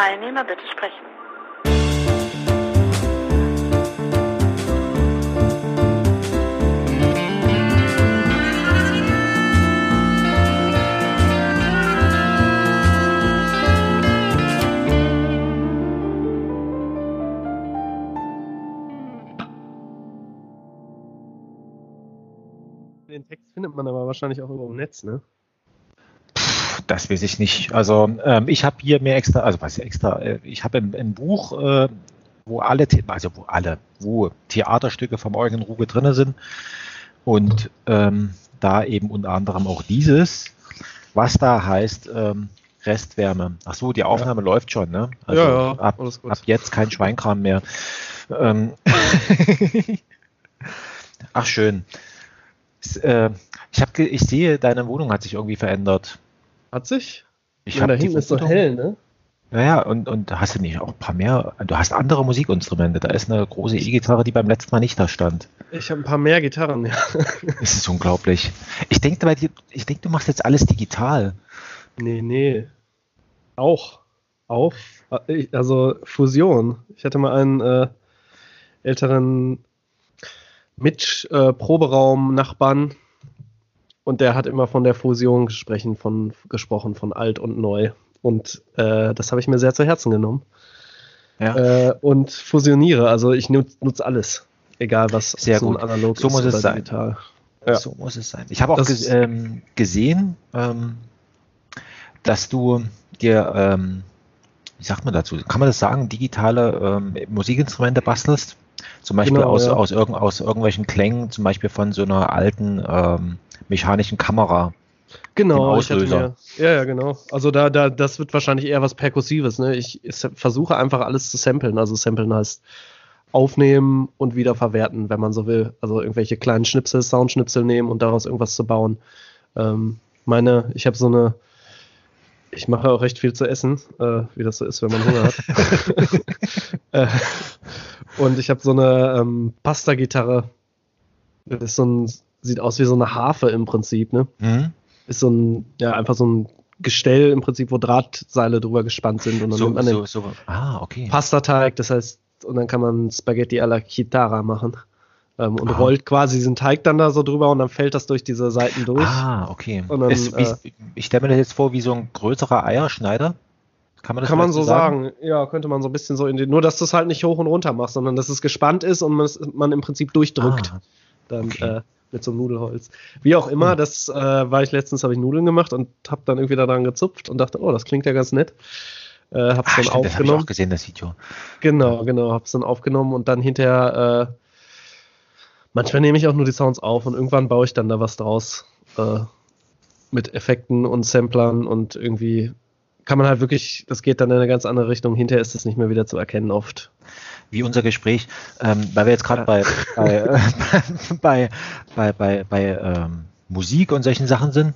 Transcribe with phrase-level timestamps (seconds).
[0.00, 1.04] Teilnehmer bitte sprechen.
[23.06, 25.20] Den Text findet man aber wahrscheinlich auch irgendwo im Netz, ne?
[26.90, 27.72] Das weiß ich nicht.
[27.72, 31.14] Also ähm, ich habe hier mir extra, also was extra, äh, ich habe im, im,
[31.14, 31.88] Buch, äh,
[32.46, 36.34] wo alle, also wo alle, wo Theaterstücke vom Eugen Ruge drin sind
[37.24, 40.46] und ähm, da eben unter anderem auch dieses,
[41.14, 42.48] was da heißt ähm,
[42.84, 43.54] Restwärme.
[43.64, 44.46] Ach so, die Aufnahme ja.
[44.46, 45.12] läuft schon, ne?
[45.26, 47.62] Also ja, ja, ab, ab, jetzt kein Schweinkram mehr.
[48.36, 48.72] Ähm
[51.32, 51.84] Ach schön.
[53.00, 53.30] Äh,
[53.70, 56.18] ich, hab, ich sehe, deine Wohnung hat sich irgendwie verändert.
[56.72, 57.24] Hat sich?
[57.64, 58.96] Ich ja, da hinten ist so hell, ne?
[59.52, 63.00] Naja, und, und hast du nicht auch ein paar mehr, du hast andere Musikinstrumente.
[63.00, 65.48] Da ist eine große E-Gitarre, die beim letzten Mal nicht da stand.
[65.72, 66.94] Ich habe ein paar mehr Gitarren, ja.
[67.60, 68.52] Das ist unglaublich.
[68.88, 69.34] Ich denke
[69.70, 71.34] ich denke, du machst jetzt alles digital.
[71.98, 72.68] Nee, nee.
[73.56, 73.98] Auch.
[74.46, 74.74] Auf.
[75.52, 76.78] Also Fusion.
[76.96, 77.88] Ich hatte mal einen äh,
[78.84, 79.64] älteren
[80.76, 82.94] Mitch-Proberaum-Nachbarn,
[84.04, 87.90] und der hat immer von der Fusion gesprochen, von, gesprochen, von alt und neu.
[88.22, 90.42] Und äh, das habe ich mir sehr zu Herzen genommen.
[91.38, 91.56] Ja.
[91.56, 93.08] Äh, und fusioniere.
[93.08, 94.46] Also ich nutze nutz alles.
[94.78, 95.82] Egal was sehr so gut.
[95.82, 96.76] analog so ist muss es sein.
[96.76, 97.16] digital.
[97.66, 97.76] Ja.
[97.76, 98.46] So muss es sein.
[98.48, 100.96] Ich habe auch ge ähm, gesehen, ähm,
[102.22, 102.84] dass du
[103.20, 104.02] dir, ähm,
[104.78, 108.56] wie sagt man dazu, kann man das sagen, digitale ähm, Musikinstrumente bastelst?
[109.02, 109.72] Zum Beispiel genau, aus, ja.
[109.72, 114.72] aus, irg aus irgendwelchen Klängen, zum Beispiel von so einer alten ähm, mechanischen Kamera.
[115.34, 116.34] Genau, Auslöser.
[116.56, 117.18] Mir, ja, ja, genau.
[117.30, 119.58] Also da, da, das wird wahrscheinlich eher was Perkussives.
[119.58, 119.76] Ne?
[119.76, 121.78] Ich, ich versuche einfach alles zu samplen.
[121.78, 122.62] Also samplen heißt
[123.32, 125.74] aufnehmen und wieder verwerten, wenn man so will.
[125.80, 128.98] Also irgendwelche kleinen Schnipsel, Soundschnipsel nehmen und daraus irgendwas zu bauen.
[129.56, 131.34] Ähm, meine, ich habe so eine,
[132.50, 135.24] ich mache auch recht viel zu essen, äh, wie das so ist, wenn man Hunger
[135.24, 135.34] hat.
[136.92, 137.06] äh,
[138.18, 140.44] und ich habe so eine ähm, Pasta-Gitarre.
[141.46, 142.12] Das ist so ein
[142.42, 144.26] sieht aus wie so eine Harfe im Prinzip, ne?
[144.38, 144.72] Mhm.
[145.06, 146.48] Ist so ein, ja, einfach so ein
[146.80, 150.24] Gestell im Prinzip, wo Drahtseile drüber gespannt sind und dann so, nimmt man so, so.
[150.46, 151.08] Ah, okay.
[151.10, 154.76] Pastateig, das heißt, und dann kann man Spaghetti alla Chitarra machen.
[155.38, 155.76] Ähm, und ah.
[155.76, 158.84] rollt quasi diesen Teig dann da so drüber und dann fällt das durch diese Seiten
[158.84, 159.06] durch.
[159.06, 159.84] Ah, okay.
[159.88, 160.54] Dann, es, äh,
[160.94, 163.34] ich stelle mir das jetzt vor wie so ein größerer Eierschneider.
[164.02, 165.04] Kann man das kann man so sagen?
[165.04, 165.16] sagen?
[165.22, 166.48] Ja, könnte man so ein bisschen so in den.
[166.48, 169.02] Nur, dass du es halt nicht hoch und runter machst, sondern dass es gespannt ist
[169.02, 170.72] und man, man im Prinzip durchdrückt.
[170.74, 170.80] Ah,
[171.28, 171.64] dann, okay.
[171.64, 171.80] äh,
[172.12, 172.90] mit so einem Nudelholz.
[173.22, 173.76] Wie auch immer, hm.
[173.78, 177.28] das äh, war ich letztens, habe ich Nudeln gemacht und habe dann irgendwie daran gezupft
[177.28, 178.54] und dachte, oh, das klingt ja ganz nett.
[179.30, 180.06] Äh, hab's Ach, dann stimmt, aufgenommen.
[180.06, 181.14] Das hab ich auch gesehen, das Video.
[181.60, 184.34] Genau, genau, hab's dann aufgenommen und dann hinterher, äh,
[185.72, 188.16] manchmal nehme ich auch nur die Sounds auf und irgendwann baue ich dann da was
[188.16, 188.66] draus.
[188.96, 189.20] Äh,
[190.10, 192.52] mit Effekten und Samplern und irgendwie
[193.04, 195.14] kann man halt wirklich, das geht dann in eine ganz andere Richtung.
[195.14, 196.90] Hinterher ist es nicht mehr wieder zu erkennen oft
[197.50, 198.28] wie unser Gespräch,
[198.60, 199.64] ähm, weil wir jetzt gerade bei,
[199.96, 200.38] bei, äh,
[201.20, 201.48] bei,
[201.96, 204.74] bei, bei, bei ähm, Musik und solchen Sachen sind.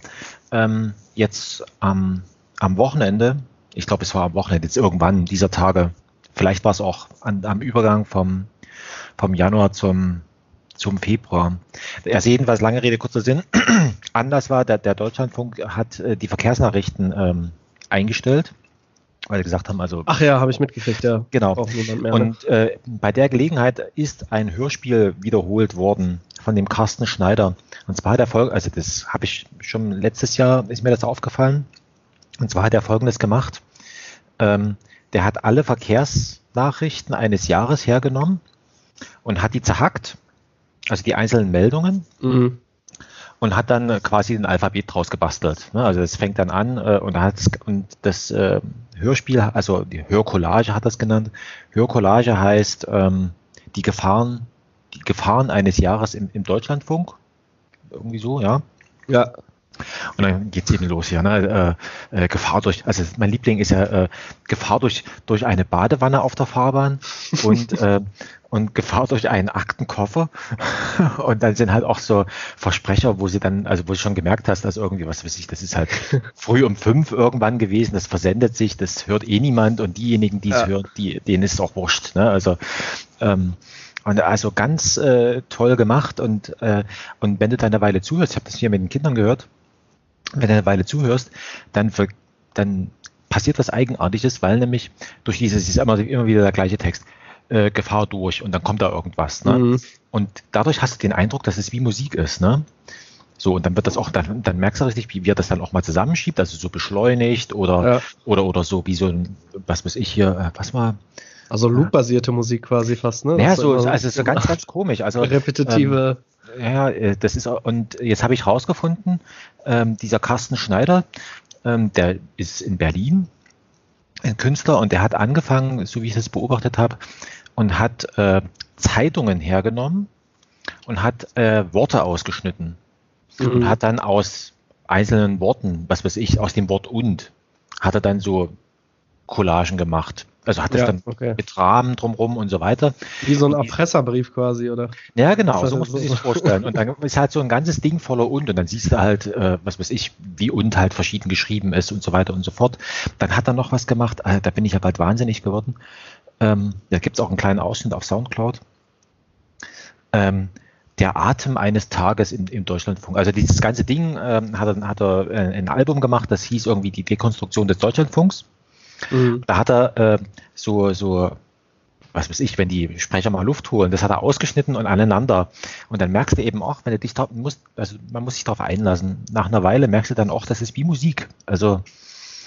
[0.51, 2.23] Ähm, jetzt am,
[2.59, 3.37] am Wochenende,
[3.75, 5.93] ich glaube, es war am Wochenende, jetzt irgendwann dieser Tage,
[6.35, 8.47] vielleicht war es auch an, am Übergang vom,
[9.17, 10.23] vom Januar zum,
[10.75, 11.57] zum Februar.
[12.05, 13.43] Erst jedenfalls lange Rede, kurzer Sinn.
[14.13, 17.51] Anders war, der, der Deutschlandfunk hat äh, die Verkehrsnachrichten ähm,
[17.89, 18.53] eingestellt
[19.29, 20.03] weil sie gesagt haben, also.
[20.07, 21.25] Ach ja, habe ich mitgekriegt, ja.
[21.31, 21.67] Genau.
[22.01, 27.57] Mehr, und äh, bei der Gelegenheit ist ein Hörspiel wiederholt worden von dem Carsten Schneider.
[27.87, 31.05] Und zwar hat er folgendes, also das habe ich schon letztes Jahr, ist mir das
[31.05, 31.65] aufgefallen.
[32.39, 33.63] Und zwar hat er folgendes gemacht.
[34.39, 34.77] Ähm,
[35.13, 38.41] der hat alle Verkehrsnachrichten eines Jahres hergenommen
[39.23, 40.19] und hat die zerhackt,
[40.89, 42.05] also die einzelnen Meldungen.
[42.21, 42.59] Mhm
[43.45, 45.69] und hat dann quasi ein Alphabet draus gebastelt.
[45.75, 45.85] Ne?
[45.85, 47.15] Also es fängt dann an äh, und,
[47.67, 48.63] und das äh,
[48.97, 51.31] Hörspiel, also die Hörcollage hat das genannt.
[51.71, 53.33] Hörcollage heißt ähm,
[53.77, 54.47] die Gefahren,
[54.95, 57.13] die Gefahren eines Jahres im, im Deutschlandfunk.
[57.91, 58.63] Irgendwie so, ja.
[59.09, 59.33] Ja.
[60.17, 61.77] Und dann geht's eben los hier, ne?
[62.13, 64.09] Äh, äh, Gefahr durch, also mein Liebling ist ja äh,
[64.49, 67.01] Gefahr durch, durch eine Badewanne auf der Fahrbahn
[67.43, 68.01] und, äh,
[68.51, 70.31] und Gefahr durch einen Aktenkoffer.
[71.19, 72.25] und dann sind halt auch so
[72.57, 75.47] Versprecher, wo sie dann, also wo du schon gemerkt hast, dass irgendwie, was weiß ich,
[75.47, 75.91] das ist halt
[76.35, 80.51] früh um fünf irgendwann gewesen, das versendet sich, das hört eh niemand und diejenigen, die
[80.51, 80.67] es ja.
[80.67, 82.15] hören, die, denen ist es auch wurscht.
[82.15, 82.29] Ne?
[82.31, 82.59] Also
[83.21, 83.55] ähm,
[84.05, 86.85] und also ganz äh, toll gemacht und, äh,
[87.21, 89.49] und wenn du dann eine Weile zuhörst, ich habe das hier mit den Kindern gehört,
[90.33, 91.31] wenn du eine Weile zuhörst,
[91.73, 91.93] dann,
[92.55, 92.91] dann
[93.29, 94.91] passiert was Eigenartiges, weil nämlich
[95.25, 97.05] durch dieses, ist immer, immer wieder der gleiche Text,
[97.49, 99.45] äh, Gefahr durch und dann kommt da irgendwas.
[99.45, 99.59] Ne?
[99.59, 99.81] Mhm.
[100.11, 102.41] Und dadurch hast du den Eindruck, dass es wie Musik ist.
[102.41, 102.65] Ne?
[103.37, 105.61] So, und dann wird das auch, dann, dann merkst du richtig, wie wir das dann
[105.61, 108.03] auch mal zusammenschiebt, also so beschleunigt oder, ja.
[108.25, 109.37] oder, oder so wie so ein,
[109.67, 110.97] was weiß ich hier, äh, was war.
[111.49, 113.37] Also Loop-basierte Musik quasi fast, ne?
[113.41, 115.03] Ja, so, also so ganz, ganz komisch.
[115.03, 116.19] Also, repetitive.
[116.19, 119.21] Ähm, ja, äh, das ist, und jetzt habe ich rausgefunden,
[119.65, 121.05] ähm, dieser Carsten Schneider,
[121.65, 123.29] ähm, der ist in Berlin,
[124.23, 126.99] ein Künstler, und der hat angefangen, so wie ich das beobachtet habe,
[127.55, 128.43] und hat äh,
[128.77, 130.09] Zeitungen hergenommen
[130.87, 132.77] und hat äh, Worte ausgeschnitten
[133.39, 133.49] mhm.
[133.49, 134.53] und hat dann aus
[134.87, 137.33] einzelnen Worten, was weiß ich, aus dem Wort und,
[137.81, 138.51] hat er dann so
[139.27, 140.27] Collagen gemacht.
[140.47, 141.35] Also hat es ja, dann okay.
[141.37, 142.95] mit Rahmen drumrum und so weiter.
[143.23, 144.91] Wie so ein Erpresserbrief quasi, oder?
[145.15, 146.65] Ja, genau, so muss man sich das vorstellen.
[146.65, 149.27] Und dann ist halt so ein ganzes Ding voller und und dann siehst du halt,
[149.27, 152.51] äh, was weiß ich, wie und halt verschieden geschrieben ist und so weiter und so
[152.51, 152.79] fort.
[153.19, 155.77] Dann hat er noch was gemacht, äh, da bin ich ja bald wahnsinnig geworden.
[156.41, 158.61] Ähm, da gibt es auch einen kleinen Ausschnitt auf Soundcloud.
[160.13, 160.49] Ähm,
[160.99, 163.17] der Atem eines Tages im, im Deutschlandfunk.
[163.17, 166.67] Also dieses ganze Ding ähm, hat er, hat er äh, ein Album gemacht, das hieß
[166.67, 168.45] irgendwie die Dekonstruktion des Deutschlandfunks.
[169.11, 169.43] Mhm.
[169.47, 170.19] Da hat er äh,
[170.55, 171.33] so, so,
[172.13, 175.51] was weiß ich, wenn die Sprecher mal Luft holen, das hat er ausgeschnitten und aneinander.
[175.89, 178.45] Und dann merkst du eben auch, wenn du dich drauf, musst, also man muss sich
[178.45, 179.25] darauf einlassen.
[179.33, 181.29] Nach einer Weile merkst du dann auch, das ist wie Musik.
[181.47, 181.83] Also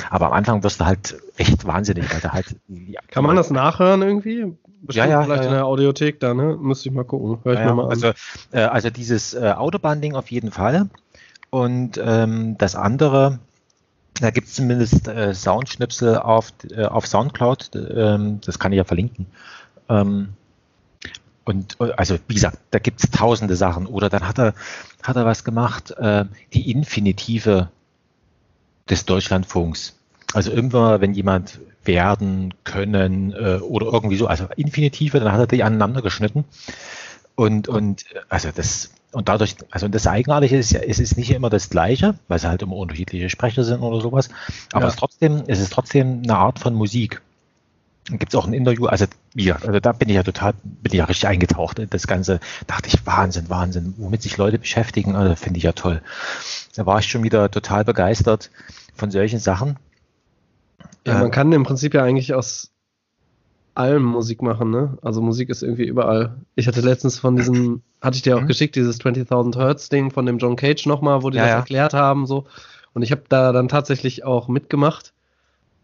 [0.10, 2.56] aber am Anfang wirst du halt echt wahnsinnig, weil du halt.
[3.12, 4.54] Kann man das nachhören irgendwie?
[4.82, 6.58] Bestimmt ja, ja, vielleicht ja, in der Audiothek da, ne?
[6.60, 7.40] Müsste ich mal gucken.
[7.44, 7.90] Hör ich ja, mal an.
[7.90, 8.12] Also,
[8.52, 10.90] äh, also dieses äh, Autobahn-Ding auf jeden Fall.
[11.50, 13.40] Und ähm, das andere,
[14.22, 18.84] da gibt es zumindest äh, Soundschnipsel auf, äh, auf Soundcloud, ähm, das kann ich ja
[18.84, 19.28] verlinken.
[19.90, 20.30] Ähm,
[21.48, 23.86] und äh, also wie gesagt, da gibt es tausende Sachen.
[23.86, 24.54] Oder dann hat er,
[25.02, 27.70] hat er was gemacht, äh, die Infinitive
[28.90, 29.98] des Deutschlandfunks.
[30.34, 35.48] Also irgendwann, wenn jemand werden, können äh, oder irgendwie so, also Infinitive, dann hat er
[35.48, 36.44] die aneinander geschnitten.
[37.36, 41.50] Und, und also das, und dadurch, also das Eigenartige ist ja, es ist nicht immer
[41.50, 44.30] das Gleiche, weil es halt immer unterschiedliche Sprecher sind oder sowas,
[44.74, 44.88] aber ja.
[44.88, 47.22] es, ist trotzdem, es ist trotzdem eine Art von Musik.
[48.10, 49.06] Gibt es auch ein Interview, also
[49.36, 52.40] ja, also da bin ich ja total, bin ich ja richtig eingetaucht in das Ganze.
[52.66, 56.02] Dachte ich, Wahnsinn, Wahnsinn, womit sich Leute beschäftigen, also finde ich ja toll.
[56.76, 58.50] Da war ich schon wieder total begeistert
[58.96, 59.78] von solchen Sachen.
[61.06, 62.72] Ja, man kann im Prinzip ja eigentlich aus
[63.78, 64.98] allem Musik machen, ne?
[65.02, 66.36] Also Musik ist irgendwie überall.
[66.56, 68.48] Ich hatte letztens von diesem, hatte ich dir auch mhm.
[68.48, 71.58] geschickt, dieses 20.000 Hertz Ding von dem John Cage nochmal, wo die ja, das ja.
[71.58, 72.46] erklärt haben, so.
[72.94, 75.14] Und ich habe da dann tatsächlich auch mitgemacht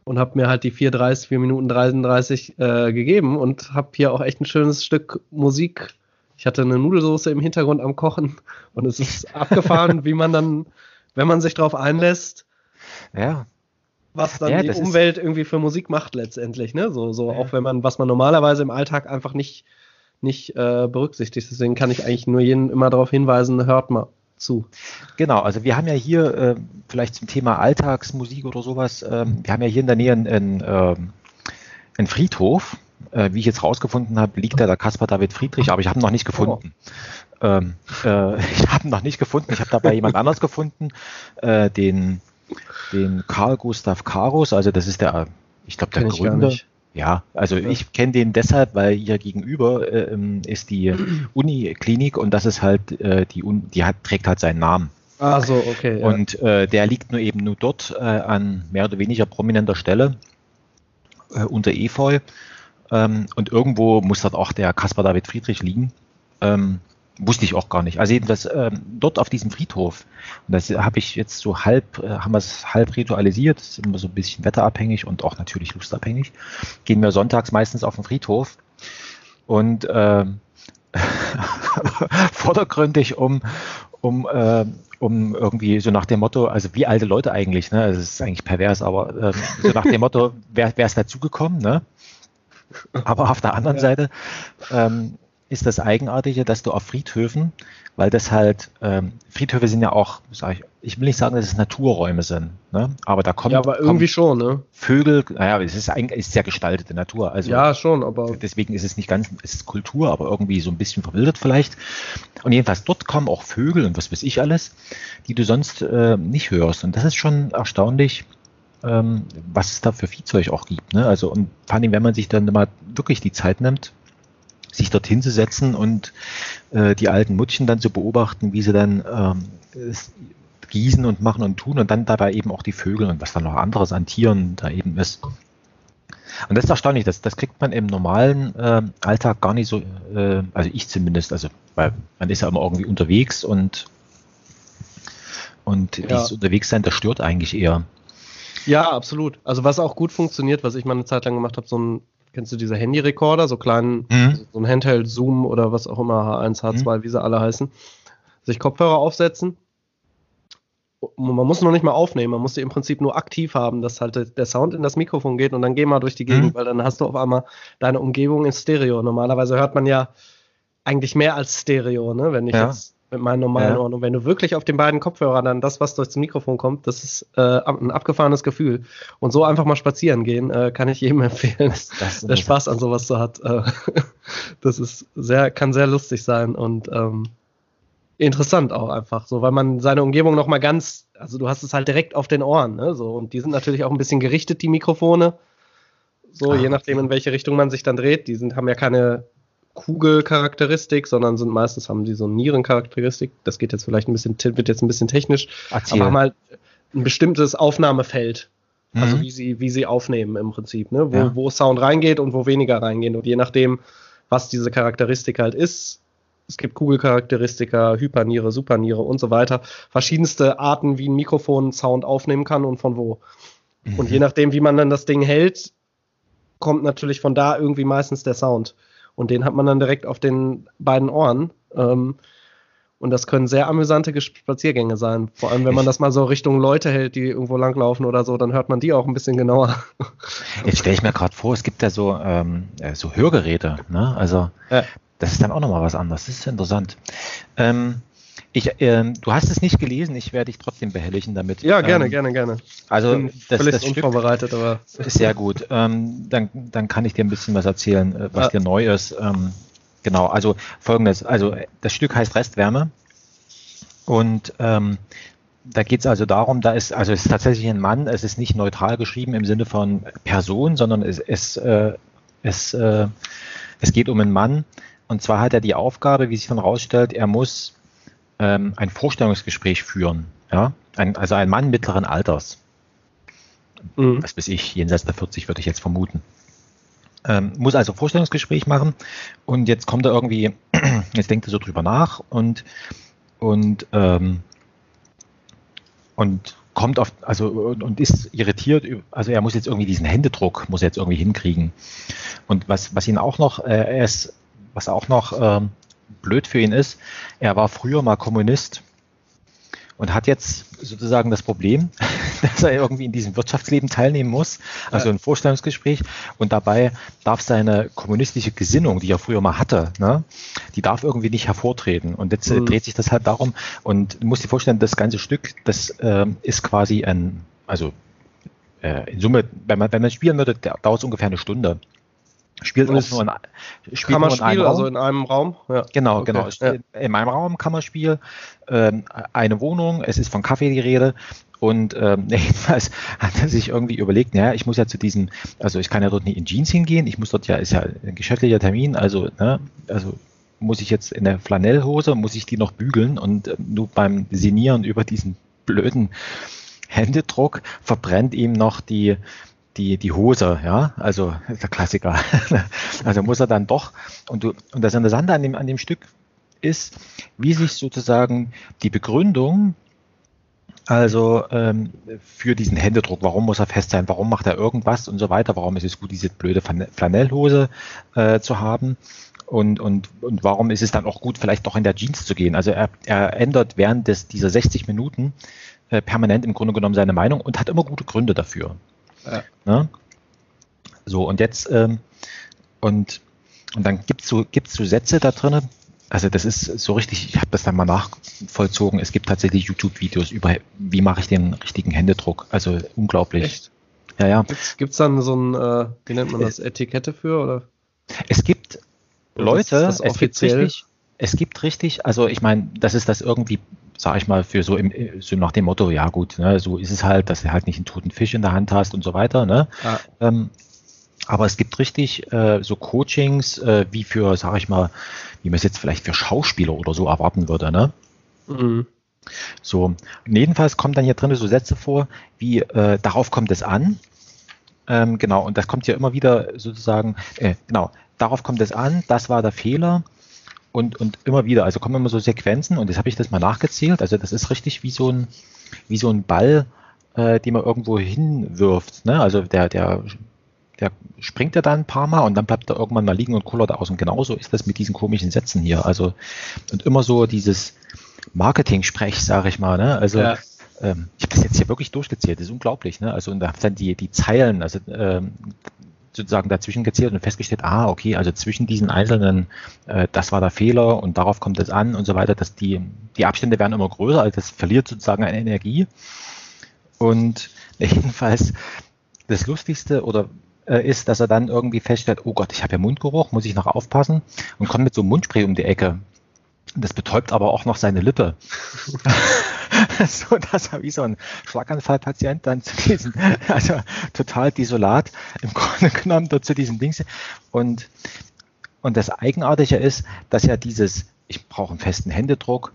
[0.04, 4.22] und habe mir halt die 4,30, 4 Minuten 33 äh, gegeben und habe hier auch
[4.22, 5.94] echt ein schönes Stück Musik.
[6.38, 8.36] Ich hatte eine Nudelsoße im Hintergrund am Kochen
[8.74, 10.66] und es ist abgefahren, wie man dann,
[11.16, 12.46] wenn man sich drauf einlässt,
[13.16, 13.46] ja.
[14.14, 16.92] Was dann ja, die Umwelt irgendwie für Musik macht letztendlich, ne?
[16.92, 17.38] So, so ja.
[17.38, 19.66] auch wenn man, was man normalerweise im Alltag einfach nicht,
[20.22, 21.50] nicht äh, berücksichtigt.
[21.50, 24.08] Deswegen kann ich eigentlich nur jeden immer darauf hinweisen, hört mal
[24.38, 24.66] zu.
[25.18, 26.56] Genau, also wir haben ja hier äh,
[26.88, 30.28] vielleicht zum Thema Alltagsmusik oder sowas, äh, wir haben ja hier in der Nähe einen,
[30.28, 31.12] einen
[31.98, 32.78] ähm, Friedhof.
[33.12, 36.00] Äh, wie ich jetzt rausgefunden habe, liegt da der Caspar David Friedrich, aber ich habe
[36.00, 36.74] ihn noch nicht gefunden.
[37.40, 37.46] Oh.
[37.46, 37.76] Ähm,
[38.06, 39.54] äh, ich habe ihn noch nicht gefunden.
[39.54, 40.90] Ich habe dabei jemand anders gefunden,
[41.42, 42.22] äh, den,
[42.92, 45.28] den Karl Gustav Karus, also das ist der,
[45.66, 46.54] ich glaube, der Gründer.
[46.94, 47.70] Ja, also ja.
[47.70, 50.94] ich kenne den deshalb, weil hier gegenüber äh, ähm, ist die
[51.34, 54.92] Uniklinik und das ist halt äh, die Un die hat trägt halt seinen Namen.
[55.18, 56.02] Ah so, okay.
[56.02, 56.08] Ja.
[56.08, 60.18] Und äh, der liegt nur eben nur dort äh, an mehr oder weniger prominenter Stelle
[61.34, 62.20] äh, unter Efeu.
[62.92, 65.92] Ähm, und irgendwo muss dort auch der Caspar David Friedrich liegen.
[66.42, 66.80] Ähm,
[67.20, 68.00] wusste ich auch gar nicht.
[68.00, 70.06] Also jedenfalls ähm, dort auf diesem Friedhof,
[70.48, 73.86] und das habe ich jetzt so halb, äh, haben wir es halb ritualisiert, das ist
[73.86, 76.32] immer so ein bisschen wetterabhängig und auch natürlich lustabhängig,
[76.86, 78.58] gehen wir sonntags meistens auf den Friedhof
[79.46, 80.26] und äh,
[82.32, 83.42] vordergründig um,
[84.02, 84.66] um, äh,
[85.00, 87.88] um irgendwie so nach dem Motto, also wie alte Leute eigentlich, ne?
[87.88, 91.82] Das ist eigentlich pervers, aber äh, so nach dem Motto, wer, wer ist dazugekommen, ne?
[92.94, 93.82] Aber auf der anderen ja.
[93.82, 94.10] Seite
[94.72, 95.18] ähm,
[95.54, 97.54] ist das Eigenartige, dass du auf Friedhöfen,
[97.96, 101.46] weil das halt, ähm, Friedhöfe sind ja auch, sag ich, ich will nicht sagen, dass
[101.46, 102.90] es Naturräume sind, ne?
[103.06, 104.64] aber da kommen, ja, aber irgendwie schon, ne?
[104.72, 107.32] Vögel, naja, es ist eigentlich ist sehr gestaltete Natur.
[107.32, 108.36] Also ja, schon, aber.
[108.36, 111.78] Deswegen ist es nicht ganz, es ist Kultur, aber irgendwie so ein bisschen verwildert vielleicht.
[112.44, 114.76] Und jedenfalls dort kommen auch Vögel und was weiß ich alles,
[115.28, 116.84] die du sonst äh, nicht hörst.
[116.84, 118.26] Und das ist schon erstaunlich,
[118.84, 120.94] ähm, was es da für Viehzeug auch gibt.
[120.94, 121.06] Ne?
[121.06, 123.94] Also, und vor allem, wenn man sich dann mal wirklich die Zeit nimmt,
[124.74, 126.12] sich dorthin zu setzen und
[126.72, 129.46] äh, die alten Mutschen dann zu beobachten, wie sie dann ähm,
[130.70, 133.44] gießen und machen und tun und dann dabei eben auch die Vögel und was dann
[133.44, 135.22] noch anderes an Tieren da eben ist.
[136.50, 139.84] Und das ist erstaunlich, das, das kriegt man im normalen äh, Alltag gar nicht so,
[140.16, 143.86] äh, also ich zumindest, also weil man ist ja immer irgendwie unterwegs und
[145.64, 146.08] und ja.
[146.08, 147.84] dieses Unterwegssein, das stört eigentlich eher.
[148.66, 149.40] Ja, absolut.
[149.44, 152.02] Also was auch gut funktioniert, was ich mal eine Zeit lang gemacht habe, so ein,
[152.34, 154.48] kennst du diese Handy-Recorder, so kleinen, mhm.
[154.52, 157.04] so ein Handheld-Zoom oder was auch immer, H1, H2, mhm.
[157.04, 157.72] wie sie alle heißen,
[158.44, 159.58] sich Kopfhörer aufsetzen.
[161.18, 164.00] Man muss noch nicht mal aufnehmen, man muss die im Prinzip nur aktiv haben, dass
[164.00, 166.54] halt der Sound in das Mikrofon geht und dann geh mal durch die Gegend, mhm.
[166.54, 167.44] weil dann hast du auf einmal
[167.80, 169.02] deine Umgebung in Stereo.
[169.02, 170.10] Normalerweise hört man ja
[170.86, 172.32] eigentlich mehr als Stereo, ne?
[172.32, 172.68] Wenn ich ja.
[172.68, 173.80] jetzt mit meinen normalen ja.
[173.80, 173.94] Ohren.
[173.94, 177.04] Und wenn du wirklich auf den beiden Kopfhörern dann das, was durchs Mikrofon kommt, das
[177.04, 178.84] ist äh, ein abgefahrenes Gefühl.
[179.20, 182.80] Und so einfach mal spazieren gehen, äh, kann ich jedem empfehlen, das der Spaß an
[182.80, 183.40] sowas so hat.
[183.42, 183.62] Äh,
[184.62, 187.28] das ist sehr, kann sehr lustig sein und ähm,
[188.18, 191.88] interessant auch einfach, so, weil man seine Umgebung nochmal ganz, also du hast es halt
[191.88, 194.70] direkt auf den Ohren, ne, so, und die sind natürlich auch ein bisschen gerichtet, die
[194.70, 195.34] Mikrofone,
[196.32, 198.76] so, ah, je nachdem, in welche Richtung man sich dann dreht, die sind, haben ja
[198.76, 199.26] keine
[199.74, 203.32] Kugelcharakteristik, sondern sind meistens haben die so eine Nierencharakteristik.
[203.44, 206.00] Das geht jetzt vielleicht ein bisschen, wird jetzt ein bisschen technisch, Erzähl.
[206.00, 206.34] aber haben halt
[206.94, 208.50] ein bestimmtes Aufnahmefeld.
[208.96, 209.22] Also mhm.
[209.22, 211.12] wie sie, wie sie aufnehmen im Prinzip, ne?
[211.12, 211.36] wo, ja.
[211.36, 213.16] wo Sound reingeht und wo weniger reingeht.
[213.16, 213.80] Und je nachdem,
[214.30, 216.00] was diese Charakteristik halt ist,
[216.48, 219.62] es gibt Kugelcharakteristika, Hyperniere, Superniere und so weiter.
[219.90, 223.20] Verschiedenste Arten, wie ein Mikrofon Sound aufnehmen kann und von wo.
[223.84, 224.00] Mhm.
[224.00, 225.72] Und je nachdem, wie man dann das Ding hält,
[226.60, 228.76] kommt natürlich von da irgendwie meistens der Sound.
[229.16, 231.52] Und den hat man dann direkt auf den beiden Ohren.
[231.76, 232.16] Ähm,
[233.04, 235.30] und das können sehr amüsante Spaziergänge sein.
[235.34, 238.38] Vor allem, wenn man das mal so Richtung Leute hält, die irgendwo langlaufen oder so,
[238.38, 239.76] dann hört man die auch ein bisschen genauer.
[240.66, 243.76] Jetzt stelle ich mir gerade vor, es gibt ja so, ähm, äh, so Hörgeräte.
[243.90, 244.16] Ne?
[244.16, 244.84] Also ja.
[245.20, 246.28] das ist dann auch nochmal was anderes.
[246.28, 246.96] Das ist interessant.
[247.58, 248.04] Ähm,
[248.54, 251.64] ich, ähm, du hast es nicht gelesen, ich werde dich trotzdem behelligen damit.
[251.64, 252.58] Ja, gerne, ähm, gerne, gerne.
[252.88, 255.66] Also Bin das, völlig das unvorbereitet, aber ist sehr gut.
[255.72, 258.60] Ähm, dann, dann kann ich dir ein bisschen was erzählen, äh, was ja.
[258.60, 259.16] dir neu ist.
[259.20, 259.54] Ähm,
[260.04, 262.92] genau, also folgendes, also das Stück heißt Restwärme
[264.06, 265.00] und ähm,
[265.66, 268.38] da geht es also darum, da ist, also es ist tatsächlich ein Mann, es ist
[268.38, 271.94] nicht neutral geschrieben im Sinne von Person, sondern es, es, äh,
[272.44, 273.08] es, äh,
[273.82, 274.66] es geht um einen Mann.
[275.08, 277.74] Und zwar hat er die Aufgabe, wie sich dann rausstellt, er muss
[278.40, 280.26] ähm, ein Vorstellungsgespräch führen.
[280.52, 280.74] Ja?
[280.96, 282.60] Ein, also ein Mann mittleren Alters.
[283.96, 284.24] Mhm.
[284.24, 286.22] Was weiß ich, jenseits der 40 würde ich jetzt vermuten.
[287.26, 288.94] Ähm, muss also Vorstellungsgespräch machen
[289.46, 290.54] und jetzt kommt er irgendwie,
[291.14, 292.66] jetzt denkt er so drüber nach und,
[293.40, 294.42] und, ähm,
[296.16, 300.82] und kommt auf, also und ist irritiert, also er muss jetzt irgendwie diesen Händedruck, muss
[300.82, 301.72] er jetzt irgendwie hinkriegen.
[302.48, 304.34] Und was, was ihn auch noch, äh, er ist,
[304.74, 305.70] was auch noch ähm,
[306.22, 307.00] blöd für ihn ist,
[307.40, 308.82] er war früher mal Kommunist
[309.98, 311.90] und hat jetzt sozusagen das Problem,
[312.42, 314.60] dass er irgendwie in diesem Wirtschaftsleben teilnehmen muss,
[314.92, 316.02] also ein Vorstellungsgespräch
[316.38, 316.92] und dabei
[317.24, 320.24] darf seine kommunistische Gesinnung, die er früher mal hatte, ne,
[320.76, 322.66] die darf irgendwie nicht hervortreten und jetzt äh, mhm.
[322.66, 323.54] dreht sich das halt darum
[323.84, 327.94] und du musst dir vorstellen, das ganze Stück, das äh, ist quasi ein, also
[328.82, 331.80] äh, in Summe, wenn man, wenn man spielen würde, dauert es ungefähr eine Stunde.
[332.62, 334.70] Spielt auch nur in, spielt nur in einem Raum.
[334.70, 335.56] also in einem Raum?
[335.68, 335.86] Ja.
[335.92, 336.32] Genau, okay.
[336.32, 336.48] genau.
[336.50, 336.74] Ja.
[337.00, 338.20] In einem Raum Kammerspiel,
[338.68, 341.16] ähm, eine Wohnung, es ist von Kaffee die Rede
[341.60, 345.30] und ähm, jedenfalls hat er sich irgendwie überlegt, naja, ich muss ja zu diesem,
[345.60, 347.86] also ich kann ja dort nicht in Jeans hingehen, ich muss dort ja, ist ja
[348.06, 350.14] ein geschäftlicher Termin, also, ne, also
[350.60, 354.26] muss ich jetzt in der Flanellhose, muss ich die noch bügeln und äh, nur beim
[354.32, 356.10] Sinieren über diesen blöden
[356.88, 359.18] Händedruck verbrennt ihm noch die,
[359.78, 362.20] die, die Hose, ja, also der Klassiker.
[363.04, 363.92] also muss er dann doch,
[364.30, 366.08] und, du, und das Interessante an dem, an dem Stück
[366.62, 366.98] ist,
[367.38, 369.76] wie sich sozusagen die Begründung,
[370.86, 375.18] also ähm, für diesen Händedruck, warum muss er fest sein, warum macht er irgendwas und
[375.18, 377.70] so weiter, warum ist es gut, diese blöde Flanellhose
[378.16, 378.98] äh, zu haben
[379.46, 382.36] und, und, und warum ist es dann auch gut, vielleicht doch in der Jeans zu
[382.36, 382.56] gehen.
[382.56, 385.34] Also er, er ändert während des, dieser 60 Minuten
[385.90, 388.76] äh, permanent im Grunde genommen seine Meinung und hat immer gute Gründe dafür.
[389.26, 389.44] Ja.
[389.66, 389.90] Ne?
[391.06, 392.00] So, und jetzt, ähm,
[392.80, 393.22] und,
[393.76, 395.62] und dann gibt es so, gibt's so Sätze da drin,
[396.10, 400.32] also das ist so richtig, ich habe das dann mal nachvollzogen, es gibt tatsächlich YouTube-Videos
[400.32, 403.44] über, wie mache ich den richtigen Händedruck, also unglaublich.
[403.44, 403.72] Echt?
[404.20, 404.46] Ja, ja.
[404.78, 407.64] Gibt es dann so ein, äh, wie nennt man das, Etikette für, oder?
[408.30, 408.80] Es gibt
[409.36, 410.86] Leute, es gibt richtig,
[411.18, 413.60] es gibt richtig, also ich meine, das ist das irgendwie
[414.04, 414.92] sage ich mal, für so, im,
[415.22, 417.78] so nach dem Motto, ja gut, ne, so ist es halt, dass du halt nicht
[417.78, 419.46] einen toten Fisch in der Hand hast und so weiter.
[419.46, 419.68] Ne?
[419.84, 420.00] Ja.
[420.20, 420.50] Ähm,
[421.26, 424.90] aber es gibt richtig äh, so Coachings, äh, wie für, sage ich mal,
[425.42, 427.72] wie man es jetzt vielleicht für Schauspieler oder so erwarten würde.
[427.72, 427.94] Ne?
[428.48, 428.86] Mhm.
[429.62, 429.96] So,
[430.28, 434.00] jedenfalls kommen dann hier drin so Sätze vor, wie äh, darauf kommt es an.
[434.86, 439.06] Ähm, genau, und das kommt ja immer wieder sozusagen, äh, genau, darauf kommt es an,
[439.08, 440.04] das war der Fehler
[440.74, 443.40] und, und immer wieder, also kommen immer so Sequenzen und jetzt habe ich das mal
[443.40, 445.28] nachgezählt, also das ist richtig wie so ein,
[445.88, 446.66] wie so ein Ball,
[447.16, 449.22] äh, den man irgendwo hinwirft, ne?
[449.22, 450.04] also der, der,
[450.80, 453.46] der springt ja dann ein paar Mal und dann bleibt er irgendwann mal liegen und
[453.46, 456.14] kullert aus und genauso ist das mit diesen komischen Sätzen hier, also
[456.72, 457.76] und immer so dieses
[458.34, 460.00] Marketing-Sprech, sage ich mal, ne?
[460.00, 460.38] also ja
[460.82, 463.14] ähm, ich habe das jetzt hier wirklich durchgezählt, das ist unglaublich, ne?
[463.14, 465.34] Also und da dann die, die Zeilen, also ähm,
[466.16, 469.48] sozusagen dazwischen gezählt und festgestellt, ah, okay, also zwischen diesen einzelnen,
[469.88, 472.82] äh, das war der Fehler und darauf kommt es an und so weiter, dass die,
[473.18, 475.88] die Abstände werden immer größer, also das verliert sozusagen an Energie.
[476.98, 478.54] Und jedenfalls
[479.28, 480.30] das Lustigste oder
[480.66, 483.56] äh, ist, dass er dann irgendwie feststellt, oh Gott, ich habe ja Mundgeruch, muss ich
[483.56, 484.22] noch aufpassen
[484.60, 486.00] und kommt mit so einem Mundspray um die Ecke.
[486.76, 488.36] Das betäubt aber auch noch seine Lippe.
[490.08, 493.14] so dass er wie so ein Schlaganfallpatient dann zu diesem,
[493.48, 493.80] also
[494.14, 495.12] total desolat
[495.42, 496.94] im Grunde genommen dort zu diesem Ding.
[497.52, 497.90] Und,
[498.82, 502.74] und das Eigenartige ist, dass ja dieses, ich brauche einen festen Händedruck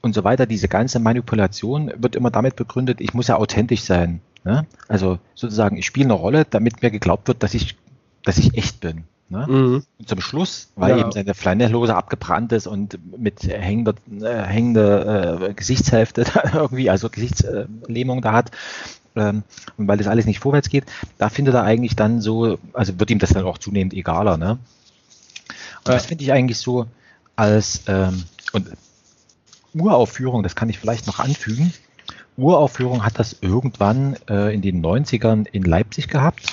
[0.00, 4.20] und so weiter, diese ganze Manipulation wird immer damit begründet, ich muss ja authentisch sein.
[4.44, 4.66] Ne?
[4.88, 7.76] Also sozusagen, ich spiele eine Rolle, damit mir geglaubt wird, dass ich,
[8.22, 9.04] dass ich echt bin.
[9.34, 9.46] Ne?
[9.48, 9.82] Mhm.
[9.98, 10.98] Und zum Schluss, weil ja.
[10.98, 16.24] eben seine Flanellhose abgebrannt ist und mit hängender, äh, hängender äh, Gesichtshälfte
[16.54, 18.52] irgendwie, also Gesichtslähmung da hat,
[19.16, 19.42] ähm,
[19.76, 20.84] und weil das alles nicht vorwärts geht,
[21.18, 24.36] da findet er eigentlich dann so, also wird ihm das dann auch zunehmend egaler.
[24.36, 24.52] Ne?
[24.52, 26.86] Und das finde ich eigentlich so
[27.34, 28.68] als ähm, und
[29.74, 31.72] Uraufführung, das kann ich vielleicht noch anfügen.
[32.36, 36.52] Uraufführung hat das irgendwann äh, in den 90ern in Leipzig gehabt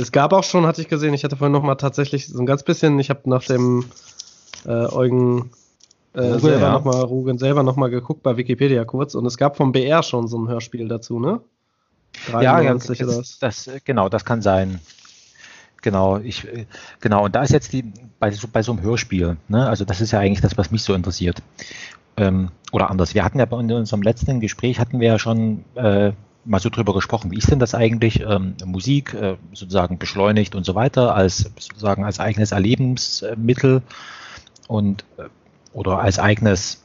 [0.00, 2.46] es gab auch schon, hatte ich gesehen, ich hatte vorhin noch mal tatsächlich so ein
[2.46, 3.84] ganz bisschen, ich habe nach dem
[4.64, 5.50] äh, Eugen
[6.14, 6.72] äh, Ruge, selber ja.
[6.72, 10.02] noch mal, Rugen selber noch mal geguckt bei Wikipedia kurz und es gab vom BR
[10.02, 11.40] schon so ein Hörspiel dazu, ne?
[12.32, 14.80] Ja, ja das, das, das, genau, das kann sein.
[15.82, 16.46] Genau, ich,
[17.00, 20.00] genau, und da ist jetzt die, bei so, bei so einem Hörspiel, ne, also das
[20.00, 21.42] ist ja eigentlich das, was mich so interessiert.
[22.16, 26.12] Ähm, oder anders, wir hatten ja bei unserem letzten Gespräch hatten wir ja schon äh,
[26.44, 27.30] mal so drüber gesprochen.
[27.30, 28.20] Wie ist denn das eigentlich?
[28.20, 33.82] Ähm, Musik äh, sozusagen beschleunigt und so weiter als sozusagen als eigenes Erlebensmittel
[34.68, 35.24] und äh,
[35.72, 36.82] oder als eigenes,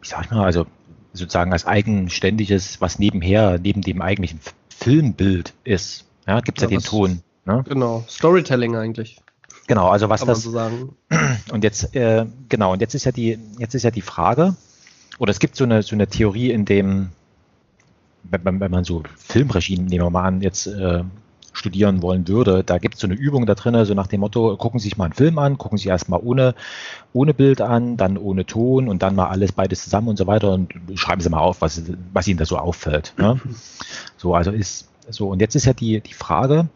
[0.00, 0.66] wie sag ich mal, also
[1.12, 6.04] sozusagen als eigenständiges, was nebenher neben dem eigentlichen Filmbild ist.
[6.26, 7.22] Ja, gibt es ja, ja, den Ton.
[7.44, 7.64] Ne?
[7.66, 9.20] Genau, Storytelling eigentlich.
[9.66, 10.42] Genau, also was das.
[10.42, 10.58] So
[11.52, 14.56] und jetzt äh, genau und jetzt ist ja die jetzt ist ja die Frage
[15.18, 17.10] oder es gibt so eine so eine Theorie in dem
[18.24, 21.02] wenn, wenn man so Filmregien, nehmen wir mal an, jetzt äh,
[21.52, 24.56] studieren wollen würde, da gibt es so eine Übung da drin, so nach dem Motto,
[24.56, 26.54] gucken Sie sich mal einen Film an, gucken Sie erstmal ohne,
[27.12, 30.52] ohne Bild an, dann ohne Ton und dann mal alles beides zusammen und so weiter
[30.52, 33.14] und schreiben Sie mal auf, was, was Ihnen da so auffällt.
[33.18, 33.40] Ne?
[34.16, 36.68] So, also ist so, und jetzt ist ja die, die Frage,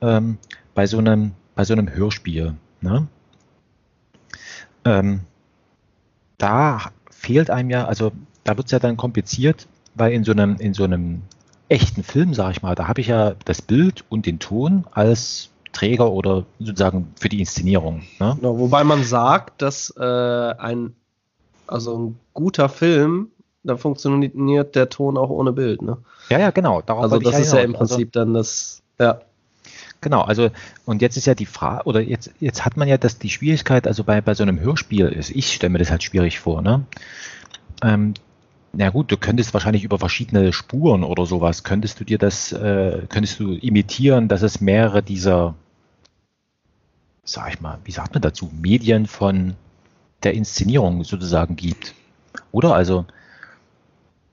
[0.00, 0.38] ähm,
[0.74, 3.08] bei so einem, bei so einem Hörspiel, ne?
[4.84, 5.20] ähm,
[6.38, 8.12] da fehlt einem ja, also
[8.44, 11.22] da wird es ja dann kompliziert, weil in so einem, in so einem
[11.68, 15.50] echten Film, sage ich mal, da habe ich ja das Bild und den Ton als
[15.72, 18.02] Träger oder sozusagen für die Inszenierung.
[18.20, 18.36] Ne?
[18.36, 20.94] Genau, wobei man sagt, dass äh, ein,
[21.66, 23.30] also ein guter Film,
[23.62, 25.82] da funktioniert der Ton auch ohne Bild.
[25.82, 25.98] Ne?
[26.30, 26.82] Ja, ja, genau.
[26.82, 29.20] Darauf also das ist ja im Prinzip also, dann das, ja.
[30.00, 30.50] Genau, also
[30.84, 33.86] und jetzt ist ja die Frage, oder jetzt, jetzt hat man ja das, die Schwierigkeit,
[33.86, 36.84] also bei, bei so einem Hörspiel ist, ich stelle mir das halt schwierig vor, ne?
[37.82, 38.14] Ähm,
[38.76, 43.06] na gut, du könntest wahrscheinlich über verschiedene Spuren oder sowas, könntest du dir das, äh,
[43.08, 45.54] könntest du imitieren, dass es mehrere dieser,
[47.24, 49.54] sag ich mal, wie sagt man dazu, Medien von
[50.22, 51.94] der Inszenierung sozusagen gibt.
[52.52, 53.06] Oder also.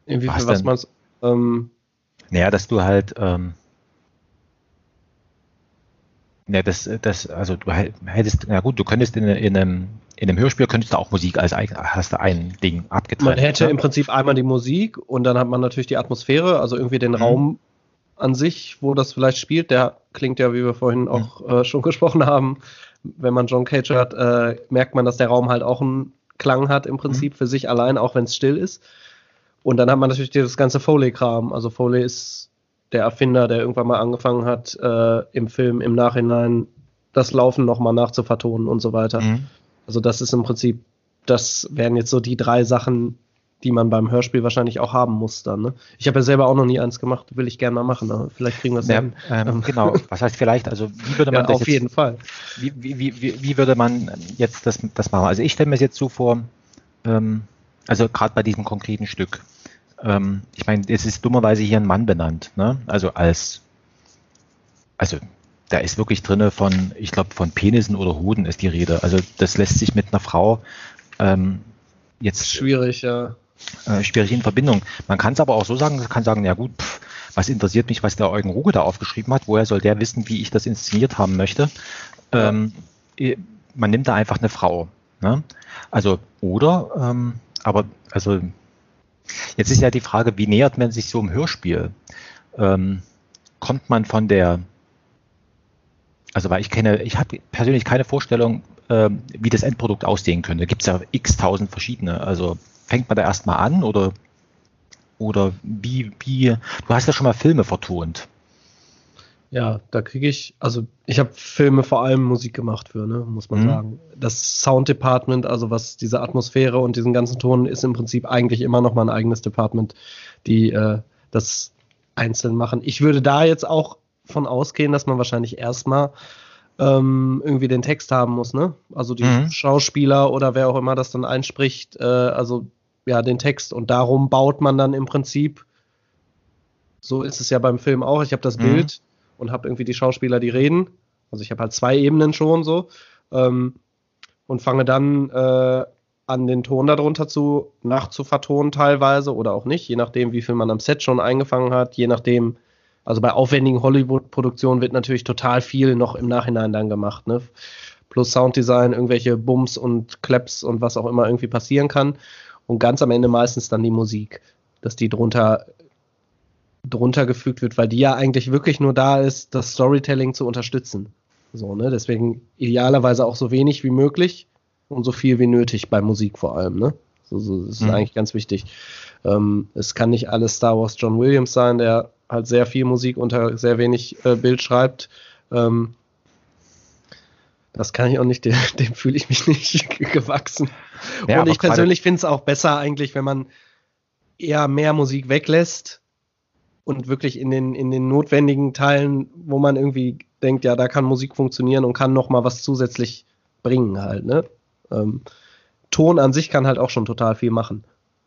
[0.06, 0.88] Inwiefern, was meinst
[1.22, 1.70] ähm,
[2.30, 3.54] Naja, dass du halt, ähm,
[6.48, 9.88] ja, das, das, also du hättest, na gut, du könntest in, in einem
[10.24, 13.30] in dem Hörspiel könntest du auch Musik als hast du ein Ding abgetrennt.
[13.30, 16.78] Man hätte im Prinzip einmal die Musik und dann hat man natürlich die Atmosphäre, also
[16.78, 17.18] irgendwie den mhm.
[17.18, 17.60] Raum
[18.16, 19.70] an sich, wo das vielleicht spielt.
[19.70, 21.50] Der klingt ja, wie wir vorhin auch mhm.
[21.50, 22.60] äh, schon gesprochen haben,
[23.04, 26.70] wenn man John Cage hört, äh, merkt man, dass der Raum halt auch einen Klang
[26.70, 27.38] hat im Prinzip mhm.
[27.38, 28.82] für sich allein, auch wenn es still ist.
[29.62, 31.52] Und dann hat man natürlich das ganze Foley-Kram.
[31.52, 32.50] Also Foley ist
[32.94, 36.68] der Erfinder, der irgendwann mal angefangen hat, äh, im Film im Nachhinein
[37.12, 39.20] das Laufen nochmal nachzuvertonen und so weiter.
[39.20, 39.48] Mhm.
[39.88, 40.80] Also das ist im Prinzip,
[41.26, 43.18] das wären jetzt so die drei Sachen,
[43.64, 45.62] die man beim Hörspiel wahrscheinlich auch haben muss dann.
[45.62, 45.74] Ne?
[45.98, 48.12] Ich habe ja selber auch noch nie eins gemacht, will ich gerne mal machen.
[48.12, 49.14] Aber vielleicht kriegen wir es ja, hin.
[49.30, 50.68] Ähm, genau, was heißt vielleicht?
[50.68, 52.18] Also wie würde man ja, das auf jetzt, jeden Fall.
[52.58, 55.26] Wie, wie, wie, wie würde man jetzt das, das machen?
[55.26, 56.44] Also ich stelle mir es jetzt so vor,
[57.06, 57.44] ähm,
[57.88, 59.42] also gerade bei diesem konkreten Stück.
[60.02, 62.80] Ähm, ich meine, es ist dummerweise hier ein Mann benannt, ne?
[62.88, 63.62] Also als,
[64.98, 65.18] also
[65.74, 69.02] da ist wirklich drinne von, ich glaube, von Penissen oder Hoden ist die Rede.
[69.02, 70.62] Also das lässt sich mit einer Frau
[71.18, 71.62] ähm,
[72.20, 73.36] jetzt schwierig, ja.
[73.86, 74.84] Äh, schwierig in Verbindung.
[75.08, 77.00] Man kann es aber auch so sagen, man kann sagen, ja gut, pff,
[77.34, 80.42] was interessiert mich, was der Eugen Ruge da aufgeschrieben hat, woher soll der wissen, wie
[80.42, 81.72] ich das inszeniert haben möchte.
[82.32, 82.74] Ähm,
[83.74, 84.90] man nimmt da einfach eine Frau.
[85.22, 85.42] Ne?
[85.90, 87.34] Also, oder, ähm,
[87.64, 88.42] aber, also,
[89.58, 91.90] jetzt ist ja die Frage, wie nähert man sich so im Hörspiel?
[92.60, 93.02] Ähm,
[93.60, 94.60] kommt man von der,
[96.34, 100.66] also, weil ich kenne, ich habe persönlich keine Vorstellung, ähm, wie das Endprodukt aussehen könnte.
[100.66, 102.22] Gibt es ja x tausend verschiedene.
[102.22, 104.14] Also, fängt man da erstmal an oder,
[105.20, 106.56] oder wie, wie,
[106.88, 108.28] du hast ja schon mal Filme vertont.
[109.54, 113.52] Ja, da kriege ich, also ich habe Filme vor allem Musik gemacht für, ne, muss
[113.52, 113.68] man mhm.
[113.68, 114.00] sagen.
[114.16, 118.62] Das Sound Department, also was diese Atmosphäre und diesen ganzen Ton ist im Prinzip eigentlich
[118.62, 119.94] immer noch mal ein eigenes Department,
[120.48, 121.72] die äh, das
[122.16, 122.82] einzeln machen.
[122.84, 126.12] Ich würde da jetzt auch von ausgehen, dass man wahrscheinlich erstmal
[126.80, 128.74] ähm, irgendwie den Text haben muss, ne?
[128.96, 129.50] Also die mhm.
[129.52, 132.68] Schauspieler oder wer auch immer das dann einspricht, äh, also
[133.06, 135.66] ja, den Text und darum baut man dann im Prinzip,
[137.00, 138.64] so ist es ja beim Film auch, ich habe das mhm.
[138.64, 139.02] Bild
[139.38, 140.88] und habe irgendwie die Schauspieler, die reden.
[141.32, 142.90] Also ich habe halt zwei Ebenen schon so.
[143.32, 143.76] Ähm,
[144.48, 145.86] und fange dann äh,
[146.28, 150.72] an, den Ton darunter zu nachzuvertonen teilweise oder auch nicht, je nachdem, wie viel man
[150.72, 152.58] am Set schon eingefangen hat, je nachdem,
[153.06, 157.42] also bei aufwendigen Hollywood-Produktionen wird natürlich total viel noch im Nachhinein dann gemacht, ne?
[158.10, 162.16] Plus Sounddesign, irgendwelche Bums und Claps und was auch immer irgendwie passieren kann.
[162.68, 164.42] Und ganz am Ende meistens dann die Musik,
[164.82, 165.66] dass die drunter
[166.88, 171.08] drunter gefügt wird, weil die ja eigentlich wirklich nur da ist, das Storytelling zu unterstützen.
[171.54, 171.90] So, ne?
[171.90, 174.48] Deswegen idealerweise auch so wenig wie möglich
[174.90, 176.94] und so viel wie nötig bei Musik vor allem, ne?
[177.30, 177.92] So, so, das ist mhm.
[177.92, 178.66] eigentlich ganz wichtig.
[179.24, 183.18] Ähm, es kann nicht alles Star Wars John Williams sein, der halt sehr viel Musik
[183.18, 185.10] unter sehr wenig äh, Bild schreibt.
[185.52, 185.96] Ähm,
[187.72, 190.70] das kann ich auch nicht, dem, dem fühle ich mich nicht gewachsen.
[191.28, 193.48] Ja, und ich persönlich finde es auch besser eigentlich, wenn man
[194.38, 196.02] eher mehr Musik weglässt
[196.84, 201.06] und wirklich in den, in den notwendigen Teilen, wo man irgendwie denkt, ja, da kann
[201.06, 203.26] Musik funktionieren und kann noch mal was zusätzlich
[203.62, 204.44] bringen halt, ne?
[204.92, 205.22] Ähm,
[205.90, 207.84] Ton an sich kann halt auch schon total viel machen.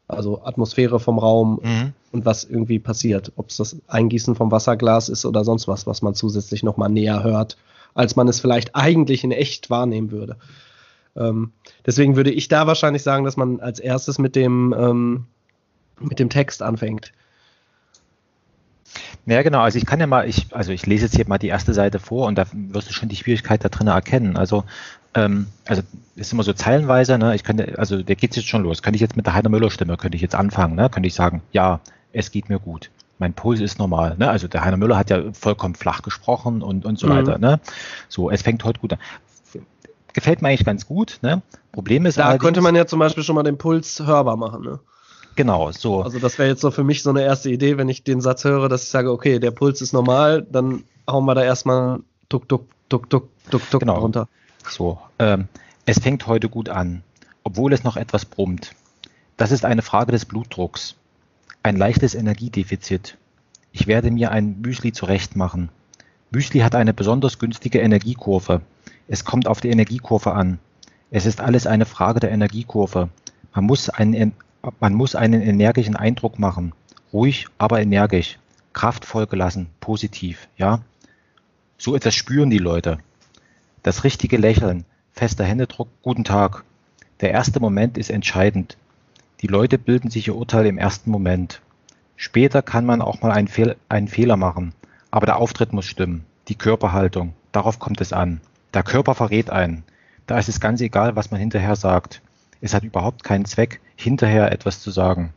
[0.08, 1.92] Also Atmosphäre vom Raum mhm.
[2.12, 3.32] und was irgendwie passiert.
[3.36, 6.88] Ob es das Eingießen vom Wasserglas ist oder sonst was, was man zusätzlich noch mal
[6.88, 7.56] näher hört,
[7.94, 10.36] als man es vielleicht eigentlich in echt wahrnehmen würde.
[11.16, 11.52] Ähm,
[11.84, 15.26] deswegen würde ich da wahrscheinlich sagen, dass man als erstes mit dem, ähm,
[15.98, 17.12] mit dem Text anfängt.
[19.26, 19.60] Ja, genau.
[19.60, 21.98] Also ich kann ja mal, ich, also ich lese jetzt hier mal die erste Seite
[21.98, 24.36] vor und da wirst du schon die Schwierigkeit da drin erkennen.
[24.36, 24.64] Also,
[25.14, 25.82] ähm, also
[26.14, 27.34] ist immer so zeilenweise, ne?
[27.34, 28.82] Ich könnte, also der geht jetzt schon los.
[28.82, 30.88] Könnte ich jetzt mit der Heiner Müller Stimme, könnte ich jetzt anfangen, ne?
[30.88, 31.80] Könnte ich sagen, ja,
[32.12, 32.90] es geht mir gut.
[33.18, 34.28] Mein Puls ist normal, ne?
[34.30, 37.10] Also der Heiner Müller hat ja vollkommen flach gesprochen und, und so mhm.
[37.10, 37.60] weiter, ne?
[38.08, 38.98] So, es fängt heute gut an.
[40.12, 41.42] Gefällt mir eigentlich ganz gut, ne?
[41.72, 44.78] Problem ist Da könnte man ja zum Beispiel schon mal den Puls hörbar machen, ne?
[45.36, 46.02] Genau, so.
[46.02, 48.44] Also das wäre jetzt so für mich so eine erste Idee, wenn ich den Satz
[48.44, 52.48] höre, dass ich sage, okay, der Puls ist normal, dann hauen wir da erstmal tuk
[52.48, 53.98] tuk tuk tuk tuk tuk genau.
[53.98, 54.28] runter.
[54.68, 55.48] So, ähm,
[55.84, 57.02] es fängt heute gut an,
[57.44, 58.72] obwohl es noch etwas brummt.
[59.36, 60.96] Das ist eine Frage des Blutdrucks.
[61.62, 63.18] Ein leichtes Energiedefizit.
[63.72, 65.68] Ich werde mir ein Müsli zurechtmachen.
[66.30, 68.62] Müsli hat eine besonders günstige Energiekurve.
[69.06, 70.58] Es kommt auf die Energiekurve an.
[71.10, 73.10] Es ist alles eine Frage der Energiekurve.
[73.54, 74.32] Man muss einen,
[74.80, 76.72] man muss einen energischen Eindruck machen.
[77.12, 78.38] Ruhig, aber energisch.
[78.72, 80.80] Kraftvoll gelassen, positiv, ja.
[81.78, 82.98] So etwas spüren die Leute.
[83.82, 86.64] Das richtige Lächeln, fester Händedruck, guten Tag.
[87.20, 88.76] Der erste Moment ist entscheidend.
[89.40, 91.60] Die Leute bilden sich ihr Urteil im ersten Moment.
[92.16, 94.72] Später kann man auch mal einen, Fehl einen Fehler machen.
[95.10, 96.24] Aber der Auftritt muss stimmen.
[96.48, 97.34] Die Körperhaltung.
[97.52, 98.40] Darauf kommt es an.
[98.74, 99.84] Der Körper verrät einen.
[100.26, 102.20] Da ist es ganz egal, was man hinterher sagt.
[102.60, 105.32] Es hat überhaupt keinen Zweck, hinterher etwas zu sagen,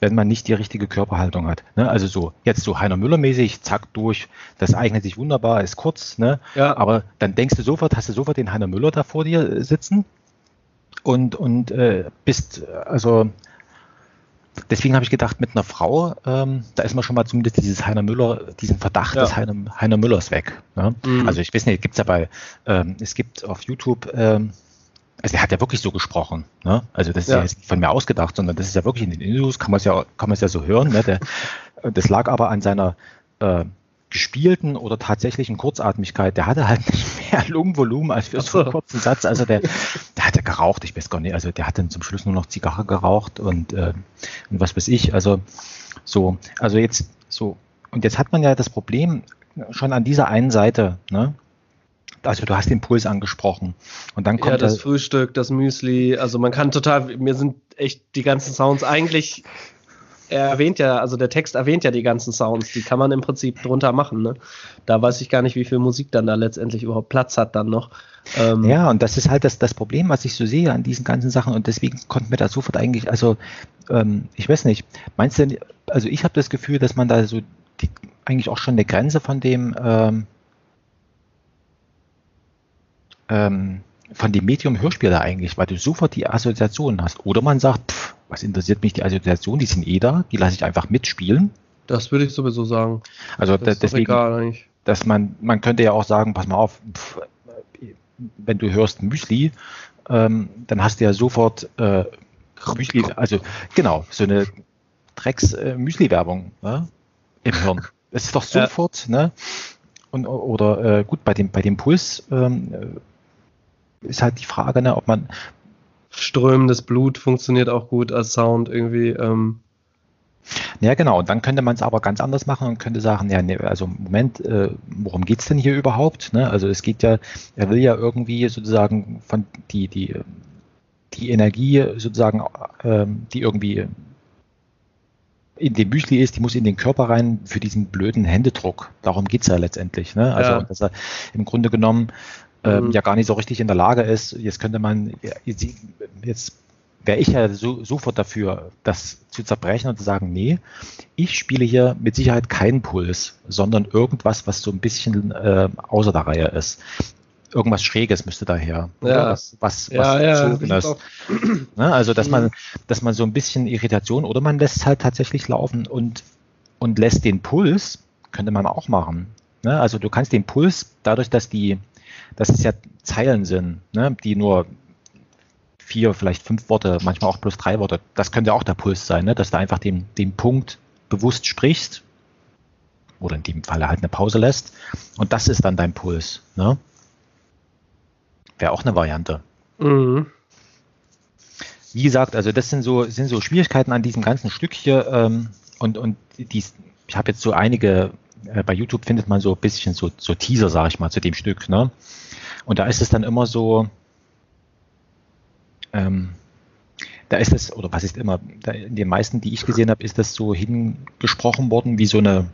[0.00, 1.64] wenn man nicht die richtige Körperhaltung hat.
[1.76, 1.88] Ne?
[1.88, 6.40] Also so, jetzt so Heiner Müller-mäßig, zack, durch, das eignet sich wunderbar, ist kurz, ne?
[6.54, 6.76] Ja.
[6.76, 10.04] aber dann denkst du sofort, hast du sofort den Heiner Müller da vor dir sitzen
[11.02, 13.30] und, und äh, bist, also
[14.70, 17.86] deswegen habe ich gedacht, mit einer Frau, ähm, da ist man schon mal zumindest dieses
[17.86, 19.22] Heiner Müller, diesen Verdacht ja.
[19.22, 20.60] des Heiner, Heiner Müllers weg.
[20.76, 20.94] Ne?
[21.04, 21.26] Mhm.
[21.26, 22.28] Also ich weiß nicht, gibt es ja bei,
[22.66, 24.50] ähm, es gibt auf YouTube ähm,
[25.22, 26.44] also er hat ja wirklich so gesprochen.
[26.64, 26.82] Ne?
[26.92, 27.36] Also das ist ja.
[27.38, 29.78] ja nicht von mir ausgedacht, sondern das ist ja wirklich in den Interviews, kann man
[29.78, 30.90] es ja, kann man es ja so hören.
[30.90, 31.02] Ne?
[31.02, 31.20] Der,
[31.92, 32.96] das lag aber an seiner
[33.40, 33.64] äh,
[34.10, 36.36] gespielten oder tatsächlichen Kurzatmigkeit.
[36.36, 39.24] Der hatte halt nicht mehr Lungenvolumen als für so einen kurzen Satz.
[39.24, 42.24] Also der, der hatte geraucht, ich weiß gar nicht, also der hat dann zum Schluss
[42.24, 43.92] nur noch Zigarre geraucht und, äh,
[44.50, 45.40] und was weiß ich, also
[46.04, 47.56] so, also jetzt so,
[47.90, 49.22] und jetzt hat man ja das Problem
[49.70, 51.34] schon an dieser einen Seite, ne?
[52.26, 53.74] Also du hast den Puls angesprochen
[54.14, 58.02] und dann kommt ja das Frühstück, das Müsli, also man kann total, mir sind echt
[58.14, 59.44] die ganzen Sounds eigentlich
[60.28, 63.20] er erwähnt ja, also der Text erwähnt ja die ganzen Sounds, die kann man im
[63.20, 64.22] Prinzip drunter machen.
[64.22, 64.34] Ne?
[64.86, 67.68] Da weiß ich gar nicht, wie viel Musik dann da letztendlich überhaupt Platz hat dann
[67.68, 67.90] noch.
[68.36, 71.04] Ähm ja, und das ist halt das, das Problem, was ich so sehe an diesen
[71.04, 73.36] ganzen Sachen und deswegen konnte mir da sofort eigentlich, also
[73.90, 75.58] ähm, ich weiß nicht, meinst du,
[75.88, 77.40] also ich habe das Gefühl, dass man da so
[77.80, 77.90] die,
[78.24, 80.26] eigentlich auch schon eine Grenze von dem ähm,
[83.28, 83.80] ähm,
[84.12, 87.24] von dem Medium Hörspiel da eigentlich, weil du sofort die Assoziation hast.
[87.26, 90.54] Oder man sagt, pff, was interessiert mich die Assoziation, die sind eh da, die lasse
[90.54, 91.50] ich einfach mitspielen.
[91.86, 93.02] Das würde ich sowieso sagen.
[93.38, 97.20] Also das deswegen, egal, dass man, man könnte ja auch sagen, pass mal auf, pff,
[98.38, 99.52] wenn du hörst Müsli,
[100.08, 102.04] ähm, dann hast du ja sofort äh,
[102.76, 103.40] Müsli, also
[103.74, 104.46] genau, so eine
[105.16, 106.88] Drecks-Müsli-Werbung äh, ne,
[107.44, 107.80] im Hirn.
[108.10, 109.16] Es ist doch sofort, ja.
[109.16, 109.32] ne?
[110.12, 113.00] Und, oder äh, gut, bei dem, bei dem Puls ähm,
[114.04, 115.28] ist halt die Frage, ne, ob man.
[116.16, 119.08] Strömendes Blut funktioniert auch gut als Sound irgendwie.
[119.08, 119.60] Ähm.
[120.80, 121.18] Ja, genau.
[121.18, 123.88] Und dann könnte man es aber ganz anders machen und könnte sagen, ja, nee, also
[123.88, 126.32] Moment, äh, worum geht es denn hier überhaupt?
[126.32, 126.48] Ne?
[126.48, 127.18] Also es geht ja,
[127.56, 130.14] er will ja irgendwie sozusagen von die, die,
[131.14, 132.44] die Energie sozusagen,
[132.84, 133.88] äh, die irgendwie
[135.56, 138.90] in dem Müsli ist, die muss in den Körper rein für diesen blöden Händedruck.
[139.02, 140.16] Darum geht es ja letztendlich.
[140.16, 140.34] Ne?
[140.34, 140.62] Also ja.
[140.62, 140.90] dass er
[141.32, 142.08] im Grunde genommen
[142.64, 142.90] ähm, mhm.
[142.92, 144.32] ja gar nicht so richtig in der Lage ist.
[144.32, 145.12] Jetzt könnte man,
[145.44, 146.52] jetzt
[147.04, 150.58] wäre ich ja so, sofort dafür, das zu zerbrechen und zu sagen, nee,
[151.16, 156.12] ich spiele hier mit Sicherheit keinen Puls, sondern irgendwas, was so ein bisschen äh, außer
[156.12, 156.80] der Reihe ist.
[157.52, 158.90] Irgendwas Schräges müsste daher.
[159.00, 159.30] Ja.
[159.30, 160.96] Was, was, ja, ja, ist.
[161.76, 161.92] Ne?
[161.92, 162.50] Also, dass man, mhm.
[162.88, 166.24] dass man so ein bisschen Irritation oder man lässt es halt tatsächlich laufen und,
[166.78, 168.00] und lässt den Puls,
[168.32, 169.28] könnte man auch machen.
[169.62, 169.78] Ne?
[169.78, 171.78] Also, du kannst den Puls, dadurch, dass die,
[172.36, 172.72] dass es ja
[173.02, 174.66] Zeilen sind, ne, die nur
[175.78, 179.24] vier, vielleicht fünf Worte, manchmal auch plus drei Worte, das könnte auch der Puls sein,
[179.24, 182.02] ne, dass du einfach den, den Punkt bewusst sprichst
[183.20, 184.72] oder in dem Falle halt eine Pause lässt
[185.18, 186.42] und das ist dann dein Puls.
[186.56, 186.78] Ne?
[188.58, 189.40] Wäre auch eine Variante.
[189.78, 190.26] Mhm.
[191.92, 195.50] Wie gesagt, also das sind so, sind so Schwierigkeiten an diesem ganzen Stück hier ähm,
[195.78, 196.64] und, und die,
[197.06, 198.10] ich habe jetzt so einige
[198.52, 201.20] äh, bei YouTube findet man so ein bisschen so, so Teaser, sage ich mal, zu
[201.20, 201.68] dem Stück.
[201.68, 201.90] Ne?
[202.64, 203.88] Und da ist es dann immer so,
[205.92, 206.30] ähm,
[207.28, 210.04] da ist es, oder was ist immer, da in den meisten, die ich gesehen habe,
[210.04, 212.48] ist das so hingesprochen worden wie so eine,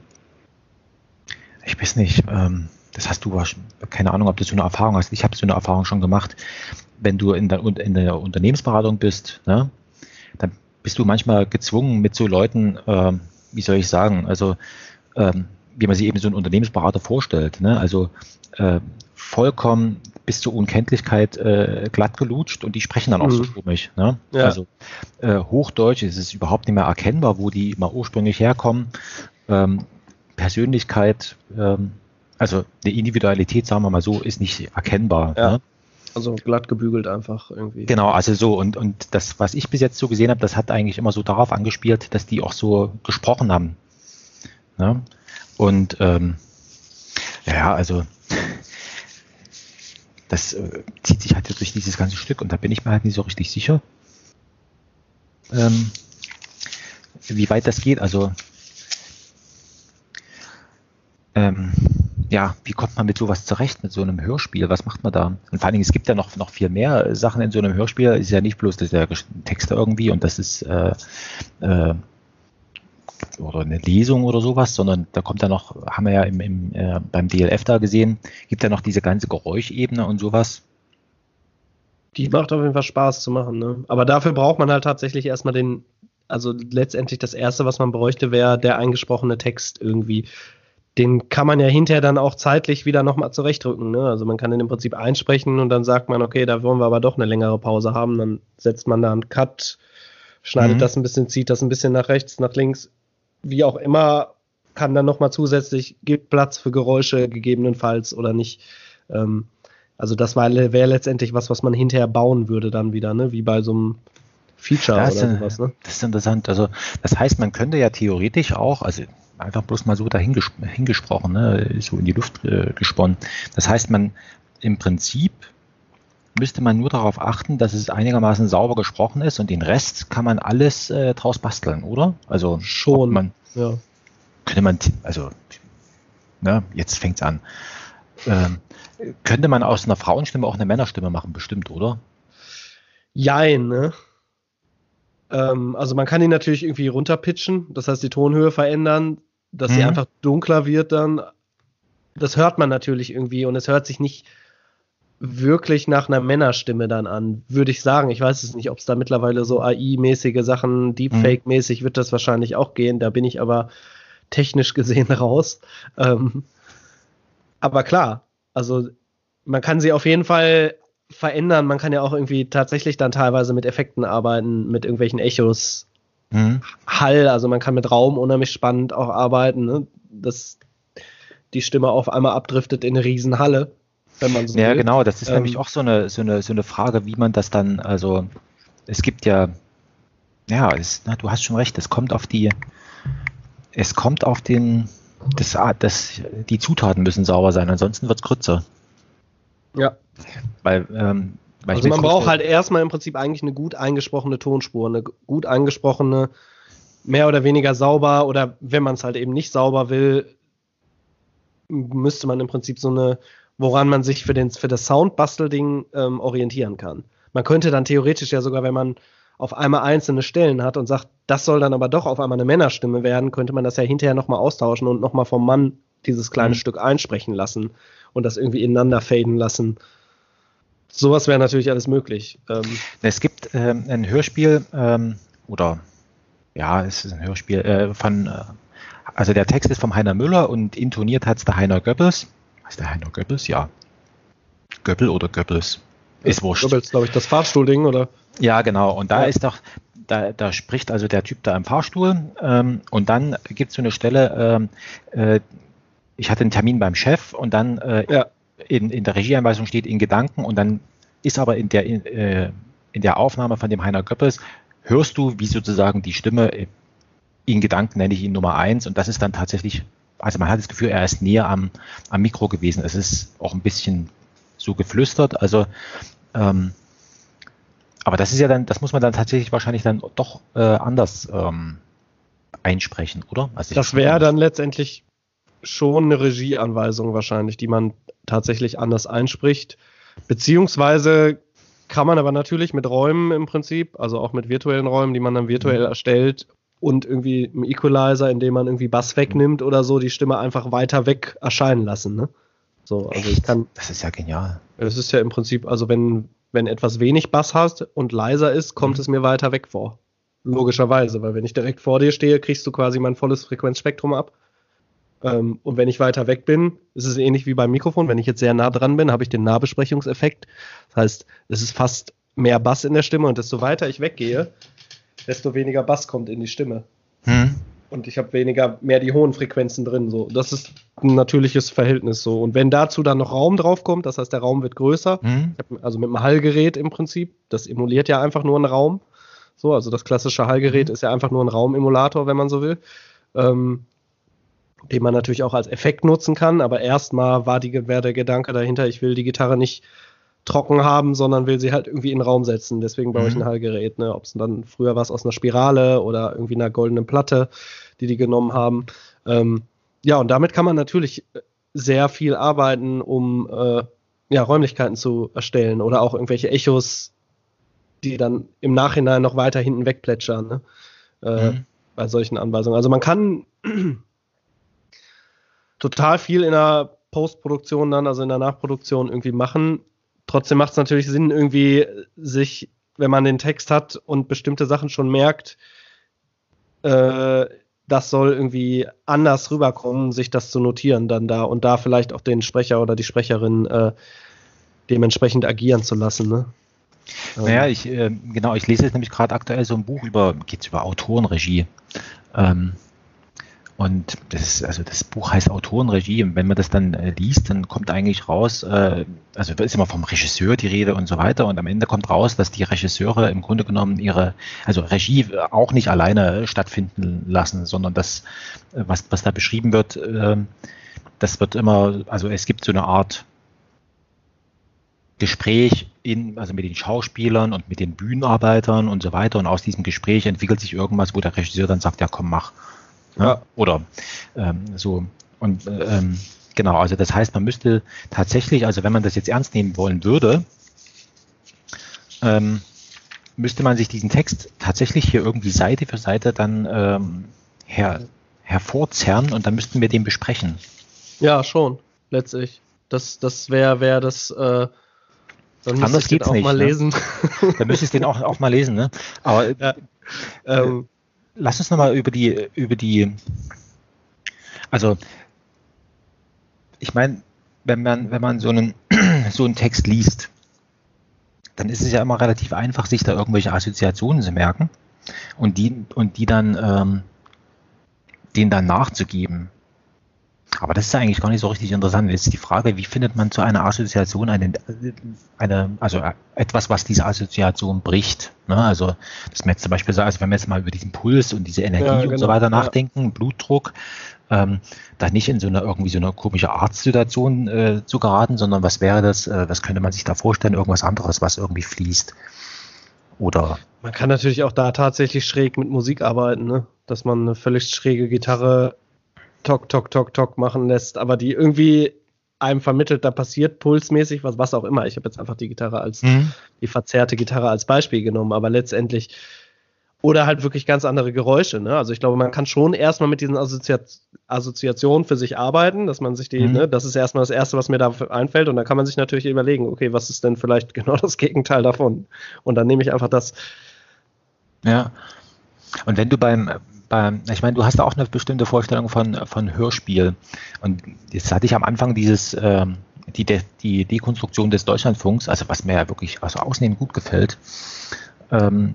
[1.64, 3.42] ich weiß nicht, ähm, das hast du,
[3.88, 5.12] keine Ahnung, ob du so eine Erfahrung hast.
[5.12, 6.36] Ich habe so eine Erfahrung schon gemacht.
[6.98, 9.70] Wenn du in der, in der Unternehmensberatung bist, ne,
[10.38, 13.12] dann bist du manchmal gezwungen mit so Leuten, äh,
[13.52, 14.56] wie soll ich sagen, also
[15.16, 15.46] ähm,
[15.80, 17.60] wie man sich eben so einen Unternehmensberater vorstellt.
[17.60, 17.78] Ne?
[17.78, 18.10] Also
[18.56, 18.80] äh,
[19.14, 23.32] vollkommen bis zur Unkenntlichkeit äh, glatt gelutscht und die sprechen dann auch mhm.
[23.32, 23.90] so stummig.
[23.96, 24.18] Ne?
[24.32, 24.44] Ja.
[24.44, 24.66] Also
[25.20, 28.88] äh, Hochdeutsch ist es überhaupt nicht mehr erkennbar, wo die mal ursprünglich herkommen.
[29.48, 29.86] Ähm,
[30.36, 31.92] Persönlichkeit, ähm,
[32.38, 35.34] also eine Individualität, sagen wir mal so, ist nicht erkennbar.
[35.36, 35.50] Ja.
[35.52, 35.60] Ne?
[36.14, 37.86] Also glatt gebügelt einfach irgendwie.
[37.86, 40.70] Genau, also so und, und das, was ich bis jetzt so gesehen habe, das hat
[40.70, 43.76] eigentlich immer so darauf angespielt, dass die auch so gesprochen haben.
[44.78, 45.02] Ne?
[45.60, 46.36] Und ähm,
[47.44, 48.06] ja, also
[50.28, 53.04] das äh, zieht sich halt durch dieses ganze Stück und da bin ich mir halt
[53.04, 53.82] nicht so richtig sicher,
[55.52, 55.90] ähm,
[57.28, 57.98] wie weit das geht.
[57.98, 58.32] Also
[61.34, 61.72] ähm,
[62.30, 64.70] ja, wie kommt man mit sowas zurecht, mit so einem Hörspiel?
[64.70, 65.36] Was macht man da?
[65.50, 67.74] Und vor allen Dingen, es gibt ja noch, noch viel mehr Sachen in so einem
[67.74, 68.12] Hörspiel.
[68.12, 69.06] Es ist ja nicht bloß dass der
[69.44, 70.94] Text irgendwie und das ist äh,
[71.60, 71.94] äh,
[73.40, 76.74] oder eine Lesung oder sowas, sondern da kommt ja noch, haben wir ja im, im,
[76.74, 80.62] äh, beim DLF da gesehen, gibt ja noch diese ganze Geräuschebene und sowas.
[82.16, 83.84] Die macht auf jeden Fall Spaß zu machen, ne?
[83.88, 85.84] Aber dafür braucht man halt tatsächlich erstmal den,
[86.28, 90.26] also letztendlich das erste, was man bräuchte, wäre der eingesprochene Text irgendwie.
[90.98, 93.92] Den kann man ja hinterher dann auch zeitlich wieder nochmal zurechtdrücken.
[93.92, 94.02] Ne?
[94.02, 96.86] Also man kann den im Prinzip einsprechen und dann sagt man, okay, da wollen wir
[96.86, 98.18] aber doch eine längere Pause haben.
[98.18, 99.78] Dann setzt man da einen Cut,
[100.42, 100.80] schneidet mhm.
[100.80, 102.90] das ein bisschen, zieht das ein bisschen nach rechts, nach links,
[103.42, 104.34] wie auch immer,
[104.74, 108.60] kann dann nochmal zusätzlich, gibt Platz für Geräusche gegebenenfalls oder nicht.
[109.08, 109.46] Ähm,
[109.98, 113.32] also das wäre letztendlich was, was man hinterher bauen würde dann wieder, ne?
[113.32, 113.94] wie bei so einem
[114.56, 115.58] Feature ja, oder sowas.
[115.58, 115.72] Ne?
[115.82, 116.48] Das ist interessant.
[116.48, 116.68] Also
[117.02, 119.02] das heißt, man könnte ja theoretisch auch, also
[119.36, 121.76] einfach bloß mal so dahingesprochen, hingesprochen, ne?
[121.80, 123.18] so in die Luft äh, gesponnen.
[123.54, 124.12] Das heißt, man
[124.60, 125.32] im Prinzip
[126.40, 130.24] müsste man nur darauf achten, dass es einigermaßen sauber gesprochen ist und den Rest kann
[130.24, 132.14] man alles äh, draus basteln, oder?
[132.26, 133.10] Also schon.
[133.10, 133.74] Man, ja.
[134.44, 135.30] Könnte man, also,
[136.40, 137.40] ne, jetzt fängt's an.
[138.26, 138.58] Ähm,
[139.22, 142.00] könnte man aus einer Frauenstimme auch eine Männerstimme machen, bestimmt, oder?
[143.14, 143.92] Jein, ne?
[145.30, 149.18] Ähm, also man kann ihn natürlich irgendwie runterpitchen, das heißt die Tonhöhe verändern,
[149.52, 149.74] dass mhm.
[149.74, 151.20] sie einfach dunkler wird dann.
[152.16, 154.26] Das hört man natürlich irgendwie und es hört sich nicht
[155.20, 158.10] wirklich nach einer Männerstimme dann an, würde ich sagen.
[158.10, 162.56] Ich weiß es nicht, ob es da mittlerweile so AI-mäßige Sachen, Deepfake-mäßig wird das wahrscheinlich
[162.56, 162.98] auch gehen.
[162.98, 163.68] Da bin ich aber
[164.30, 165.60] technisch gesehen raus.
[165.98, 166.44] Ähm,
[167.60, 168.88] aber klar, also
[169.44, 170.74] man kann sie auf jeden Fall
[171.10, 171.66] verändern.
[171.66, 175.86] Man kann ja auch irgendwie tatsächlich dann teilweise mit Effekten arbeiten, mit irgendwelchen Echos,
[176.30, 176.62] mhm.
[176.86, 177.28] Hall.
[177.28, 179.86] Also man kann mit Raum unheimlich spannend auch arbeiten, ne?
[180.10, 180.58] dass
[181.52, 183.72] die Stimme auf einmal abdriftet in eine Riesenhalle.
[184.20, 184.76] Wenn man so ja, will.
[184.76, 185.02] genau.
[185.02, 187.50] Das ist ähm, nämlich auch so eine, so, eine, so eine Frage, wie man das
[187.50, 188.26] dann, also
[188.86, 189.48] es gibt ja,
[190.48, 192.50] ja, es, na, du hast schon recht, es kommt auf die,
[193.72, 194.88] es kommt auf den,
[195.36, 198.64] das, das, die Zutaten müssen sauber sein, ansonsten wird es kürzer.
[199.74, 199.96] Ja.
[200.62, 204.88] Weil, ähm, weil also man braucht halt erstmal im Prinzip eigentlich eine gut eingesprochene Tonspur,
[204.88, 206.30] eine gut eingesprochene,
[207.04, 210.34] mehr oder weniger sauber oder wenn man es halt eben nicht sauber will,
[211.68, 213.18] müsste man im Prinzip so eine,
[213.60, 217.04] woran man sich für, den, für das Soundbastelding ähm, orientieren kann.
[217.34, 218.94] Man könnte dann theoretisch ja sogar, wenn man
[219.36, 222.46] auf einmal einzelne Stellen hat und sagt, das soll dann aber doch auf einmal eine
[222.46, 225.74] Männerstimme werden, könnte man das ja hinterher nochmal austauschen und nochmal vom Mann
[226.06, 226.58] dieses kleine mhm.
[226.58, 227.72] Stück einsprechen lassen
[228.14, 229.76] und das irgendwie ineinander faden lassen.
[230.88, 232.38] Sowas wäre natürlich alles möglich.
[232.48, 232.62] Ähm,
[233.02, 235.16] es gibt ähm, ein Hörspiel ähm,
[235.48, 235.80] oder
[236.54, 238.40] ja, es ist ein Hörspiel äh, von, äh,
[239.14, 242.26] also der Text ist vom Heiner Müller und intoniert hat es der Heiner Goebbels.
[242.70, 243.48] Ist der Heiner Goebbels?
[243.48, 243.68] Ja.
[244.84, 245.80] Göbbel oder Goebbels?
[246.22, 246.62] Ist wurscht.
[246.62, 248.08] Goebbels, glaube ich, das Fahrstuhlding, oder?
[248.38, 248.92] Ja, genau.
[248.92, 249.26] Und da ja.
[249.26, 249.58] ist doch,
[250.06, 253.82] da, da spricht also der Typ da im Fahrstuhl ähm, und dann gibt es so
[253.82, 254.68] eine Stelle, ähm,
[255.10, 255.40] äh,
[256.16, 258.26] ich hatte einen Termin beim Chef und dann äh, ja.
[258.68, 260.78] in, in der Regieanweisung steht in Gedanken und dann
[261.22, 262.52] ist aber in der, in, äh,
[262.92, 264.38] in der Aufnahme von dem Heiner Göppels,
[264.82, 266.66] hörst du, wie sozusagen die Stimme äh,
[267.46, 269.82] in Gedanken nenne ich ihn Nummer eins und das ist dann tatsächlich,
[270.20, 271.70] also man hat das Gefühl, er ist näher am,
[272.10, 272.84] am Mikro gewesen.
[272.84, 274.08] Es ist auch ein bisschen
[274.56, 275.66] so geflüstert, also
[276.34, 276.72] ähm,
[278.04, 281.28] aber das ist ja dann, das muss man dann tatsächlich wahrscheinlich dann doch äh, anders
[281.32, 281.78] ähm,
[282.62, 283.50] einsprechen, oder?
[283.54, 285.04] Also das wäre dann letztendlich
[285.62, 287.92] schon eine Regieanweisung wahrscheinlich, die man
[288.26, 289.76] tatsächlich anders einspricht.
[290.28, 291.42] Beziehungsweise
[291.88, 295.34] kann man aber natürlich mit Räumen im Prinzip, also auch mit virtuellen Räumen, die man
[295.34, 295.86] dann virtuell mhm.
[295.86, 296.46] erstellt
[296.80, 301.06] und irgendwie im Equalizer, indem man irgendwie Bass wegnimmt oder so, die Stimme einfach weiter
[301.06, 302.16] weg erscheinen lassen.
[302.16, 302.28] Ne?
[302.84, 303.66] So, also ich kann.
[303.74, 304.60] Das ist ja genial.
[304.78, 308.74] Das ist ja im Prinzip, also wenn, wenn etwas wenig Bass hast und leiser ist,
[308.74, 309.00] kommt mhm.
[309.02, 309.98] es mir weiter weg vor.
[310.42, 314.32] Logischerweise, weil wenn ich direkt vor dir stehe, kriegst du quasi mein volles Frequenzspektrum ab.
[315.22, 318.08] Ähm, und wenn ich weiter weg bin, ist es ähnlich wie beim Mikrofon.
[318.08, 320.46] Wenn ich jetzt sehr nah dran bin, habe ich den Nahbesprechungseffekt.
[320.88, 324.50] Das heißt, es ist fast mehr Bass in der Stimme und desto weiter ich weggehe,
[325.26, 326.84] desto weniger Bass kommt in die Stimme.
[327.24, 327.54] Hm.
[327.90, 330.10] Und ich habe weniger, mehr die hohen Frequenzen drin.
[330.10, 330.28] So.
[330.32, 332.40] Das ist ein natürliches Verhältnis so.
[332.40, 335.56] Und wenn dazu dann noch Raum drauf kommt, das heißt, der Raum wird größer, hm.
[335.82, 339.00] also mit einem Hallgerät im Prinzip, das emuliert ja einfach nur einen Raum.
[339.56, 340.94] So, also das klassische Hallgerät hm.
[340.94, 342.78] ist ja einfach nur ein Raumemulator, wenn man so will.
[343.34, 343.86] Ähm,
[344.90, 348.52] den man natürlich auch als Effekt nutzen kann, aber erstmal war die, wäre der Gedanke
[348.52, 349.84] dahinter, ich will die Gitarre nicht
[350.44, 352.80] trocken haben, sondern will sie halt irgendwie in den Raum setzen.
[352.80, 353.28] Deswegen baue mhm.
[353.28, 353.98] ich ein Hallgerät.
[353.98, 354.14] Ne?
[354.14, 357.48] Ob es dann früher was aus einer Spirale oder irgendwie einer goldenen Platte,
[358.00, 358.86] die die genommen haben.
[359.26, 359.62] Ähm,
[360.04, 361.24] ja, und damit kann man natürlich
[361.74, 363.82] sehr viel arbeiten, um äh,
[364.30, 367.12] ja, Räumlichkeiten zu erstellen oder auch irgendwelche Echos,
[368.02, 370.48] die dann im Nachhinein noch weiter hinten wegplätschern.
[370.48, 370.60] Ne?
[371.22, 371.66] Äh, mhm.
[371.96, 372.76] Bei solchen Anweisungen.
[372.76, 373.44] Also man kann
[375.78, 379.80] total viel in der Postproduktion dann, also in der Nachproduktion irgendwie machen.
[380.30, 384.88] Trotzdem macht es natürlich Sinn, irgendwie sich, wenn man den Text hat und bestimmte Sachen
[384.88, 385.58] schon merkt,
[386.82, 387.46] äh,
[387.88, 392.20] das soll irgendwie anders rüberkommen, sich das zu notieren dann da und da vielleicht auch
[392.20, 393.90] den Sprecher oder die Sprecherin äh,
[394.88, 396.28] dementsprechend agieren zu lassen.
[396.28, 396.44] Ne?
[397.34, 400.68] Naja, ich, äh, genau, ich lese jetzt nämlich gerade aktuell so ein Buch über, geht's
[400.68, 401.66] über Autorenregie.
[402.36, 402.74] Ähm,
[403.80, 406.22] und das ist, also das Buch heißt Autorenregie.
[406.22, 409.74] Und wenn man das dann äh, liest, dann kommt eigentlich raus, äh, also da ist
[409.74, 411.46] immer vom Regisseur die Rede und so weiter.
[411.46, 414.34] Und am Ende kommt raus, dass die Regisseure im Grunde genommen ihre,
[414.66, 418.24] also Regie auch nicht alleine stattfinden lassen, sondern das,
[418.74, 420.36] äh, was, was da beschrieben wird, äh,
[421.18, 423.24] das wird immer, also es gibt so eine Art
[425.18, 429.38] Gespräch in, also mit den Schauspielern und mit den Bühnenarbeitern und so weiter.
[429.38, 432.52] Und aus diesem Gespräch entwickelt sich irgendwas, wo der Regisseur dann sagt, ja komm, mach.
[433.18, 433.42] Ja.
[433.56, 433.82] Oder
[434.36, 435.04] ähm, so.
[435.38, 436.18] Und ähm,
[436.54, 440.04] genau, also das heißt, man müsste tatsächlich, also wenn man das jetzt ernst nehmen wollen
[440.04, 440.44] würde,
[442.22, 442.60] ähm,
[443.36, 447.24] müsste man sich diesen Text tatsächlich hier irgendwie Seite für Seite dann ähm,
[447.64, 448.02] her,
[448.42, 450.58] hervorzerren und dann müssten wir den besprechen.
[451.20, 451.78] Ja, schon,
[452.10, 452.60] letztlich.
[452.88, 454.30] Das, das wäre wär das.
[454.30, 454.66] Äh,
[455.62, 456.64] dann Anders geht's auch nicht, mal ne?
[456.64, 456.94] lesen.
[457.58, 458.90] dann müsste ich den auch, auch mal lesen, ne?
[459.22, 459.74] Aber ja,
[460.46, 460.88] ähm,
[461.40, 463.12] lass uns nochmal über die, über die,
[464.70, 464.96] also
[466.78, 467.22] ich meine,
[467.64, 468.74] wenn man, wenn man so einen,
[469.30, 470.30] so einen Text liest,
[471.56, 474.70] dann ist es ja immer relativ einfach, sich da irgendwelche Assoziationen zu merken
[475.36, 477.02] und die, und die dann, ähm,
[478.36, 479.50] denen dann nachzugeben.
[480.58, 482.10] Aber das ist ja eigentlich gar nicht so richtig interessant.
[482.10, 484.52] Jetzt ist die Frage, wie findet man zu einer Assoziation eine,
[485.38, 486.02] eine also
[486.34, 488.32] etwas, was diese Assoziation bricht?
[488.48, 488.56] Ne?
[488.56, 488.96] Also,
[489.30, 491.44] dass man jetzt zum Beispiel sagt, also wenn wir jetzt mal über diesen Puls und
[491.44, 492.34] diese Energie ja, genau, und so genau.
[492.34, 493.10] weiter nachdenken, ja.
[493.10, 493.72] Blutdruck,
[494.30, 494.60] ähm,
[494.98, 498.80] da nicht in so eine irgendwie so eine komische Arztsituation äh, zu geraten, sondern was
[498.80, 502.14] wäre das, äh, was könnte man sich da vorstellen, irgendwas anderes, was irgendwie fließt?
[503.18, 506.66] Oder man kann natürlich auch da tatsächlich schräg mit Musik arbeiten, ne?
[506.86, 508.76] dass man eine völlig schräge Gitarre
[509.42, 511.92] Tok, Tok, Tok, Tok machen lässt, aber die irgendwie
[512.40, 514.86] einem vermittelt, da passiert pulsmäßig was, was auch immer.
[514.86, 516.32] Ich habe jetzt einfach die Gitarre als, mhm.
[516.60, 519.14] die verzerrte Gitarre als Beispiel genommen, aber letztendlich,
[520.02, 521.60] oder halt wirklich ganz andere Geräusche.
[521.60, 521.76] Ne?
[521.76, 523.74] Also ich glaube, man kann schon erstmal mit diesen Assozi
[524.26, 526.52] Assoziationen für sich arbeiten, dass man sich die, mhm.
[526.52, 528.96] ne, das ist erstmal das Erste, was mir da einfällt, und dann kann man sich
[528.96, 532.06] natürlich überlegen, okay, was ist denn vielleicht genau das Gegenteil davon?
[532.42, 533.34] Und dann nehme ich einfach das.
[534.64, 534.92] Ja.
[535.84, 536.50] Und wenn du beim,
[536.90, 540.14] beim, ich meine, du hast auch eine bestimmte Vorstellung von, von Hörspiel.
[540.60, 540.82] Und
[541.12, 543.24] jetzt hatte ich am Anfang dieses, ähm, die,
[543.62, 547.38] die Dekonstruktion des Deutschlandfunks, also was mir ja wirklich also ausnehmend gut gefällt,
[548.30, 548.74] ähm,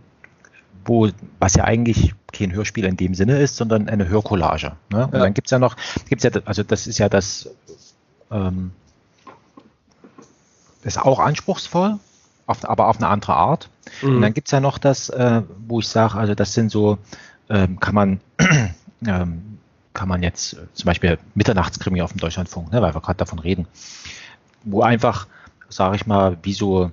[0.85, 1.09] wo,
[1.39, 4.71] was ja eigentlich kein Hörspiel in dem Sinne ist, sondern eine Hörcollage.
[4.89, 5.07] Ne?
[5.07, 5.19] Und ja.
[5.19, 5.75] dann gibt es ja noch,
[6.07, 7.49] gibt's ja, also das ist ja das,
[8.31, 8.71] ähm,
[10.83, 11.99] ist auch anspruchsvoll,
[12.47, 13.69] auf, aber auf eine andere Art.
[14.01, 14.15] Mhm.
[14.15, 16.97] Und dann gibt es ja noch das, äh, wo ich sage, also das sind so
[17.49, 18.19] ähm, kann man
[19.05, 19.57] ähm,
[19.93, 23.39] kann man jetzt äh, zum Beispiel Mitternachtskrimi auf dem Deutschlandfunk, ne, weil wir gerade davon
[23.39, 23.67] reden,
[24.63, 25.27] wo einfach,
[25.69, 26.91] sage ich mal, wie so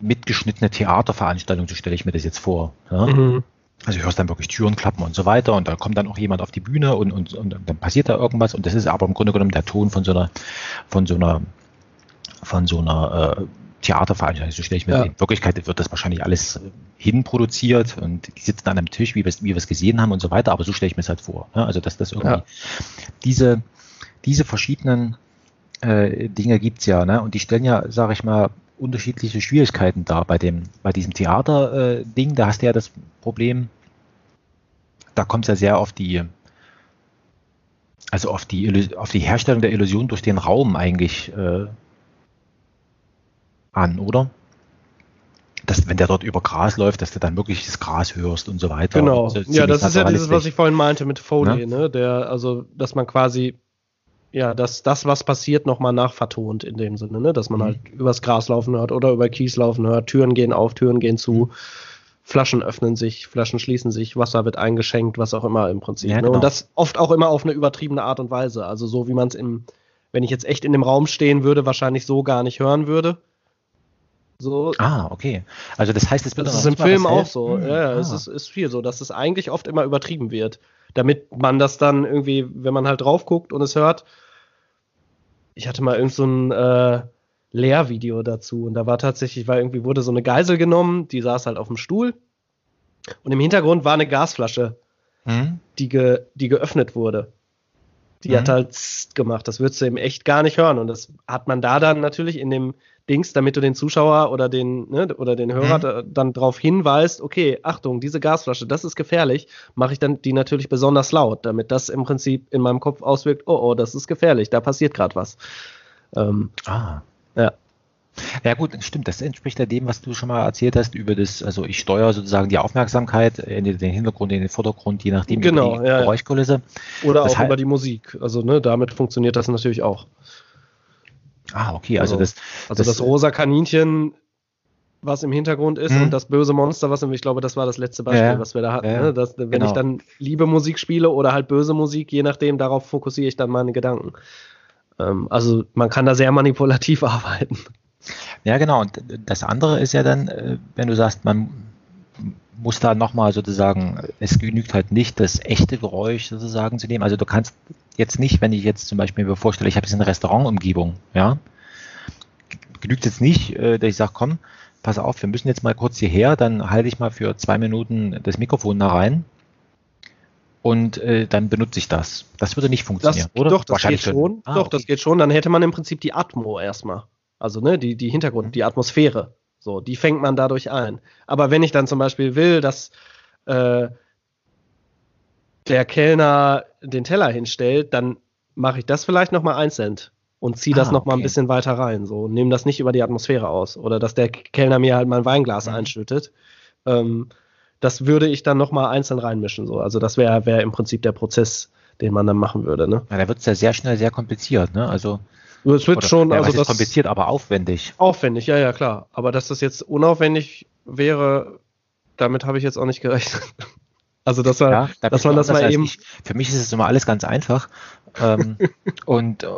[0.00, 2.72] mitgeschnittene Theaterveranstaltungen, so stelle ich mir das jetzt vor.
[2.90, 3.06] Ja?
[3.06, 3.42] Mhm.
[3.86, 6.18] Also du hörst dann wirklich Türen klappen und so weiter und da kommt dann auch
[6.18, 9.06] jemand auf die Bühne und, und, und dann passiert da irgendwas und das ist aber
[9.06, 10.30] im Grunde genommen der Ton von so einer,
[10.88, 11.40] von so einer,
[12.42, 13.44] von so einer äh,
[13.82, 14.52] Theaterveranstaltung.
[14.52, 15.02] So stelle ich mir ja.
[15.04, 16.60] In Wirklichkeit wird das wahrscheinlich alles äh,
[16.98, 20.30] hinproduziert und die sitzen dann am Tisch, wie wir wie es gesehen haben und so
[20.30, 21.48] weiter, aber so stelle ich mir es halt vor.
[21.54, 21.64] Ne?
[21.64, 22.44] Also dass das irgendwie ja.
[23.24, 23.62] diese,
[24.24, 25.16] diese verschiedenen
[25.80, 27.22] äh, Dinge gibt's ja, ne?
[27.22, 30.24] Und die stellen ja, sage ich mal, unterschiedliche Schwierigkeiten dar.
[30.24, 33.68] Bei dem, bei diesem Theater-Ding, äh, da hast du ja das Problem,
[35.14, 36.22] da kommt es ja sehr auf die,
[38.10, 41.66] also auf die, auf die Herstellung der Illusion durch den Raum eigentlich äh,
[43.72, 44.30] an, oder?
[45.66, 48.58] Dass, wenn der dort über Gras läuft, dass du dann wirklich das Gras hörst und
[48.60, 49.00] so weiter.
[49.00, 49.24] Genau.
[49.24, 51.78] Also ja, das ist ja dieses, was ich vorhin meinte mit Foley, ne?
[51.78, 51.90] ne?
[51.90, 53.58] Der, also, dass man quasi,
[54.32, 57.32] ja, dass das, was passiert, nochmal nachvertont in dem Sinne, ne?
[57.32, 57.64] Dass man mhm.
[57.64, 61.18] halt übers Gras laufen hört oder über Kies laufen hört, Türen gehen auf, Türen gehen
[61.18, 61.50] zu.
[62.22, 66.10] Flaschen öffnen sich, Flaschen schließen sich, Wasser wird eingeschenkt, was auch immer im Prinzip.
[66.10, 66.22] Ja, ne?
[66.22, 66.34] genau.
[66.34, 68.66] Und das oft auch immer auf eine übertriebene Art und Weise.
[68.66, 69.64] Also so wie man es im,
[70.12, 73.18] wenn ich jetzt echt in dem Raum stehen würde, wahrscheinlich so gar nicht hören würde.
[74.40, 74.72] So.
[74.78, 75.44] Ah, okay.
[75.76, 77.58] Also das heißt, es wird das ist im Film auch so.
[77.58, 77.68] Hm.
[77.68, 77.98] Ja, ah.
[77.98, 80.58] es ist, ist viel so, dass es eigentlich oft immer übertrieben wird,
[80.94, 84.04] damit man das dann irgendwie, wenn man halt drauf guckt und es hört.
[85.54, 87.02] Ich hatte mal irgend so ein äh,
[87.52, 91.46] Lehrvideo dazu und da war tatsächlich, weil irgendwie wurde so eine Geisel genommen, die saß
[91.46, 92.14] halt auf dem Stuhl
[93.24, 94.78] und im Hintergrund war eine Gasflasche,
[95.24, 95.58] hm?
[95.78, 97.32] die, ge, die geöffnet wurde.
[98.24, 98.36] Die mhm.
[98.36, 98.76] hat halt
[99.14, 99.48] gemacht.
[99.48, 100.78] Das würdest du eben echt gar nicht hören.
[100.78, 102.74] Und das hat man da dann natürlich in dem
[103.10, 106.14] Dings, damit du den Zuschauer oder den, ne, oder den Hörer mhm.
[106.14, 110.68] dann darauf hinweist, okay, Achtung, diese Gasflasche, das ist gefährlich, mache ich dann die natürlich
[110.68, 114.48] besonders laut, damit das im Prinzip in meinem Kopf auswirkt, oh, oh, das ist gefährlich,
[114.48, 115.36] da passiert gerade was.
[116.16, 117.02] Ähm, ah.
[117.34, 117.52] Ja.
[118.44, 121.42] Ja gut, stimmt, das entspricht ja dem, was du schon mal erzählt hast über das,
[121.42, 125.74] also ich steuere sozusagen die Aufmerksamkeit in den Hintergrund, in den Vordergrund, je nachdem genau,
[125.74, 126.60] über die ja, Geräuschkulisse.
[127.02, 128.18] Oder das auch über die Musik.
[128.20, 130.06] Also ne, damit funktioniert das natürlich auch.
[131.54, 132.34] Ah, okay, also, also das.
[132.68, 134.14] Also das, rosa Kaninchen,
[135.02, 136.02] was im Hintergrund ist, mhm.
[136.02, 138.62] und das böse Monster, was ich glaube, das war das letzte Beispiel, ja, was wir
[138.62, 138.86] da hatten.
[138.86, 139.14] Ja, ne?
[139.14, 139.66] das, wenn genau.
[139.66, 143.50] ich dann liebe Musik spiele oder halt böse Musik, je nachdem, darauf fokussiere ich dann
[143.50, 144.12] meine Gedanken.
[144.98, 147.58] Ähm, also man kann da sehr manipulativ arbeiten.
[148.44, 148.80] Ja, genau.
[148.80, 151.50] Und das andere ist ja dann, äh, wenn du sagst, man
[152.62, 157.02] muss da nochmal sozusagen, es genügt halt nicht, das echte Geräusch sozusagen zu nehmen.
[157.02, 157.54] Also du kannst
[158.00, 161.38] jetzt nicht, wenn ich jetzt zum Beispiel mir vorstelle, ich habe jetzt eine Restaurantumgebung, ja,
[162.80, 164.38] genügt jetzt nicht, äh, dass ich sage, komm,
[164.82, 168.18] pass auf, wir müssen jetzt mal kurz hierher, dann halte ich mal für zwei Minuten
[168.22, 169.24] das Mikrofon da rein
[170.62, 172.26] und äh, dann benutze ich das.
[172.38, 173.50] Das würde nicht funktionieren, das, oder?
[173.50, 174.42] Doch, das geht schon.
[174.44, 174.76] Ah, doch, okay.
[174.76, 175.18] das geht schon.
[175.18, 177.04] Dann hätte man im Prinzip die Atmo erstmal.
[177.38, 178.52] Also, ne, die, die Hintergrund, mhm.
[178.52, 179.34] die Atmosphäre.
[179.58, 181.00] So, die fängt man dadurch ein.
[181.26, 182.90] Aber wenn ich dann zum Beispiel will, dass
[183.46, 183.88] äh,
[185.70, 188.18] der Kellner den Teller hinstellt, dann
[188.54, 189.96] mache ich das vielleicht nochmal einzeln
[190.40, 191.22] und ziehe das ah, nochmal okay.
[191.22, 192.06] ein bisschen weiter rein.
[192.06, 193.76] So, nehme das nicht über die Atmosphäre aus.
[193.76, 195.74] Oder dass der Kellner mir halt mein Weinglas mhm.
[195.74, 196.32] einschüttet.
[196.86, 197.28] Ähm,
[197.78, 199.66] das würde ich dann nochmal einzeln reinmischen.
[199.66, 199.80] So.
[199.80, 202.88] Also das wäre wär im Prinzip der Prozess, den man dann machen würde.
[202.88, 203.02] Ne?
[203.10, 204.74] Ja, da wird es ja sehr schnell sehr kompliziert.
[204.74, 204.88] Ne?
[204.88, 205.20] Also
[205.64, 207.94] es wird schon, also das kompliziert, aber aufwendig.
[207.98, 209.08] Aufwendig, ja, ja, klar.
[209.12, 211.60] Aber dass das jetzt unaufwendig wäre,
[212.16, 213.42] damit habe ich jetzt auch nicht gerechnet.
[214.30, 215.84] Also, dass, er, ja, da dass man das mal eben.
[215.84, 217.68] Ich, für mich ist es immer alles ganz einfach.
[218.20, 218.56] ähm,
[219.06, 219.48] und äh,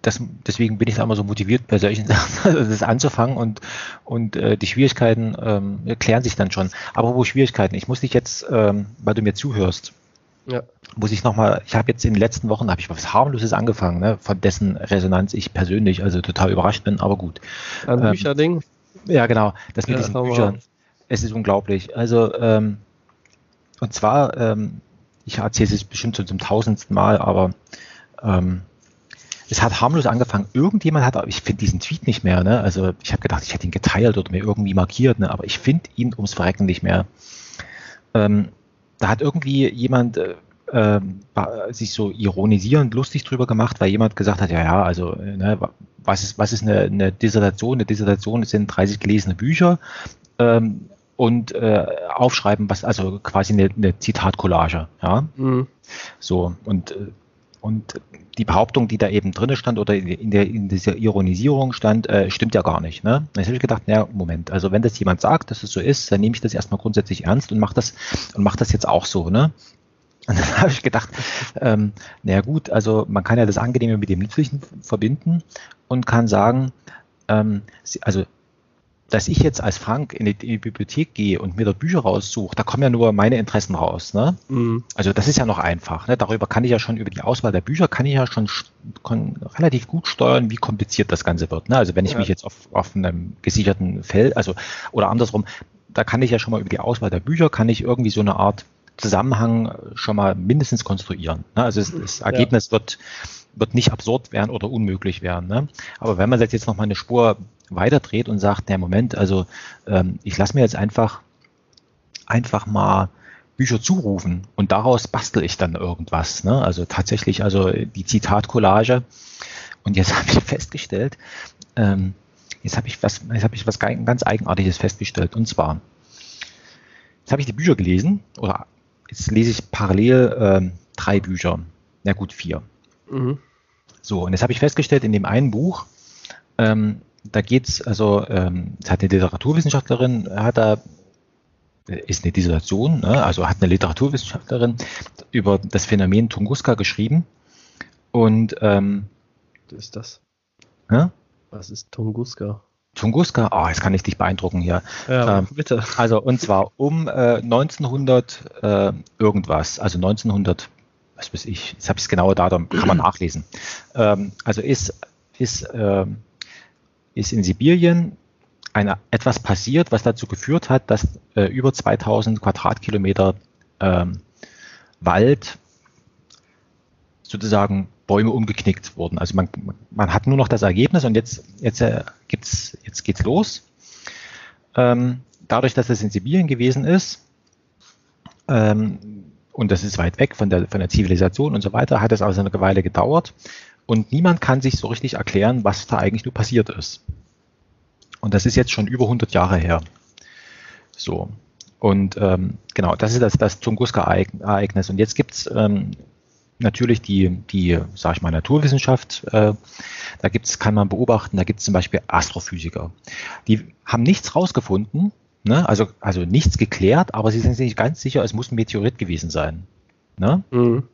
[0.00, 3.60] das, deswegen bin ich da immer so motiviert, bei solchen Sachen das anzufangen und,
[4.04, 6.70] und äh, die Schwierigkeiten ähm, klären sich dann schon.
[6.94, 7.74] Aber wo Schwierigkeiten?
[7.74, 9.92] Ich muss dich jetzt, ähm, weil du mir zuhörst,
[10.46, 10.62] ja.
[10.96, 14.00] Muss ich nochmal, ich habe jetzt in den letzten Wochen, habe ich was harmloses angefangen,
[14.00, 17.40] ne, von dessen Resonanz ich persönlich also total überrascht bin, aber gut.
[17.86, 18.60] Ein ähm, Bücherding?
[19.06, 20.58] Ja, genau, das mit ja, diesen Büchern.
[21.08, 21.96] Es ist unglaublich.
[21.96, 22.78] Also, ähm,
[23.82, 24.80] und zwar, ähm,
[25.24, 27.50] ich erzähle es bestimmt schon zum tausendsten Mal, aber
[28.22, 28.60] ähm,
[29.50, 30.46] es hat harmlos angefangen.
[30.52, 32.60] Irgendjemand hat, ich finde diesen Tweet nicht mehr, ne?
[32.60, 35.28] Also ich habe gedacht, ich hätte ihn geteilt oder mir irgendwie markiert, ne?
[35.28, 37.06] aber ich finde ihn ums Verrecken nicht mehr.
[38.14, 38.50] Ähm,
[39.00, 40.36] da hat irgendwie jemand äh,
[40.70, 41.00] äh,
[41.70, 45.58] sich so ironisierend lustig drüber gemacht, weil jemand gesagt hat, ja, ja, also ne,
[45.98, 47.78] was ist, was ist eine, eine Dissertation?
[47.78, 49.80] Eine Dissertation sind 30 gelesene Bücher
[50.38, 50.82] ähm,
[51.22, 55.28] und äh, aufschreiben, was, also quasi eine, eine Zitatcollage, ja.
[55.36, 55.68] Mhm.
[56.18, 57.12] So, und, äh,
[57.60, 58.00] und
[58.38, 62.28] die Behauptung, die da eben drin stand oder in, der, in dieser Ironisierung stand, äh,
[62.28, 63.04] stimmt ja gar nicht.
[63.04, 63.28] Ne?
[63.34, 66.10] Dann habe ich gedacht, naja, Moment, also wenn das jemand sagt, dass es so ist,
[66.10, 67.94] dann nehme ich das erstmal grundsätzlich ernst und mache das
[68.34, 69.30] und mache das jetzt auch so.
[69.30, 69.52] Ne?
[70.26, 71.08] Und dann habe ich gedacht,
[71.60, 71.92] ähm,
[72.24, 75.44] naja gut, also man kann ja das Angenehme mit dem Nützlichen verbinden
[75.86, 76.72] und kann sagen,
[77.28, 77.62] ähm,
[78.00, 78.24] also
[79.12, 82.00] dass ich jetzt als Frank in die, in die, Bibliothek gehe und mir dort Bücher
[82.00, 84.14] raussuche, da kommen ja nur meine Interessen raus.
[84.14, 84.36] Ne?
[84.48, 84.84] Mhm.
[84.94, 86.08] Also das ist ja noch einfach.
[86.08, 86.16] Ne?
[86.16, 88.48] Darüber kann ich ja schon, über die Auswahl der Bücher kann ich ja schon
[89.58, 91.68] relativ gut steuern, wie kompliziert das Ganze wird.
[91.68, 91.76] Ne?
[91.76, 92.20] Also wenn ich ja.
[92.20, 94.54] mich jetzt auf, auf einem gesicherten Feld, also
[94.92, 95.44] oder andersrum,
[95.90, 98.22] da kann ich ja schon mal über die Auswahl der Bücher, kann ich irgendwie so
[98.22, 98.64] eine Art
[98.96, 101.44] Zusammenhang schon mal mindestens konstruieren.
[101.54, 101.64] Ne?
[101.64, 102.72] Also das, das Ergebnis ja.
[102.72, 102.98] wird
[103.54, 105.46] wird nicht absurd werden oder unmöglich werden.
[105.48, 105.68] Ne?
[106.00, 107.36] Aber wenn man jetzt noch mal eine Spur
[107.76, 109.46] weiterdreht und sagt, der Moment, also
[109.86, 111.20] ähm, ich lasse mir jetzt einfach
[112.26, 113.08] einfach mal
[113.56, 116.44] Bücher zurufen und daraus bastel ich dann irgendwas.
[116.44, 116.62] Ne?
[116.62, 119.02] Also tatsächlich, also die Zitatcollage.
[119.84, 121.18] Und jetzt habe ich festgestellt,
[121.76, 122.14] ähm,
[122.62, 125.36] jetzt habe ich was, jetzt habe ich was ganz Eigenartiges festgestellt.
[125.36, 125.80] Und zwar,
[127.20, 128.66] jetzt habe ich die Bücher gelesen oder
[129.10, 131.58] jetzt lese ich parallel ähm, drei Bücher.
[132.04, 132.62] Na gut, vier.
[133.10, 133.38] Mhm.
[134.00, 135.86] So, und jetzt habe ich festgestellt, in dem einen Buch
[136.58, 140.78] ähm, da geht's also, ähm, hat eine Literaturwissenschaftlerin, hat da
[141.86, 143.24] ist eine Dissertation, ne?
[143.24, 144.76] also hat eine Literaturwissenschaftlerin
[145.30, 147.26] über das Phänomen Tunguska geschrieben.
[148.12, 149.06] Und ähm,
[149.70, 150.20] was ist das?
[150.90, 151.10] Ja?
[151.50, 152.62] Was ist Tunguska?
[152.94, 154.82] Tunguska, oh, jetzt kann ich dich beeindrucken hier.
[155.08, 155.82] Ja, ähm, bitte.
[155.96, 160.68] Also und zwar um äh, 1900 äh, irgendwas, also 1900,
[161.16, 163.44] was weiß ich, jetzt habe ich das genaue Datum, kann man nachlesen.
[163.94, 164.94] Ähm, also ist,
[165.38, 166.18] ist ähm,
[167.14, 168.16] ist in Sibirien
[168.72, 173.34] eine, etwas passiert, was dazu geführt hat, dass äh, über 2000 Quadratkilometer
[173.80, 174.20] ähm,
[175.00, 175.58] Wald
[177.22, 179.18] sozusagen Bäume umgeknickt wurden.
[179.18, 179.48] Also man,
[179.90, 183.68] man hat nur noch das Ergebnis und jetzt, jetzt, äh, gibt's, jetzt geht's los.
[184.74, 187.24] Ähm, dadurch, dass es in Sibirien gewesen ist,
[188.48, 188.98] ähm,
[189.52, 192.22] und das ist weit weg von der, von der Zivilisation und so weiter, hat es
[192.22, 193.34] also eine Weile gedauert.
[193.86, 197.02] Und niemand kann sich so richtig erklären, was da eigentlich nur passiert ist.
[198.20, 199.80] Und das ist jetzt schon über 100 Jahre her.
[200.96, 201.30] So.
[201.78, 204.88] Und ähm, genau, das ist das, das Tunguska-Ereignis.
[204.88, 205.90] Und jetzt gibt's ähm,
[206.62, 209.24] natürlich die, die, sag ich mal, Naturwissenschaft.
[209.32, 209.54] Äh,
[210.20, 212.92] da gibt's, kann man beobachten, da gibt es zum Beispiel Astrophysiker.
[213.48, 215.12] Die haben nichts rausgefunden,
[215.44, 215.68] ne?
[215.68, 219.30] also, also nichts geklärt, aber sie sind sich ganz sicher, es muss ein Meteorit gewesen
[219.30, 219.66] sein.
[220.18, 220.44] Ne?
[220.50, 220.84] Mhm.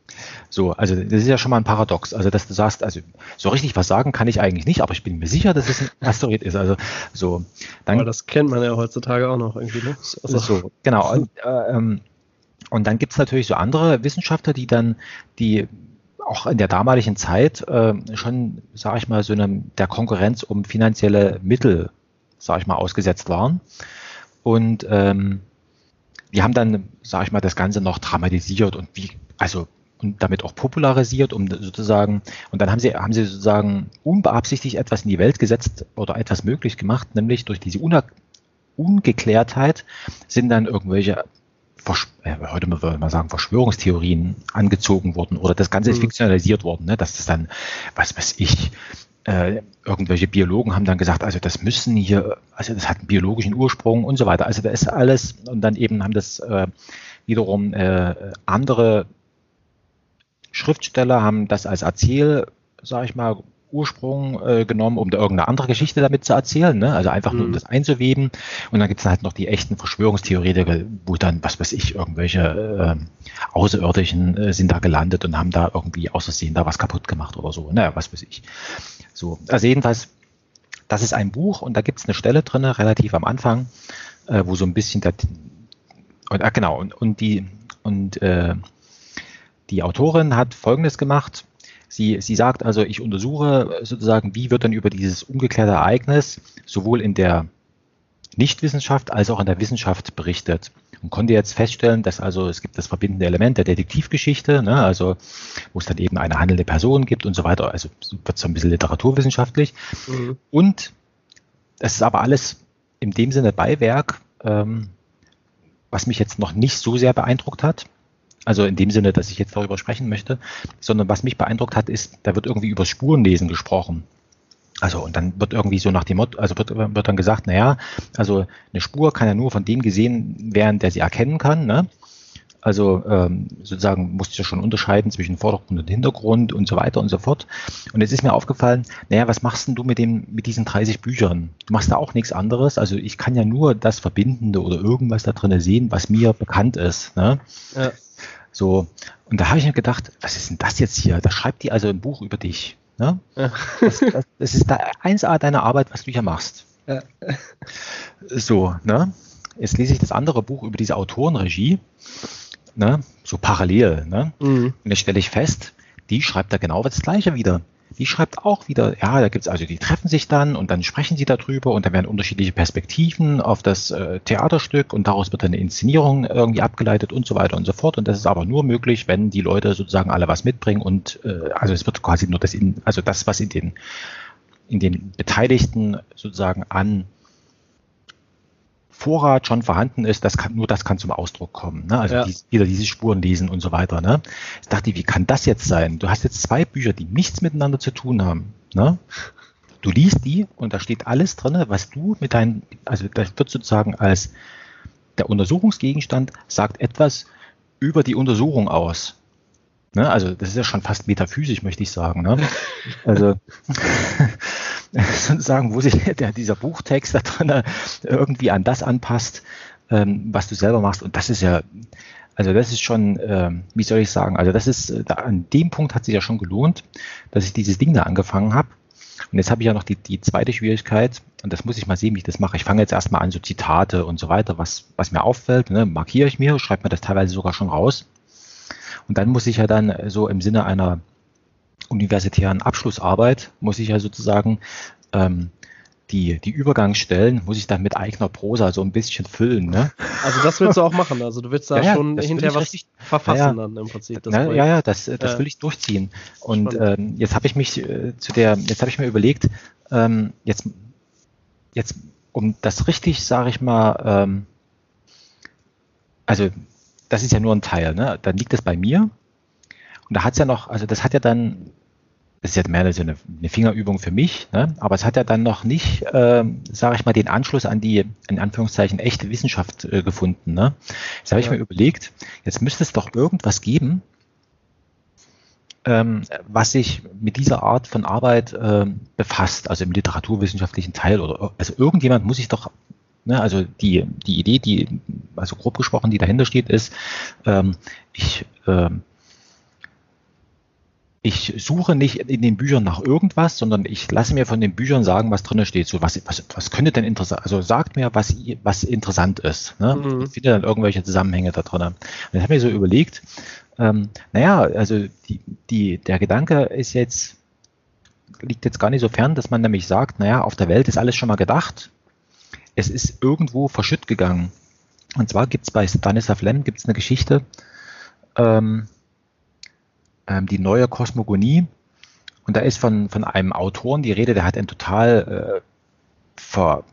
[0.49, 2.13] So, also das ist ja schon mal ein Paradox.
[2.13, 3.01] Also, dass du sagst, also
[3.37, 5.81] so richtig was sagen kann ich eigentlich nicht, aber ich bin mir sicher, dass es
[5.81, 6.55] ein Asteroid ist.
[6.55, 6.77] Also
[7.13, 7.43] so.
[7.85, 9.97] Dann, aber das kennt man ja heutzutage auch noch irgendwie, ne?
[10.23, 11.11] Also, so, genau.
[11.11, 12.01] Und, äh, ähm,
[12.69, 14.95] und dann gibt es natürlich so andere Wissenschaftler, die dann,
[15.37, 15.67] die
[16.25, 20.63] auch in der damaligen Zeit äh, schon, sage ich mal, so einem, der Konkurrenz um
[20.63, 21.89] finanzielle Mittel,
[22.37, 23.59] sage ich mal, ausgesetzt waren.
[24.43, 25.41] Und ähm,
[26.33, 29.67] die haben dann, sage ich mal, das Ganze noch dramatisiert und wie, also
[30.01, 32.21] und damit auch popularisiert, um sozusagen,
[32.51, 36.43] und dann haben sie, haben sie sozusagen unbeabsichtigt etwas in die Welt gesetzt oder etwas
[36.45, 37.79] möglich gemacht, nämlich durch diese
[38.77, 39.83] Ungeklärtheit
[40.27, 41.25] sind dann irgendwelche
[41.75, 46.01] Versch äh, heute würde man sagen, Verschwörungstheorien angezogen worden oder das Ganze ist mhm.
[46.01, 46.97] fiktionalisiert worden, ne?
[46.97, 47.49] dass das dann,
[47.95, 48.71] was weiß ich,
[49.29, 53.53] äh, irgendwelche Biologen haben dann gesagt, also das müssen hier, also das hat einen biologischen
[53.53, 54.47] Ursprung und so weiter.
[54.47, 56.65] Also da ist alles und dann eben haben das äh,
[57.27, 58.15] wiederum äh,
[58.47, 59.05] andere
[60.51, 62.47] Schriftsteller haben das als Erzähl,
[62.81, 66.93] sage ich mal, Ursprung äh, genommen, um da irgendeine andere Geschichte damit zu erzählen, ne?
[66.93, 67.53] also einfach nur um mhm.
[67.53, 68.31] das einzuweben.
[68.71, 72.97] Und dann gibt es halt noch die echten Verschwörungstheoretiker, wo dann, was weiß ich, irgendwelche
[72.97, 73.05] äh,
[73.53, 77.37] Außerirdischen äh, sind da gelandet und haben da irgendwie aus Versehen da was kaputt gemacht
[77.37, 77.69] oder so.
[77.71, 78.41] Naja, was weiß ich.
[79.13, 80.09] So, also jedenfalls,
[80.87, 83.67] das ist ein Buch und da gibt es eine Stelle drin, relativ am Anfang,
[84.27, 85.13] äh, wo so ein bisschen das,
[86.29, 87.45] und, ah, genau, und, und die,
[87.83, 88.55] und äh,
[89.69, 91.45] die Autorin hat Folgendes gemacht.
[91.89, 97.01] Sie, sie sagt also, ich untersuche sozusagen, wie wird dann über dieses ungeklärte Ereignis sowohl
[97.01, 97.47] in der
[98.37, 100.71] Nichtwissenschaft als auch in der Wissenschaft berichtet
[101.01, 105.17] und konnte jetzt feststellen, dass also es gibt das verbindende Element der Detektivgeschichte, ne, also
[105.73, 107.71] wo es dann eben eine handelnde Person gibt und so weiter.
[107.71, 107.89] Also
[108.23, 109.73] wird so ein bisschen literaturwissenschaftlich.
[110.07, 110.37] Mhm.
[110.51, 110.93] Und
[111.79, 112.57] es ist aber alles
[112.99, 114.89] in dem Sinne Beiwerk, ähm,
[115.89, 117.85] was mich jetzt noch nicht so sehr beeindruckt hat.
[118.45, 120.39] Also in dem Sinne, dass ich jetzt darüber sprechen möchte,
[120.79, 124.03] sondern was mich beeindruckt hat, ist, da wird irgendwie über Spurenlesen gesprochen.
[124.81, 127.77] Also und dann wird irgendwie so nach dem Motto, also wird, wird dann gesagt, naja,
[128.15, 131.65] also eine Spur kann ja nur von dem gesehen werden, der sie erkennen kann.
[131.65, 131.87] Ne?
[132.61, 136.99] Also ähm, sozusagen musst du ja schon unterscheiden zwischen Vordergrund und Hintergrund und so weiter
[136.99, 137.47] und so fort.
[137.93, 140.99] Und jetzt ist mir aufgefallen, naja, was machst denn du mit dem, mit diesen 30
[140.99, 141.49] Büchern?
[141.65, 142.77] Du machst da auch nichts anderes.
[142.77, 146.75] Also ich kann ja nur das Verbindende oder irgendwas da drin sehen, was mir bekannt
[146.75, 147.15] ist.
[147.15, 147.39] Ne?
[147.75, 147.91] Ja.
[148.59, 148.87] So,
[149.23, 151.21] und da habe ich mir gedacht, was ist denn das jetzt hier?
[151.21, 152.75] Da schreibt die also ein Buch über dich.
[152.97, 153.17] Ne?
[153.37, 153.53] Ja.
[153.79, 156.65] Das, das, das, ist da 1A deiner Arbeit, was du hier machst.
[156.85, 157.01] Ja.
[158.27, 159.13] So, ne?
[159.57, 161.79] Jetzt lese ich das andere Buch über diese Autorenregie,
[162.75, 162.99] ne?
[163.23, 164.05] so parallel.
[164.05, 164.33] Ne?
[164.41, 164.73] Mhm.
[164.83, 165.71] Und jetzt stelle ich fest,
[166.09, 167.61] die schreibt da genau das Gleiche wieder
[167.99, 171.17] die schreibt auch wieder, ja, da gibt's also, die treffen sich dann und dann sprechen
[171.17, 175.49] sie darüber und dann werden unterschiedliche Perspektiven auf das äh, Theaterstück und daraus wird dann
[175.49, 177.97] eine Inszenierung irgendwie abgeleitet und so weiter und so fort.
[177.97, 181.51] Und das ist aber nur möglich, wenn die Leute sozusagen alle was mitbringen und äh,
[181.51, 183.73] also es wird quasi nur das, in, also das, was in den
[184.69, 187.05] in den Beteiligten sozusagen an
[188.99, 191.87] Vorrat schon vorhanden ist, das kann, nur das kann zum Ausdruck kommen.
[191.87, 191.97] Ne?
[191.97, 192.25] Also ja.
[192.25, 194.01] die, wieder diese Spuren lesen und so weiter.
[194.01, 194.19] Ne?
[194.61, 195.99] Ich dachte, wie kann das jetzt sein?
[195.99, 198.53] Du hast jetzt zwei Bücher, die nichts miteinander zu tun haben.
[198.73, 198.97] Ne?
[199.79, 203.49] Du liest die und da steht alles drin, was du mit deinen, also das wird
[203.49, 204.33] sozusagen als
[205.17, 207.25] der Untersuchungsgegenstand sagt etwas
[207.79, 209.15] über die Untersuchung aus.
[209.95, 210.09] Ne?
[210.09, 212.21] Also das ist ja schon fast metaphysisch, möchte ich sagen.
[212.21, 212.37] Ne?
[213.05, 213.35] Also
[214.91, 217.63] sozusagen, wo sich der, dieser Buchtext da drin
[218.03, 219.43] irgendwie an das anpasst,
[219.89, 221.01] ähm, was du selber machst.
[221.03, 221.61] Und das ist ja,
[222.35, 225.71] also das ist schon, ähm, wie soll ich sagen, also das ist, da, an dem
[225.71, 226.83] Punkt hat sich ja schon gelohnt,
[227.31, 228.69] dass ich dieses Ding da angefangen habe.
[229.31, 231.97] Und jetzt habe ich ja noch die, die zweite Schwierigkeit, und das muss ich mal
[231.97, 232.55] sehen, wie ich das mache.
[232.55, 235.85] Ich fange jetzt erstmal an, so Zitate und so weiter, was, was mir auffällt, ne,
[235.85, 238.07] markiere ich mir, schreibe mir das teilweise sogar schon raus.
[239.09, 240.99] Und dann muss ich ja dann so im Sinne einer
[241.89, 244.59] universitären Abschlussarbeit, muss ich ja sozusagen
[245.11, 245.49] ähm,
[246.11, 249.69] die, die Übergangsstellen muss ich dann mit eigener Prosa so ein bisschen füllen.
[249.69, 249.91] Ne?
[250.23, 251.21] Also das willst du auch machen.
[251.21, 254.25] Also du willst da ja, schon hinterher was richtig, verfassen ja, dann im Prinzip.
[254.25, 256.11] ja, ja, ja, das, das will ich durchziehen.
[256.39, 259.49] Und ähm, jetzt habe ich mich äh, zu der, jetzt habe ich mir überlegt,
[259.91, 260.67] ähm, jetzt,
[261.73, 261.95] jetzt
[262.31, 264.45] um das richtig, sage ich mal, ähm,
[266.25, 266.49] also
[267.09, 268.19] das ist ja nur ein Teil, ne?
[268.21, 269.09] Dann liegt es bei mir.
[270.07, 271.71] Und da hat es ja noch, also das hat ja dann
[272.41, 274.73] das ist jetzt mehr so eine, eine Fingerübung für mich, ne?
[274.79, 278.05] aber es hat ja dann noch nicht, äh, sage ich mal, den Anschluss an die,
[278.29, 280.53] in Anführungszeichen, echte Wissenschaft äh, gefunden.
[280.53, 280.73] Ne?
[281.19, 281.47] Jetzt habe ja.
[281.47, 282.13] ich mir überlegt,
[282.45, 284.01] jetzt müsste es doch irgendwas geben,
[285.85, 288.85] ähm, was sich mit dieser Art von Arbeit äh,
[289.17, 292.71] befasst, also im literaturwissenschaftlichen Teil oder also irgendjemand muss sich doch
[293.29, 294.87] Ne, also die, die Idee, die,
[295.35, 296.91] also grob gesprochen, die dahinter steht, ist,
[297.45, 297.75] ähm,
[298.11, 299.03] ich ähm,
[301.21, 305.03] ich suche nicht in den Büchern nach irgendwas, sondern ich lasse mir von den Büchern
[305.03, 305.87] sagen, was drin steht.
[305.87, 309.79] So, was, was, was könnte denn interessant, also sagt mir, was, was interessant ist.
[309.79, 309.93] Ne?
[309.93, 310.21] Mhm.
[310.23, 311.83] Ich finde dann irgendwelche Zusammenhänge da drin.
[311.83, 311.95] Und
[312.33, 313.21] ich habe mir so überlegt,
[313.77, 317.35] ähm, naja, also die, die, der Gedanke ist jetzt,
[318.41, 320.97] liegt jetzt gar nicht so fern, dass man nämlich sagt, naja, auf der Welt ist
[320.97, 321.91] alles schon mal gedacht.
[322.79, 324.51] Es ist irgendwo verschütt gegangen.
[325.17, 327.43] Und zwar gibt es bei Stanislav Lem gibt's eine Geschichte,
[328.35, 328.87] ähm,
[330.27, 331.67] ähm, die neue Kosmogonie.
[332.45, 335.61] Und da ist von, von einem Autoren die Rede, der hat ein total äh,
[336.39, 336.83] ver,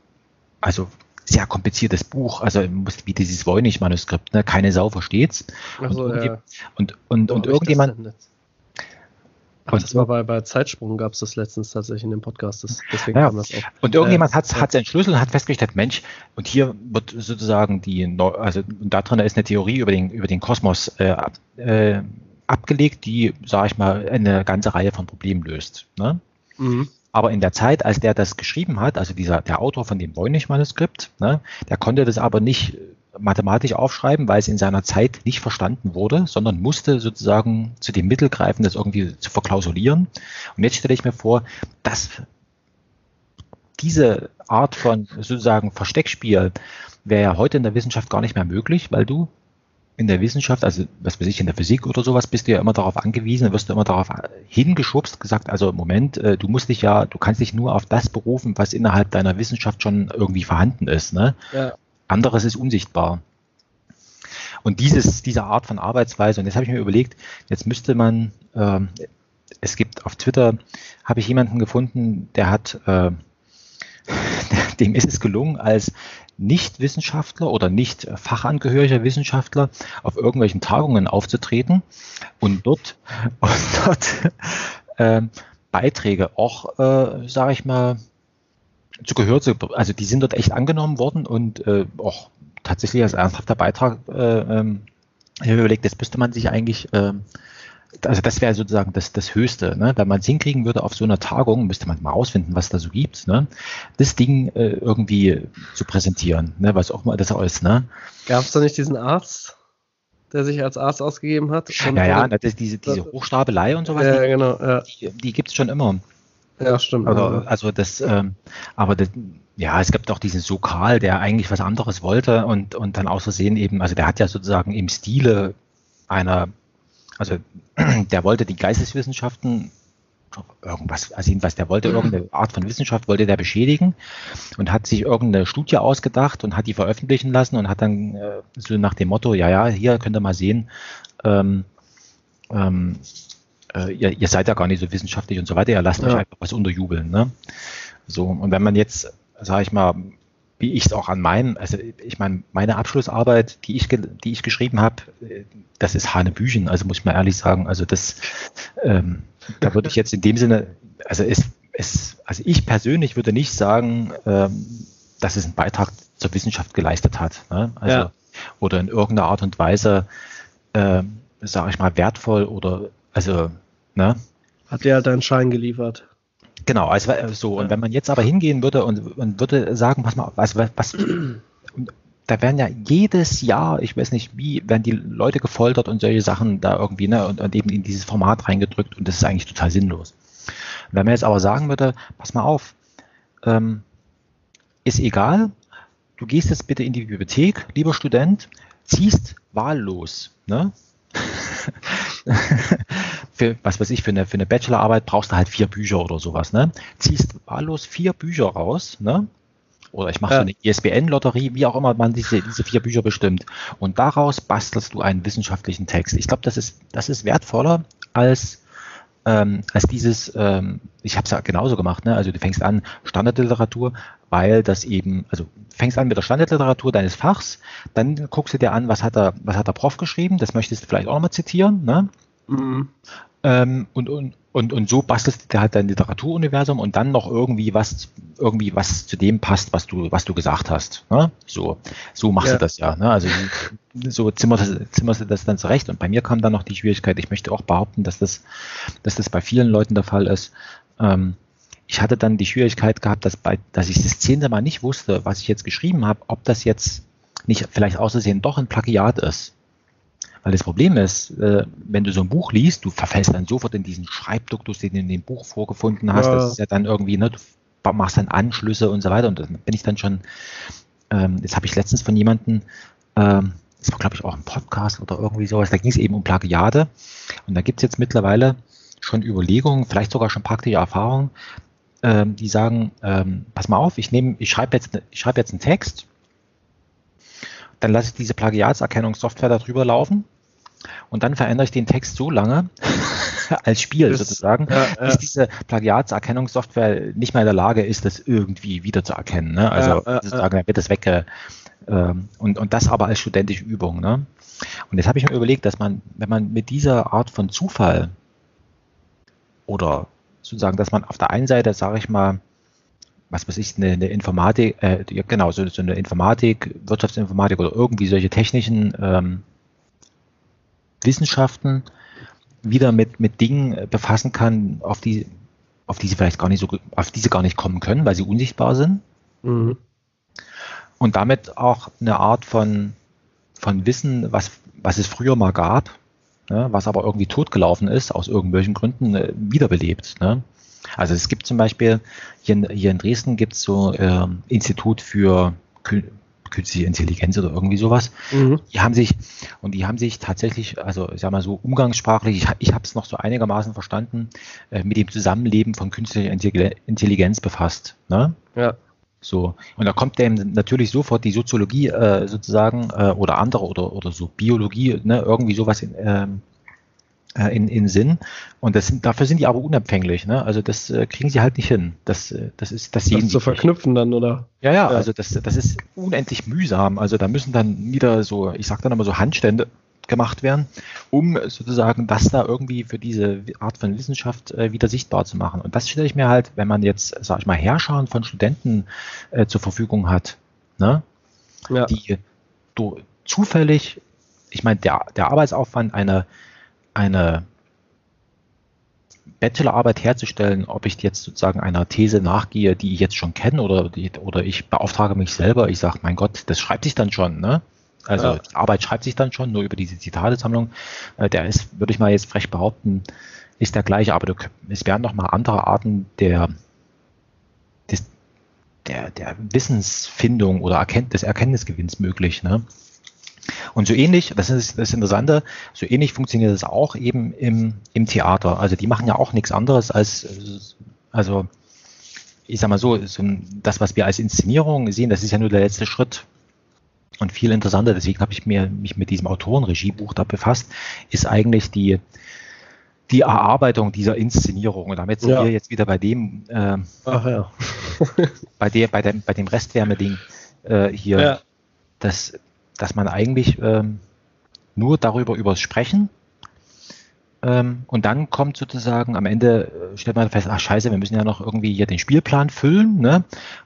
[0.61, 0.89] also
[1.25, 2.63] sehr kompliziertes Buch, also
[3.05, 4.45] wie dieses Voynich-Manuskript, ne?
[4.45, 5.45] keine Sau versteht's.
[5.91, 6.43] So, und, ja.
[6.77, 8.15] und, und, und, irgendjemand.
[9.67, 12.65] Ach, das war bei, bei Zeitsprung, gab es das letztens tatsächlich in dem Podcast.
[12.65, 13.27] Das, deswegen ja.
[13.27, 13.63] kam das auch.
[13.83, 14.61] Und irgendjemand äh, hat, ja.
[14.61, 16.03] hat seinen Schlüssel und hat festgestellt, Mensch,
[16.37, 20.41] und hier wird sozusagen die, also da drin ist eine Theorie über den, über den
[20.41, 21.17] Kosmos äh,
[21.57, 22.03] äh,
[22.47, 25.87] abgelegt, die, sage ich mal, eine ganze Reihe von Problemen löst.
[25.99, 26.21] Ne?
[26.59, 26.89] Mhm.
[27.13, 30.15] Aber in der Zeit, als der das geschrieben hat, also dieser, der Autor von dem
[30.15, 32.77] Voynich-Manuskript, ne, der konnte das aber nicht
[33.19, 38.07] mathematisch aufschreiben, weil es in seiner Zeit nicht verstanden wurde, sondern musste sozusagen zu dem
[38.07, 40.07] Mittel greifen, das irgendwie zu verklausulieren.
[40.57, 41.43] Und jetzt stelle ich mir vor,
[41.83, 42.11] dass
[43.81, 46.53] diese Art von sozusagen Versteckspiel
[47.05, 49.29] wäre ja heute in der Wissenschaft gar nicht mehr möglich, weil du
[49.97, 52.61] in der Wissenschaft, also was weiß ich, in der Physik oder sowas, bist du ja
[52.61, 54.09] immer darauf angewiesen, wirst du immer darauf
[54.47, 57.87] hingeschubst, gesagt, also im Moment, äh, du musst dich ja, du kannst dich nur auf
[57.87, 61.15] das berufen, was innerhalb deiner Wissenschaft schon irgendwie vorhanden ist.
[61.15, 61.35] Ne?
[61.53, 61.75] Ja.
[62.09, 63.21] Anderes ist unsichtbar.
[64.63, 67.17] Und dieses, diese Art von Arbeitsweise, und jetzt habe ich mir überlegt,
[67.49, 68.81] jetzt müsste man, äh,
[69.61, 70.55] es gibt auf Twitter,
[71.05, 73.11] habe ich jemanden gefunden, der hat, äh,
[74.81, 75.93] dem ist es gelungen, als
[76.39, 79.71] nicht-Wissenschaftler oder nicht fachangehöriger Wissenschaftler
[80.03, 81.83] auf irgendwelchen Tagungen aufzutreten
[82.41, 82.97] und dort,
[83.41, 83.53] und
[83.85, 84.33] dort
[84.97, 85.23] äh,
[85.71, 87.99] Beiträge auch, äh, sage ich mal,
[89.05, 92.31] zu Gehör zu, also die sind dort echt angenommen worden und äh, auch
[92.63, 94.83] tatsächlich als ernsthafter Beitrag äh, ähm,
[95.45, 97.13] überlegt, jetzt müsste man sich eigentlich äh,
[98.05, 99.77] also das wäre sozusagen das, das Höchste.
[99.77, 99.93] Ne?
[99.97, 102.79] Wenn man es hinkriegen würde auf so einer Tagung, müsste man mal rausfinden, was da
[102.79, 103.47] so gibt, ne?
[103.97, 105.43] das Ding äh, irgendwie
[105.75, 106.75] zu präsentieren, ne?
[106.75, 107.63] was auch mal das ist.
[107.63, 107.85] Ne?
[108.27, 109.57] Gab es da nicht diesen Arzt,
[110.33, 111.71] der sich als Arzt ausgegeben hat?
[111.71, 114.83] Ja, ja, das diese, diese Hochstapelei und sowas, ja, genau, ja.
[114.83, 115.99] die, die gibt es schon immer.
[116.59, 117.07] Ja, stimmt.
[117.07, 118.35] Also, also das, ähm,
[118.77, 119.11] aber das,
[119.57, 123.25] ja, es gibt auch diesen Sokal, der eigentlich was anderes wollte und, und dann aus
[123.25, 125.55] Versehen eben, also der hat ja sozusagen im Stile
[126.09, 126.49] einer
[127.19, 127.39] also
[128.11, 129.71] der wollte die Geisteswissenschaften
[130.63, 133.95] irgendwas, also jedenfalls, der wollte irgendeine Art von Wissenschaft, wollte der beschädigen
[134.59, 138.43] und hat sich irgendeine Studie ausgedacht und hat die veröffentlichen lassen und hat dann äh,
[138.57, 140.69] so nach dem Motto, ja, ja, hier könnt ihr mal sehen,
[141.25, 141.65] ähm,
[142.51, 142.99] ähm,
[143.75, 146.09] äh, ihr, ihr, seid ja gar nicht so wissenschaftlich und so weiter, ihr lasst ja.
[146.09, 147.11] euch einfach was unterjubeln.
[147.11, 147.31] Ne?
[148.07, 149.95] So, und wenn man jetzt, sage ich mal,
[150.59, 154.43] wie ich es auch an meinem, also ich meine, meine Abschlussarbeit, die ich, die ich
[154.43, 155.03] geschrieben habe,
[155.79, 157.69] das ist Hanebüchen, also muss ich mal ehrlich sagen.
[157.69, 158.17] Also das,
[158.83, 159.23] ähm,
[159.61, 160.67] da würde ich jetzt in dem Sinne,
[161.05, 164.67] also es, es, also ich persönlich würde nicht sagen, ähm,
[165.21, 167.45] dass es einen Beitrag zur Wissenschaft geleistet hat.
[167.51, 167.73] Ne?
[167.75, 168.13] Also, ja.
[168.59, 170.07] oder in irgendeiner Art und Weise,
[170.73, 171.03] äh,
[171.43, 173.51] sage ich mal, wertvoll oder also,
[173.95, 174.15] ne?
[174.69, 176.07] Hat dir halt einen Schein geliefert.
[176.67, 177.59] Genau, also so.
[177.59, 180.71] Und wenn man jetzt aber hingehen würde und, und würde sagen, pass mal, was, was,
[180.77, 180.95] was
[182.27, 186.21] da werden ja jedes Jahr, ich weiß nicht wie, werden die Leute gefoltert und solche
[186.21, 189.47] Sachen da irgendwie, ne, und, und eben in dieses Format reingedrückt und das ist eigentlich
[189.47, 190.13] total sinnlos.
[190.93, 192.75] Wenn man jetzt aber sagen würde, pass mal auf,
[193.45, 193.83] ähm,
[194.85, 195.53] ist egal,
[196.19, 198.51] du gehst jetzt bitte in die Bibliothek, lieber Student,
[198.85, 200.73] ziehst wahllos, ne?
[203.33, 206.19] für, was weiß ich, für eine, für eine Bachelorarbeit brauchst du halt vier Bücher oder
[206.19, 206.73] sowas, ne?
[206.99, 209.27] Ziehst wahllos vier Bücher raus, ne?
[209.93, 210.41] Oder ich mache ja.
[210.41, 213.47] so eine ISBN-Lotterie, wie auch immer man diese, diese vier Bücher bestimmt.
[213.79, 216.15] Und daraus bastelst du einen wissenschaftlichen Text.
[216.15, 218.66] Ich glaube, das ist, das ist wertvoller als
[219.27, 222.15] ähm, als dieses, ähm, ich habe es ja genauso gemacht, ne?
[222.15, 223.93] also du fängst an Standardliteratur,
[224.31, 227.59] weil das eben, also fängst an mit der Standardliteratur deines Fachs,
[227.93, 230.85] dann guckst du dir an, was hat der, was hat der Prof geschrieben, das möchtest
[230.85, 232.09] du vielleicht auch nochmal zitieren, ne?
[232.47, 232.89] Mhm.
[233.47, 237.75] Ähm, und, und, und, und so bastelst du halt dein Literaturuniversum und dann noch irgendwie
[237.75, 241.05] was, irgendwie was zu dem passt, was du, was du gesagt hast.
[241.11, 241.31] Ne?
[241.47, 241.77] So,
[242.13, 242.55] so machst ja.
[242.55, 242.97] du das ja.
[242.97, 243.09] Ne?
[243.09, 243.29] Also
[244.09, 245.89] so zimmerst, zimmerst du das dann zurecht.
[245.89, 248.43] Und bei mir kam dann noch die Schwierigkeit, ich möchte auch behaupten, dass das,
[249.05, 250.51] dass das bei vielen Leuten der Fall ist.
[250.99, 251.35] Ähm,
[251.87, 255.25] ich hatte dann die Schwierigkeit gehabt, dass, bei, dass ich das zehnte Mal nicht wusste,
[255.25, 257.05] was ich jetzt geschrieben habe, ob das jetzt
[257.47, 259.53] nicht vielleicht auszusehen doch ein Plagiat ist.
[260.47, 263.75] Weil das Problem ist, äh, wenn du so ein Buch liest, du verfällst dann sofort
[263.75, 266.27] in diesen Schreibduktus, den du in dem Buch vorgefunden hast.
[266.27, 266.37] Ja.
[266.37, 269.27] Das ist ja dann irgendwie, ne, du machst dann Anschlüsse und so weiter.
[269.27, 270.21] Und dann bin ich dann schon,
[271.11, 272.63] ähm, jetzt habe ich letztens von jemandem,
[273.17, 276.15] ähm, das war glaube ich auch ein Podcast oder irgendwie sowas, da ging es eben
[276.15, 276.87] um Plagiate.
[277.49, 278.55] Und da gibt es jetzt mittlerweile
[279.01, 281.31] schon Überlegungen, vielleicht sogar schon praktische Erfahrungen,
[282.05, 285.51] ähm, die sagen, ähm, pass mal auf, ich nehme, ich schreibe jetzt, ich schreibe jetzt
[285.51, 286.07] einen Text,
[287.81, 290.25] dann lasse ich diese Plagiatserkennungssoftware darüber laufen
[291.11, 292.69] und dann verändere ich den Text so lange
[293.65, 295.07] als Spiel das, sozusagen, ja, ja.
[295.07, 299.55] bis diese Plagiatserkennungssoftware nicht mehr in der Lage ist, das irgendwie wiederzuerkennen.
[299.55, 299.71] Ne?
[299.71, 301.27] Also ja, sozusagen, dann wird das wegge
[301.89, 304.01] ähm, und, und das aber als studentische Übung.
[304.01, 304.27] Ne?
[304.91, 308.11] Und jetzt habe ich mir überlegt, dass man, wenn man mit dieser Art von Zufall
[309.67, 310.07] oder
[310.43, 312.41] sozusagen, dass man auf der einen Seite, sage ich mal,
[313.31, 318.07] was weiß ich, eine, eine Informatik, äh, genau, so, so, eine Informatik, Wirtschaftsinformatik oder irgendwie
[318.07, 319.43] solche technischen ähm,
[321.07, 321.83] Wissenschaften
[322.63, 325.27] wieder mit, mit Dingen befassen kann, auf die,
[325.87, 328.23] auf die sie vielleicht gar nicht so, auf diese gar nicht kommen können, weil sie
[328.23, 329.01] unsichtbar sind.
[329.43, 329.77] Mhm.
[330.99, 332.95] Und damit auch eine Art von,
[333.55, 334.51] von Wissen, was,
[334.83, 335.91] was es früher mal gab,
[336.51, 340.21] ne, was aber irgendwie totgelaufen ist, aus irgendwelchen Gründen, äh, wiederbelebt.
[340.21, 340.43] Ne?
[340.97, 342.01] Also es gibt zum Beispiel,
[342.43, 345.53] hier in, hier in Dresden gibt es so äh, Institut für
[346.51, 348.11] künstliche Intelligenz oder irgendwie sowas.
[348.33, 348.61] Mhm.
[348.73, 349.15] Die haben sich,
[349.61, 352.95] und die haben sich tatsächlich, also ich sag mal so umgangssprachlich, ich, ich habe es
[352.95, 354.29] noch so einigermaßen verstanden,
[354.71, 357.97] äh, mit dem Zusammenleben von künstlicher Intelligenz befasst.
[358.09, 358.35] Ne?
[358.55, 358.75] Ja.
[359.21, 363.93] So, und da kommt dem natürlich sofort die Soziologie äh, sozusagen äh, oder andere oder,
[363.93, 366.43] oder so Biologie, ne, irgendwie sowas in, ähm,
[367.37, 368.19] äh, in, in Sinn.
[368.61, 370.27] Und das sind, dafür sind die aber unempfänglich.
[370.27, 370.45] Ne?
[370.45, 371.95] Also das äh, kriegen sie halt nicht hin.
[372.05, 374.01] Das, äh, das ist das, das zu verknüpfen nicht.
[374.01, 374.49] dann, oder?
[374.61, 376.99] Ja, ja, ja, also das, das ist unendlich mühsam.
[376.99, 379.69] Also da müssen dann wieder so, ich sag dann immer so Handstände
[380.09, 380.67] gemacht werden,
[381.11, 385.61] um sozusagen das da irgendwie für diese Art von Wissenschaft äh, wieder sichtbar zu machen.
[385.61, 388.85] Und das stelle ich mir halt, wenn man jetzt, sag ich mal, Herrscher von Studenten
[389.31, 390.37] äh, zur Verfügung hat,
[390.79, 391.03] ne?
[391.69, 391.87] Ja.
[391.87, 392.19] die
[392.77, 394.01] du zufällig,
[394.51, 396.27] ich meine, der, der Arbeitsaufwand, eine,
[396.97, 397.45] eine
[399.39, 403.91] Bachelorarbeit herzustellen, ob ich jetzt sozusagen einer These nachgehe, die ich jetzt schon kenne oder,
[403.91, 407.41] die, oder ich beauftrage mich selber, ich sage, mein Gott, das schreibt sich dann schon,
[407.41, 407.61] ne?
[408.07, 408.39] Also ja.
[408.39, 410.71] die Arbeit schreibt sich dann schon, nur über diese Zitatesammlung.
[411.17, 413.03] Äh, der ist, würde ich mal jetzt frech behaupten,
[413.59, 414.35] ist der gleiche, aber du,
[414.69, 416.49] es werden noch mal andere Arten der,
[417.91, 418.07] des,
[418.87, 422.45] der, der Wissensfindung oder Erkennt, des Erkenntnisgewinns möglich.
[422.45, 422.63] Ne?
[423.75, 425.43] Und so ähnlich, das ist das Interessante,
[425.73, 428.59] so ähnlich funktioniert es auch eben im, im Theater.
[428.61, 430.77] Also die machen ja auch nichts anderes als,
[431.13, 431.47] also
[432.47, 433.23] ich sag mal so, so
[433.63, 436.25] das, was wir als Inszenierung sehen, das ist ja nur der letzte Schritt
[437.19, 440.71] und viel interessanter, deswegen habe ich mir, mich mit diesem Autorenregiebuch da befasst,
[441.11, 441.99] ist eigentlich die,
[443.11, 444.91] die Erarbeitung dieser Inszenierung.
[444.91, 445.45] Und damit sind ja.
[445.45, 447.51] wir jetzt wieder bei dem, äh, Ach, ja.
[448.59, 450.19] bei, der, bei, dem, bei dem Restwärmeding
[450.65, 451.41] äh, hier, ja.
[451.99, 452.39] dass,
[452.79, 454.01] dass man eigentlich ähm,
[454.75, 456.11] nur darüber übers Sprechen
[457.43, 461.15] ähm, und dann kommt sozusagen am Ende, äh, stellt man fest, ach scheiße, wir müssen
[461.15, 463.25] ja noch irgendwie hier den Spielplan füllen, ne?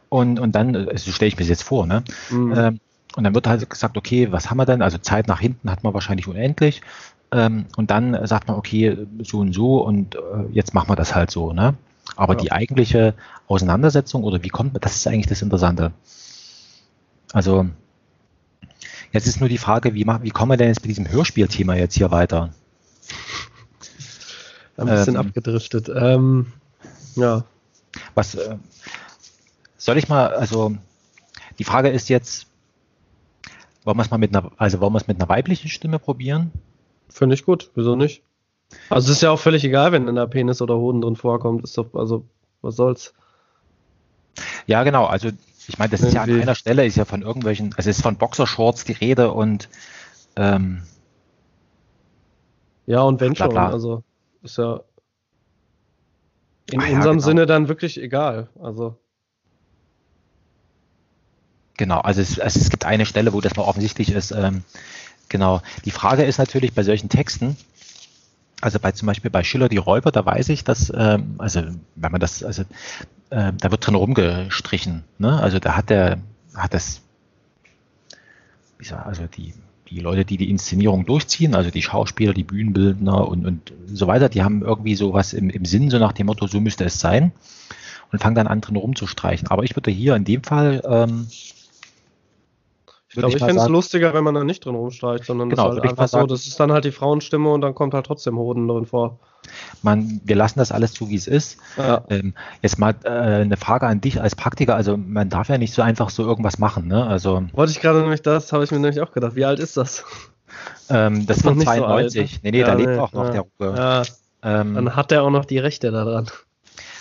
[0.08, 2.02] Und, und dann, äh, so stelle ich mir das jetzt vor, ne?
[2.30, 2.54] Mhm.
[2.56, 2.80] Ähm,
[3.16, 4.82] und dann wird halt gesagt, okay, was haben wir denn?
[4.82, 6.82] Also Zeit nach hinten hat man wahrscheinlich unendlich.
[7.32, 10.18] Ähm, und dann sagt man, okay, so und so und äh,
[10.52, 11.52] jetzt machen wir das halt so.
[11.52, 11.74] Ne?
[12.16, 12.40] Aber ja.
[12.40, 13.14] die eigentliche
[13.48, 15.92] Auseinandersetzung oder wie kommt man, das ist eigentlich das Interessante.
[17.32, 17.66] Also
[19.12, 21.94] jetzt ist nur die Frage, wie, wie kommen wir denn jetzt mit diesem Hörspielthema jetzt
[21.94, 22.52] hier weiter?
[24.76, 25.90] Ein bisschen ähm, abgedriftet.
[25.94, 26.52] Ähm,
[27.16, 27.44] ja.
[28.14, 28.56] Was äh,
[29.76, 30.76] soll ich mal, also
[31.58, 32.46] die Frage ist jetzt,
[33.84, 36.52] wollen wir es mal mit einer, also wollen wir es mit einer weiblichen Stimme probieren?
[37.08, 38.22] Finde ich gut, wieso nicht?
[38.88, 41.64] Also es ist ja auch völlig egal, wenn in der Penis oder Hoden drin vorkommt.
[41.64, 42.24] Ist doch, also,
[42.62, 43.14] was soll's?
[44.66, 45.30] Ja, genau, also
[45.70, 48.02] ich meine, das ist ja an einer Stelle, ist ja von irgendwelchen, also es ist
[48.02, 49.68] von Boxershorts die Rede und
[50.36, 50.82] ähm,
[52.86, 54.02] Ja, und wenn schon, also
[54.42, 54.80] ist ja
[56.72, 57.26] in ah, ja, unserem genau.
[57.26, 58.48] Sinne dann wirklich egal.
[58.60, 58.96] Also.
[61.76, 64.32] Genau, also es, also es gibt eine Stelle, wo das noch offensichtlich ist.
[64.32, 64.64] Ähm,
[65.28, 65.62] genau.
[65.84, 67.56] Die Frage ist natürlich bei solchen Texten,
[68.60, 71.62] also bei zum Beispiel bei Schiller die Räuber, da weiß ich, dass, ähm, also
[71.94, 72.62] wenn man das, also
[73.30, 75.04] äh, da wird drin rumgestrichen.
[75.18, 75.40] Ne?
[75.40, 76.18] Also da hat der,
[76.54, 77.00] hat das,
[78.78, 79.54] wie sag, also die,
[79.88, 84.28] die Leute, die die Inszenierung durchziehen, also die Schauspieler, die Bühnenbildner und, und so weiter,
[84.28, 87.32] die haben irgendwie sowas im, im Sinn, so nach dem Motto, so müsste es sein
[88.12, 89.48] und fangen dann an drin rumzustreichen.
[89.48, 91.28] Aber ich würde hier in dem Fall ähm,
[93.10, 95.66] Ich glaube, ich, ich fände es lustiger, wenn man da nicht drin rumstreicht, sondern genau,
[95.66, 98.06] das ist halt einfach so, das ist dann halt die Frauenstimme und dann kommt halt
[98.06, 99.18] trotzdem Hoden drin vor.
[99.82, 101.58] Man, wir lassen das alles zu, wie es ist.
[101.76, 102.04] Ja.
[102.08, 104.76] Ähm, jetzt mal äh, eine Frage an dich als Praktiker.
[104.76, 106.86] Also man darf ja nicht so einfach so irgendwas machen.
[106.86, 107.04] Ne?
[107.04, 109.34] Also wollte ich gerade nämlich das, habe ich mir nämlich auch gedacht.
[109.34, 110.04] Wie alt ist das?
[110.88, 112.30] Ähm, das ist von 92.
[112.30, 112.40] So ne?
[112.42, 113.30] nee, nee, ja, da lebt auch noch ja.
[113.30, 113.76] der Ruhe.
[113.76, 114.02] Ja.
[114.42, 116.28] Ähm, dann hat er auch noch die Rechte daran.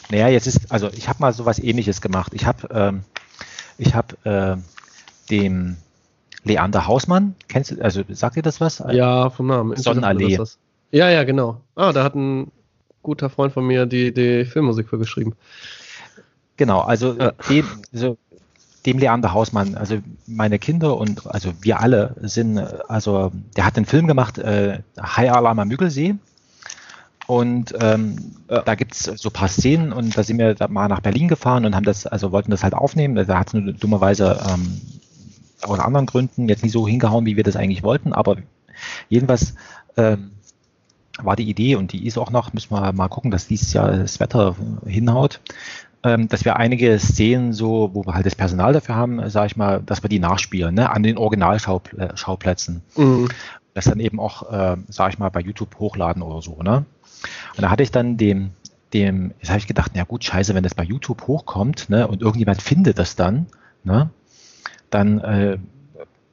[0.10, 2.34] Naja, jetzt ist, also ich habe mal so was ähnliches gemacht.
[2.34, 3.04] Ich habe ähm,
[3.78, 4.58] ich habe äh,
[5.30, 5.78] dem
[6.44, 8.84] Leander Hausmann, kennst du, also sagt dir das was?
[8.92, 9.76] Ja, vom Namen.
[9.76, 10.40] Sonnenallee.
[10.92, 11.62] Ja, ja, genau.
[11.76, 12.52] Ah, da hat ein
[13.04, 15.36] guter Freund von mir die, die Filmmusik für geschrieben.
[16.58, 17.32] Genau, also ja.
[17.50, 18.18] dem, also
[18.86, 23.86] dem Leander Hausmann, also meine Kinder und also wir alle sind, also der hat einen
[23.86, 26.16] Film gemacht, äh, High Alarm am Müggelsee.
[27.28, 28.64] Und ähm, ja.
[28.64, 31.28] da gibt es so ein paar Szenen und da sind wir da mal nach Berlin
[31.28, 33.16] gefahren und haben das, also wollten das halt aufnehmen.
[33.28, 34.82] Da hat es nur dummerweise ähm,
[35.64, 38.38] aus anderen Gründen jetzt nicht so hingehauen, wie wir das eigentlich wollten, aber
[39.10, 39.56] jedenfalls
[39.98, 40.32] ähm,
[41.22, 43.92] war die Idee und die ist auch noch, müssen wir mal gucken, dass dieses Jahr
[43.92, 44.56] das Wetter
[44.86, 45.42] hinhaut,
[46.04, 49.58] ähm, dass wir einige Szenen so, wo wir halt das Personal dafür haben, sage ich
[49.58, 52.82] mal, dass wir die nachspielen, ne, an den Originalschauplätzen.
[52.96, 53.28] Mhm.
[53.74, 56.86] Das dann eben auch, äh, sage ich mal, bei YouTube hochladen oder so, ne?
[57.56, 58.52] Und da hatte ich dann dem,
[58.94, 62.22] dem, jetzt habe ich gedacht, na gut, scheiße, wenn das bei YouTube hochkommt, ne, und
[62.22, 63.48] irgendjemand findet das dann,
[63.84, 64.10] ne,
[64.90, 65.58] dann äh,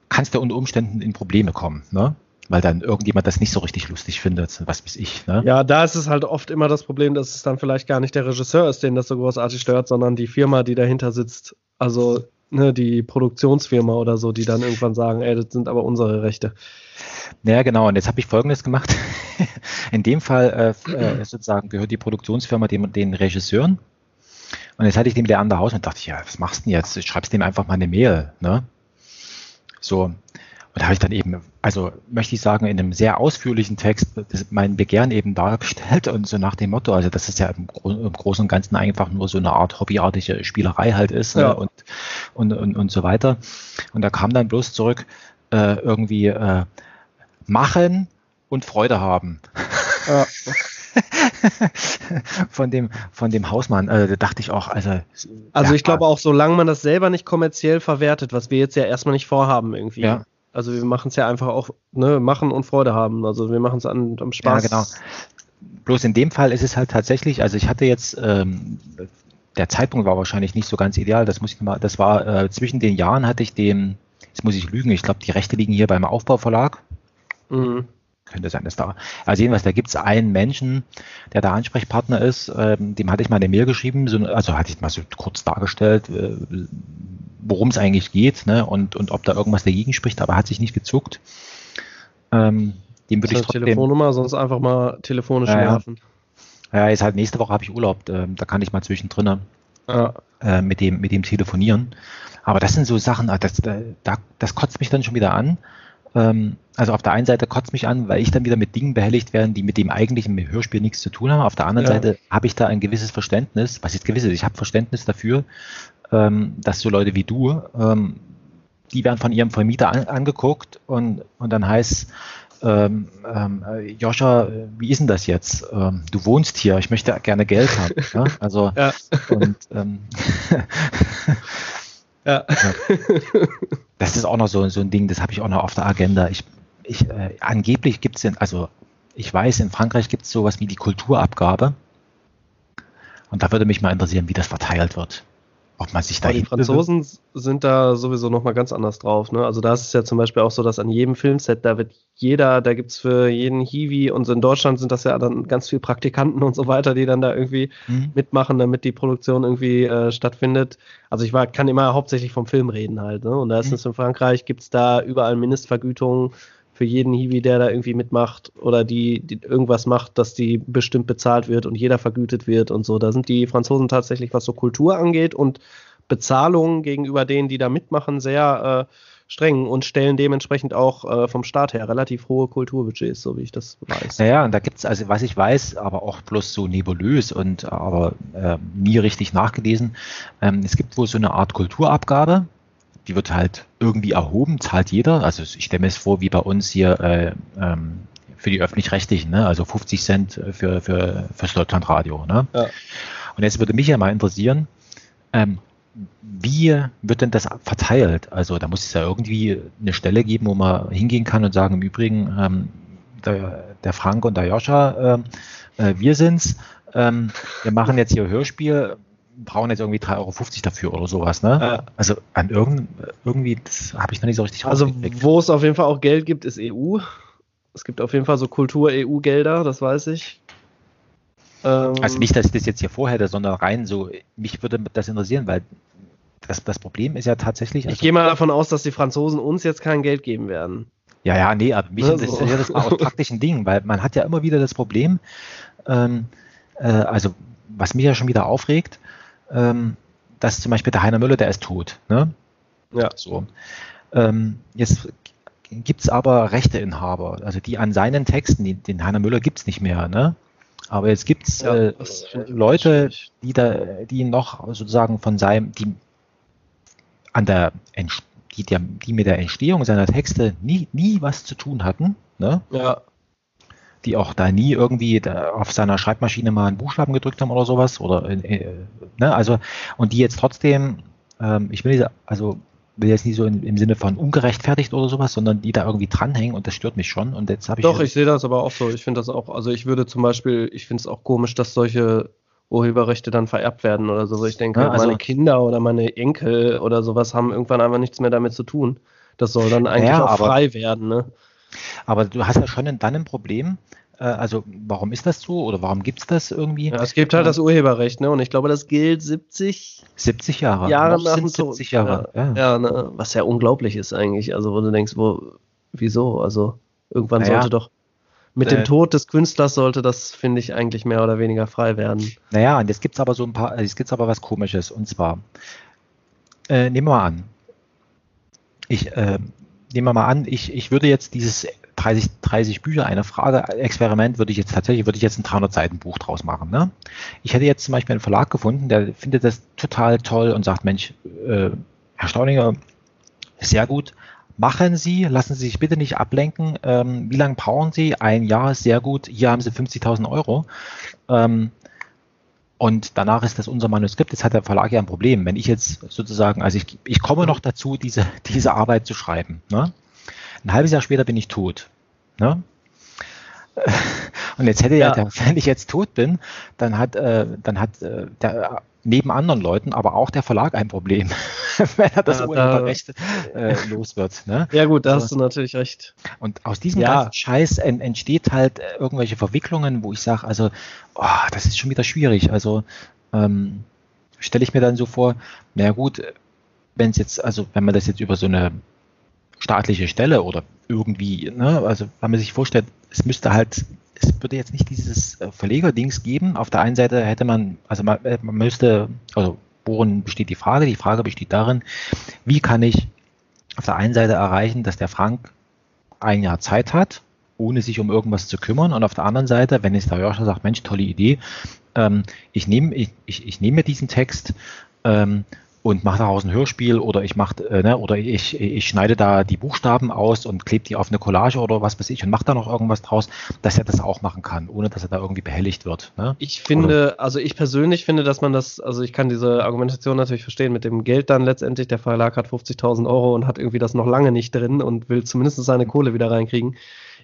[0.08, 2.14] kannst du unter Umständen in Probleme kommen, ne?
[2.48, 5.26] Weil dann irgendjemand das nicht so richtig lustig findet, was weiß ich.
[5.26, 5.42] Ne?
[5.44, 8.14] Ja, da ist es halt oft immer das Problem, dass es dann vielleicht gar nicht
[8.14, 11.56] der Regisseur ist, den das so großartig stört, sondern die Firma, die dahinter sitzt.
[11.78, 16.22] Also ne, die Produktionsfirma oder so, die dann irgendwann sagen, ey, das sind aber unsere
[16.22, 16.54] Rechte.
[17.42, 17.88] Ja, genau.
[17.88, 18.94] Und jetzt habe ich Folgendes gemacht.
[19.92, 23.78] In dem Fall äh, äh, sozusagen gehört die Produktionsfirma dem, den Regisseuren.
[24.76, 26.72] Und jetzt hatte ich dem der andere Haus und dachte, ja, was machst du denn
[26.72, 26.96] jetzt?
[26.96, 28.32] Ich schreibst dem einfach mal eine Mail.
[28.40, 28.62] Ne?
[29.80, 30.04] So.
[30.04, 34.08] Und da habe ich dann eben, also möchte ich sagen, in einem sehr ausführlichen Text
[34.50, 38.12] mein Begehren eben dargestellt und so nach dem Motto, also dass es ja im, im
[38.12, 41.52] Großen und Ganzen einfach nur so eine Art hobbyartige Spielerei halt ist ne, ja.
[41.52, 41.70] und,
[42.34, 43.38] und, und, und so weiter.
[43.94, 45.06] Und da kam dann bloß zurück,
[45.50, 46.64] äh, irgendwie äh,
[47.46, 48.08] machen
[48.50, 49.40] und Freude haben.
[50.06, 50.26] Ja.
[52.50, 55.00] von dem von dem Hausmann äh, da dachte ich auch also
[55.52, 58.84] also ich glaube auch solange man das selber nicht kommerziell verwertet was wir jetzt ja
[58.84, 60.24] erstmal nicht vorhaben irgendwie ja.
[60.56, 63.26] Also wir machen es ja einfach auch, ne, machen und Freude haben.
[63.26, 64.62] Also wir machen es am Spaß.
[64.64, 64.86] Ja, genau.
[65.84, 68.78] Bloß in dem Fall ist es halt tatsächlich, also ich hatte jetzt, ähm,
[69.58, 72.48] der Zeitpunkt war wahrscheinlich nicht so ganz ideal, das muss ich mal, das war äh,
[72.48, 73.96] zwischen den Jahren hatte ich dem,
[74.28, 76.78] jetzt muss ich lügen, ich glaube, die Rechte liegen hier beim Aufbauverlag.
[77.50, 77.84] Mhm
[78.26, 80.82] könnte sein, dass da, also jedenfalls, da gibt es einen Menschen,
[81.32, 84.70] der der Ansprechpartner ist, ähm, dem hatte ich mal eine Mail geschrieben, so, also hatte
[84.70, 86.36] ich mal so kurz dargestellt, äh,
[87.40, 90.60] worum es eigentlich geht ne, und, und ob da irgendwas dagegen spricht, aber hat sich
[90.60, 91.20] nicht gezuckt.
[92.32, 92.74] Ähm,
[93.08, 95.98] dem würde ich trotzdem, Telefonnummer, sonst einfach mal telefonisch ja, nerven.
[96.72, 99.38] Ja, jetzt halt nächste Woche habe ich Urlaub, äh, da kann ich mal zwischendrin
[99.88, 100.14] ja.
[100.40, 101.94] äh, mit, dem, mit dem telefonieren.
[102.42, 105.58] Aber das sind so Sachen, ah, das, das, das kotzt mich dann schon wieder an,
[106.16, 108.94] ähm, also auf der einen Seite kotzt mich an, weil ich dann wieder mit Dingen
[108.94, 111.40] behelligt werde, die mit dem eigentlichen Hörspiel nichts zu tun haben.
[111.40, 111.94] Auf der anderen ja.
[111.94, 115.44] Seite habe ich da ein gewisses Verständnis, was jetzt gewisses, ich habe Verständnis dafür,
[116.12, 118.16] ähm, dass so Leute wie du, ähm,
[118.92, 122.08] die werden von ihrem Vermieter an, angeguckt und, und dann heißt
[122.62, 123.64] ähm, ähm,
[123.98, 124.48] Joscha,
[124.78, 125.66] wie ist denn das jetzt?
[125.72, 127.94] Ähm, du wohnst hier, ich möchte gerne Geld haben.
[128.14, 128.24] ja?
[128.40, 128.92] Also ja.
[129.28, 129.98] und ähm,
[132.24, 132.44] ja.
[133.98, 135.86] Das ist auch noch so, so ein Ding, das habe ich auch noch auf der
[135.86, 136.28] Agenda.
[136.28, 136.44] Ich,
[136.86, 138.68] ich, äh, angeblich gibt es, also
[139.14, 141.74] ich weiß, in Frankreich gibt es sowas wie die Kulturabgabe.
[143.30, 145.24] Und da würde mich mal interessieren, wie das verteilt wird.
[145.78, 146.32] Ob man sich da.
[146.32, 149.30] Die Franzosen sind da sowieso nochmal ganz anders drauf.
[149.30, 149.44] Ne?
[149.44, 151.92] Also da ist es ja zum Beispiel auch so, dass an jedem Filmset, da wird
[152.14, 155.46] jeder, da gibt es für jeden Hiwi und so in Deutschland sind das ja dann
[155.48, 158.10] ganz viele Praktikanten und so weiter, die dann da irgendwie mhm.
[158.14, 160.78] mitmachen, damit die Produktion irgendwie äh, stattfindet.
[161.10, 163.24] Also ich war, kann immer hauptsächlich vom Film reden halt.
[163.24, 163.36] Ne?
[163.36, 163.74] Und da ist mhm.
[163.74, 166.30] es in Frankreich, gibt es da überall Mindestvergütungen
[166.76, 171.06] für jeden Hiwi, der da irgendwie mitmacht oder die, die, irgendwas macht, dass die bestimmt
[171.06, 172.98] bezahlt wird und jeder vergütet wird und so.
[172.98, 175.58] Da sind die Franzosen tatsächlich, was so Kultur angeht und
[176.06, 178.94] Bezahlung gegenüber denen, die da mitmachen, sehr äh,
[179.26, 183.52] streng und stellen dementsprechend auch äh, vom Staat her relativ hohe Kulturbudgets, so wie ich
[183.52, 184.18] das weiß.
[184.18, 187.72] Naja, und da gibt es, also was ich weiß, aber auch bloß so nebulös und
[187.72, 189.96] aber äh, nie richtig nachgelesen.
[190.42, 192.46] Ähm, es gibt wohl so eine Art Kulturabgabe,
[193.08, 195.22] die wird halt irgendwie erhoben, zahlt jeder.
[195.22, 198.00] Also ich stelle mir es vor, wie bei uns hier äh, ähm,
[198.36, 199.46] für die öffentlich-rechtlichen, ne?
[199.46, 202.26] also 50 Cent für, für, für Deutschlandradio.
[202.26, 202.46] Ne?
[202.52, 202.66] Ja.
[203.36, 204.66] Und jetzt würde mich ja mal interessieren,
[205.32, 205.58] ähm,
[206.22, 208.32] wie wird denn das verteilt?
[208.32, 211.76] Also da muss es ja irgendwie eine Stelle geben, wo man hingehen kann und sagen,
[211.76, 212.68] im Übrigen, ähm,
[213.24, 215.18] der, der, Frank und der Joscha,
[215.78, 216.56] äh, äh, wir sind's.
[216.94, 217.30] Ähm,
[217.62, 218.96] wir machen jetzt hier Hörspiel,
[219.44, 220.32] brauchen jetzt irgendwie 3,50 Euro
[220.62, 221.42] dafür oder sowas.
[221.42, 221.82] Ne?
[221.82, 222.88] Äh, also an irgend,
[223.24, 226.00] irgendwie, das habe ich noch nicht so richtig Also wo es auf jeden Fall auch
[226.00, 226.98] Geld gibt, ist EU.
[227.74, 230.40] Es gibt auf jeden Fall so Kultur-EU-Gelder, das weiß ich.
[231.64, 235.08] Ähm, also nicht, dass ich das jetzt hier vorhätte, sondern rein so, mich würde das
[235.08, 235.62] interessieren, weil
[236.46, 237.86] das, das Problem ist ja tatsächlich.
[237.86, 240.86] Also, ich gehe mal davon aus, dass die Franzosen uns jetzt kein Geld geben werden.
[241.24, 244.14] Ja, ja, nee, aber mich ne, interessiert das mal aus praktischen Dingen, weil man hat
[244.14, 245.18] ja immer wieder das Problem,
[245.86, 246.26] ähm,
[246.78, 247.34] äh, also
[247.68, 249.00] was mich ja schon wieder aufregt,
[249.50, 249.96] ähm,
[250.40, 251.98] dass zum Beispiel der Heiner Müller, der ist tot.
[252.08, 252.30] Ne?
[252.92, 253.10] Ja.
[253.14, 253.46] So.
[254.12, 255.08] Ähm, jetzt
[255.70, 259.66] gibt es aber Rechteinhaber, also die an seinen Texten, die, den Heiner Müller gibt es
[259.66, 260.08] nicht mehr.
[260.08, 260.36] Ne?
[260.88, 261.94] Aber jetzt gibt es ja, äh,
[262.46, 263.10] Leute,
[263.42, 263.74] die da,
[264.08, 265.94] die noch sozusagen von seinem, die
[267.32, 267.72] an der
[268.56, 272.62] die, die, die mit der Entstehung seiner Texte nie, nie was zu tun hatten, ne?
[272.70, 273.02] Ja.
[274.06, 277.66] Die auch da nie irgendwie da auf seiner Schreibmaschine mal einen Buchstaben gedrückt haben oder
[277.66, 278.00] sowas.
[278.00, 278.66] Oder äh,
[279.18, 279.58] ne, also,
[279.96, 280.98] und die jetzt trotzdem,
[281.40, 282.58] ähm, ich will also
[282.96, 286.06] will jetzt nicht so in, im Sinne von ungerechtfertigt oder sowas, sondern die da irgendwie
[286.06, 287.34] dranhängen und das stört mich schon.
[287.34, 287.82] Und jetzt habe ich.
[287.82, 288.90] Doch, ich sehe das aber auch so.
[288.90, 291.74] Ich finde das auch, also ich würde zum Beispiel, ich finde es auch komisch, dass
[291.74, 292.30] solche
[292.68, 294.44] Urheberrechte dann vererbt werden oder so.
[294.44, 298.20] Ich denke, ja, also meine Kinder oder meine Enkel oder sowas haben irgendwann einfach nichts
[298.20, 298.98] mehr damit zu tun.
[299.36, 301.26] Das soll dann eigentlich ja, auch aber, frei werden, ne?
[302.06, 303.85] Aber du hast ja schon dann ein Problem, äh,
[304.24, 306.88] also warum ist das so oder warum gibt es das irgendwie?
[306.88, 308.30] Ja, es gibt halt das Urheberrecht, ne?
[308.30, 310.90] Und ich glaube, das gilt 70, 70 Jahre.
[310.90, 312.30] Jahre nach dem 70 Jahre.
[312.34, 312.54] Ja, ja.
[312.54, 313.10] ja ne?
[313.14, 314.54] was ja unglaublich ist eigentlich.
[314.54, 315.58] Also wo du denkst, wo,
[315.92, 316.40] wieso?
[316.40, 316.78] Also
[317.10, 317.60] irgendwann naja.
[317.60, 317.90] sollte doch
[318.56, 321.96] mit äh, dem Tod des Künstlers sollte das, finde ich, eigentlich mehr oder weniger frei
[321.96, 322.32] werden.
[322.50, 324.90] Naja, und jetzt gibt es aber so ein paar, jetzt gibt es aber was komisches.
[324.90, 325.38] Und zwar,
[326.68, 327.44] äh, nehmen wir mal an,
[328.88, 329.38] ich, äh,
[329.92, 334.38] nehmen wir mal an, ich, ich würde jetzt dieses 30, 30 Bücher, eine Frage, Experiment
[334.38, 336.70] würde ich jetzt tatsächlich, würde ich jetzt ein 300 Seiten Buch draus machen.
[336.70, 336.90] Ne?
[337.42, 340.84] Ich hätte jetzt zum Beispiel einen Verlag gefunden, der findet das total toll und sagt,
[340.84, 341.14] Mensch,
[341.46, 341.70] äh,
[342.16, 342.74] Herr Staudinger,
[343.58, 344.12] sehr gut,
[344.58, 346.78] machen Sie, lassen Sie sich bitte nicht ablenken.
[346.82, 348.20] Ähm, wie lange brauchen Sie?
[348.20, 349.28] Ein Jahr, sehr gut.
[349.28, 350.66] Hier haben Sie 50.000 Euro.
[351.28, 351.70] Ähm,
[352.78, 354.32] und danach ist das unser Manuskript.
[354.32, 355.46] Jetzt hat der Verlag ja ein Problem.
[355.46, 359.62] Wenn ich jetzt sozusagen, also ich, ich komme noch dazu, diese, diese Arbeit zu schreiben.
[359.70, 359.92] Ne?
[360.66, 361.88] Ein halbes Jahr später bin ich tot.
[362.40, 362.60] Ne?
[364.58, 366.40] Und jetzt hätte ja, der, wenn ich jetzt tot bin,
[366.76, 370.88] dann hat, äh, dann hat äh, der, neben anderen Leuten aber auch der Verlag ein
[370.88, 371.30] Problem,
[371.96, 373.12] wenn er das ja, Urheberrecht
[373.54, 374.42] äh, los wird.
[374.46, 374.66] Ne?
[374.72, 375.16] Ja gut, da so.
[375.22, 376.16] hast du natürlich recht.
[376.40, 377.14] Und aus diesem ja.
[377.14, 380.70] ganzen Scheiß entsteht halt äh, irgendwelche Verwicklungen, wo ich sage, also,
[381.14, 382.50] oh, das ist schon wieder schwierig.
[382.50, 382.82] Also
[383.32, 383.84] ähm,
[384.40, 385.36] stelle ich mir dann so vor,
[385.76, 386.22] na gut,
[386.96, 388.72] wenn es jetzt, also wenn man das jetzt über so eine
[389.58, 393.84] staatliche Stelle oder irgendwie, ne, also wenn man sich vorstellt, es müsste halt,
[394.14, 396.56] es würde jetzt nicht dieses äh, Verlegerdings geben.
[396.56, 400.54] Auf der einen Seite hätte man, also man, äh, man müsste, also worin besteht die
[400.54, 400.86] Frage?
[400.86, 401.82] Die Frage besteht darin,
[402.44, 403.08] wie kann ich
[403.76, 405.52] auf der einen Seite erreichen, dass der Frank
[406.20, 407.22] ein Jahr Zeit hat,
[407.58, 408.92] ohne sich um irgendwas zu kümmern.
[408.92, 411.38] Und auf der anderen Seite, wenn jetzt der Joscha sagt, Mensch, tolle Idee,
[411.94, 414.54] ähm, ich nehme ich, ich, ich nehme mir diesen Text
[415.04, 415.44] ähm,
[415.86, 419.44] und mache daraus ein Hörspiel oder ich mache äh, ne, oder ich, ich schneide da
[419.44, 422.44] die Buchstaben aus und klebe die auf eine Collage oder was weiß ich und mache
[422.44, 423.28] da noch irgendwas draus,
[423.62, 426.12] dass er das auch machen kann, ohne dass er da irgendwie behelligt wird.
[426.16, 426.34] Ne?
[426.40, 427.20] Ich finde, oder?
[427.20, 430.82] also ich persönlich finde, dass man das, also ich kann diese Argumentation natürlich verstehen mit
[430.82, 434.32] dem Geld dann letztendlich, der Verlag hat 50.000 Euro und hat irgendwie das noch lange
[434.32, 436.74] nicht drin und will zumindest seine Kohle wieder reinkriegen.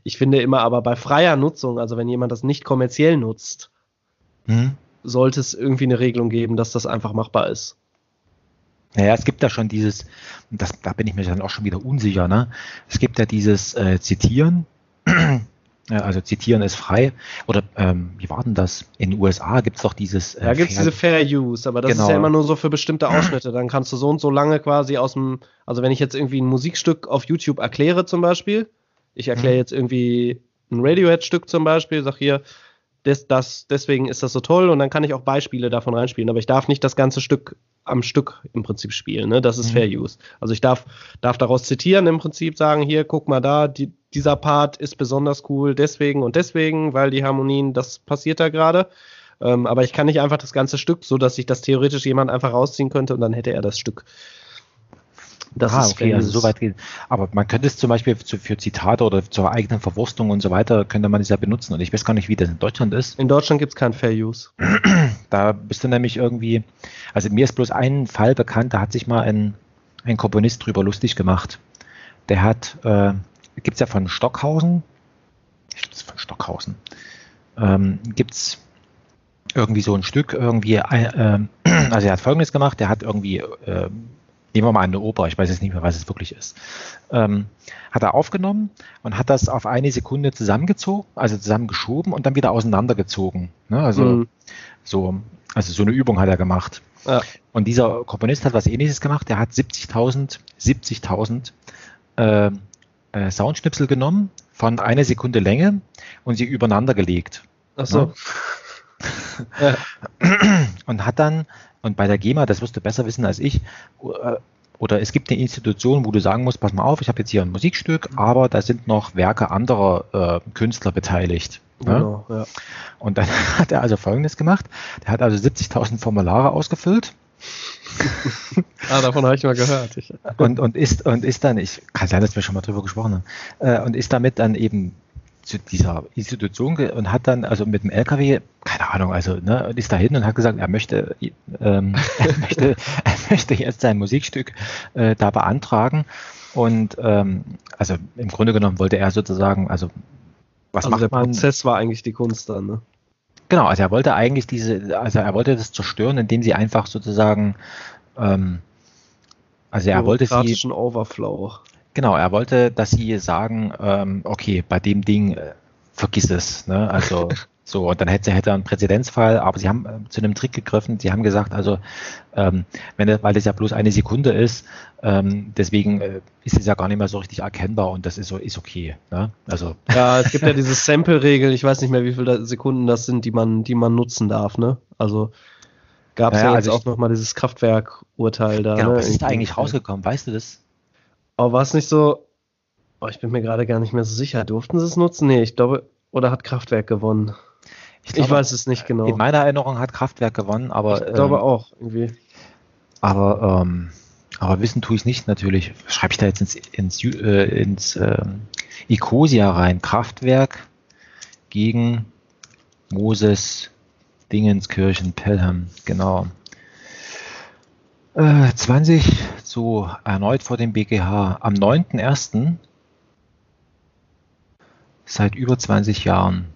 [0.05, 3.73] Ich finde immer aber bei freier Nutzung, also wenn jemand das nicht kommerziell nutzt,
[4.47, 4.75] hm?
[5.03, 7.77] sollte es irgendwie eine Regelung geben, dass das einfach machbar ist.
[8.95, 10.07] Naja, es gibt da schon dieses,
[10.51, 12.51] das, da bin ich mir dann auch schon wieder unsicher, ne?
[12.89, 14.67] Es gibt ja dieses äh, Zitieren,
[15.89, 17.13] also Zitieren ist frei.
[17.47, 18.85] Oder ähm, wie war denn das?
[18.99, 20.35] In den USA gibt es doch dieses.
[20.35, 22.05] Äh, da gibt es diese Fair Use, aber das genau.
[22.05, 23.53] ist ja immer nur so für bestimmte Ausschnitte.
[23.53, 26.41] Dann kannst du so und so lange quasi aus dem, also wenn ich jetzt irgendwie
[26.41, 28.69] ein Musikstück auf YouTube erkläre zum Beispiel,
[29.15, 29.59] ich erkläre mhm.
[29.59, 30.41] jetzt irgendwie
[30.71, 32.43] ein Radiohead-Stück zum Beispiel, sag hier,
[33.05, 36.31] das, das, deswegen ist das so toll und dann kann ich auch Beispiele davon reinspielen,
[36.31, 39.29] aber ich darf nicht das ganze Stück am Stück im Prinzip spielen.
[39.29, 39.41] Ne?
[39.41, 39.79] Das ist mhm.
[39.79, 40.19] Fair Use.
[40.41, 40.85] Also ich darf,
[41.21, 45.49] darf daraus zitieren, im Prinzip sagen, hier, guck mal da, die, dieser Part ist besonders
[45.49, 48.89] cool, deswegen und deswegen, weil die Harmonien, das passiert da gerade.
[49.41, 52.31] Ähm, aber ich kann nicht einfach das ganze Stück, so dass sich das theoretisch jemand
[52.31, 54.05] einfach rausziehen könnte und dann hätte er das Stück.
[55.55, 56.75] Das ah, okay, also so weit geht.
[57.09, 60.85] Aber man könnte es zum Beispiel für, Zitate oder zur eigenen Verwurstung und so weiter,
[60.85, 61.75] könnte man es ja benutzen.
[61.75, 63.19] Und ich weiß gar nicht, wie das in Deutschland ist.
[63.19, 64.51] In Deutschland gibt es kein Fair Use.
[65.31, 66.63] Da bist du nämlich irgendwie,
[67.15, 69.55] also mir ist bloß ein Fall bekannt, da hat sich mal ein,
[70.05, 71.59] ein Komponist drüber lustig gemacht.
[72.29, 73.13] Der hat, äh,
[73.63, 74.83] gibt es ja von Stockhausen,
[75.75, 76.75] ich glaube, von Stockhausen,
[77.57, 78.59] ähm, gibt es
[79.55, 81.39] irgendwie so ein Stück, irgendwie, äh,
[81.91, 83.89] also er hat folgendes gemacht, der hat irgendwie, äh,
[84.55, 86.57] nehmen wir mal eine Oper, ich weiß jetzt nicht mehr, was es wirklich ist,
[87.11, 87.47] ähm,
[87.91, 88.71] hat er aufgenommen
[89.03, 93.51] und hat das auf eine Sekunde zusammengezogen, also zusammengeschoben und dann wieder auseinandergezogen.
[93.69, 93.83] Ne?
[93.83, 94.29] Also mhm.
[94.85, 95.15] so,
[95.55, 96.83] also so eine Übung hat er gemacht.
[97.07, 97.21] Ja.
[97.53, 101.53] Und dieser Komponist hat was ähnliches gemacht, der hat 70.000, 70.000
[102.17, 102.51] äh,
[103.13, 105.81] äh, Soundschnipsel genommen von einer Sekunde Länge
[106.25, 107.43] und sie übereinander gelegt.
[107.77, 108.13] Ach so.
[109.61, 109.77] Ne?
[110.87, 111.47] und hat dann,
[111.83, 113.57] und bei der GEMA, das wirst du besser wissen als ich,
[114.03, 114.37] äh,
[114.79, 117.31] oder es gibt eine Institution, wo du sagen musst, pass mal auf, ich habe jetzt
[117.31, 121.61] hier ein Musikstück, aber da sind noch Werke anderer äh, Künstler beteiligt.
[121.85, 121.95] Ne?
[121.95, 122.47] Genau, ja.
[122.99, 123.27] Und dann
[123.59, 124.67] hat er also Folgendes gemacht.
[125.05, 127.15] Der hat also 70.000 Formulare ausgefüllt.
[128.91, 129.99] ah, davon habe ich mal gehört.
[130.37, 133.15] und, und, ist, und ist dann, ich kann sein, dass wir schon mal drüber gesprochen
[133.15, 133.25] haben,
[133.59, 134.95] äh, und ist damit dann eben
[135.43, 139.93] zu dieser Institution und hat dann also mit dem LKW, keine Ahnung, also ne, ist
[139.93, 141.17] da hin und hat gesagt, er möchte,
[141.61, 144.53] ähm, er möchte, er möchte jetzt sein Musikstück
[144.95, 146.05] äh, da beantragen.
[146.55, 147.45] Und ähm,
[147.79, 149.91] also im Grunde genommen wollte er sozusagen, also
[150.73, 151.25] was also macht der man?
[151.25, 152.81] Prozess war eigentlich die Kunst dann, ne?
[153.49, 157.55] Genau, also er wollte eigentlich diese, also er wollte das zerstören, indem sie einfach sozusagen,
[158.17, 158.61] ähm,
[159.71, 160.71] also er wollte sie.
[160.71, 161.53] Overflow.
[161.95, 165.53] Genau, er wollte, dass sie sagen, ähm, okay, bei dem Ding äh,
[165.93, 166.67] vergiss es.
[166.67, 166.91] Ne?
[166.91, 167.29] Also
[167.65, 170.53] so, und dann hätte, hätte er einen Präzedenzfall, aber sie haben äh, zu einem Trick
[170.53, 171.79] gegriffen, sie haben gesagt, also
[172.35, 172.65] ähm,
[172.97, 174.65] wenn weil es ja bloß eine Sekunde ist,
[175.03, 178.29] ähm, deswegen äh, ist es ja gar nicht mehr so richtig erkennbar und das ist
[178.29, 178.97] so ist okay.
[179.11, 179.31] Ne?
[179.47, 183.07] Also ja, es gibt ja diese Sample-Regel, ich weiß nicht mehr, wie viele Sekunden das
[183.07, 184.59] sind, die man, die man nutzen darf.
[184.59, 184.79] Ne?
[184.99, 185.31] Also
[186.15, 188.77] gab es ja, ja, jetzt also auch nochmal dieses Kraftwerk-Urteil da.
[188.77, 188.97] Genau, ne?
[188.97, 190.05] was ist da eigentlich rausgekommen?
[190.05, 190.62] Weißt du das?
[191.43, 192.29] Aber war es nicht so,
[193.01, 195.27] oh, ich bin mir gerade gar nicht mehr so sicher, durften sie es nutzen?
[195.27, 197.35] Nee, ich glaube, oder hat Kraftwerk gewonnen?
[198.05, 199.07] Ich, glaube, ich weiß es nicht genau.
[199.07, 201.05] In meiner Erinnerung hat Kraftwerk gewonnen, aber.
[201.05, 202.13] Ich glaube ähm, auch, irgendwie.
[203.01, 203.91] Aber, ähm,
[204.39, 205.73] aber wissen tue ich es nicht natürlich.
[205.89, 208.25] Schreibe ich da jetzt ins, ins, äh, ins äh,
[208.89, 209.83] Ecosia rein.
[209.83, 210.69] Kraftwerk
[211.51, 212.05] gegen
[212.93, 213.71] Moses
[214.31, 216.29] Dingenskirchen Pelham, genau.
[218.15, 219.17] 20
[219.53, 222.55] so erneut vor dem BGH am 9.1.
[225.05, 226.47] seit über 20 Jahren.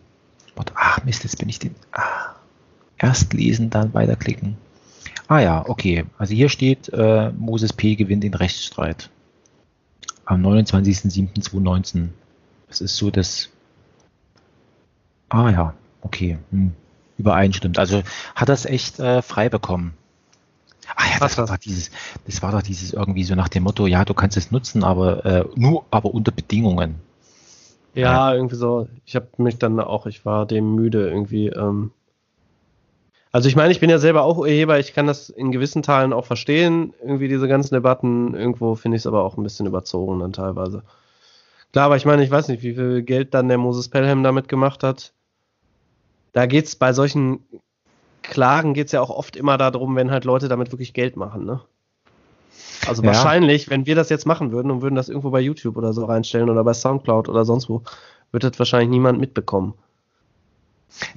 [0.75, 1.75] Ach Mist, jetzt bin ich den.
[1.93, 2.35] Ah,
[2.97, 4.57] erst lesen, dann weiterklicken.
[5.29, 6.07] Ah ja, okay.
[6.17, 7.97] Also hier steht, äh, Moses P.
[7.97, 9.11] gewinnt den Rechtsstreit.
[10.25, 12.09] Am 29.07.2019.
[12.69, 13.51] Das ist so das.
[15.29, 16.39] Ah ja, okay.
[16.51, 16.73] Hm.
[17.19, 17.79] Übereinstimmt.
[17.79, 18.03] Also
[18.35, 19.95] hat das echt äh, frei bekommen.
[20.95, 21.91] Ah ja, das war doch dieses,
[22.27, 25.25] das war doch dieses irgendwie so nach dem Motto, ja, du kannst es nutzen, aber
[25.25, 26.97] äh, nur aber unter Bedingungen.
[27.95, 28.35] Ja, ja.
[28.35, 28.89] irgendwie so.
[29.05, 31.49] Ich habe mich dann auch, ich war dem müde irgendwie.
[31.49, 31.93] Ähm
[33.33, 36.13] also ich meine, ich bin ja selber auch Urheber, ich kann das in gewissen Teilen
[36.13, 38.35] auch verstehen, irgendwie diese ganzen Debatten.
[38.35, 40.83] Irgendwo finde ich es aber auch ein bisschen überzogen dann teilweise.
[41.73, 44.49] Klar, aber ich meine, ich weiß nicht, wie viel Geld dann der Moses Pelham damit
[44.49, 45.13] gemacht hat.
[46.33, 47.41] Da geht es bei solchen
[48.31, 51.45] Klagen geht es ja auch oft immer darum, wenn halt Leute damit wirklich Geld machen,
[51.45, 51.61] ne?
[52.87, 53.09] Also ja.
[53.09, 56.05] wahrscheinlich, wenn wir das jetzt machen würden und würden das irgendwo bei YouTube oder so
[56.05, 57.83] reinstellen oder bei Soundcloud oder sonst wo,
[58.33, 59.75] würde das wahrscheinlich niemand mitbekommen.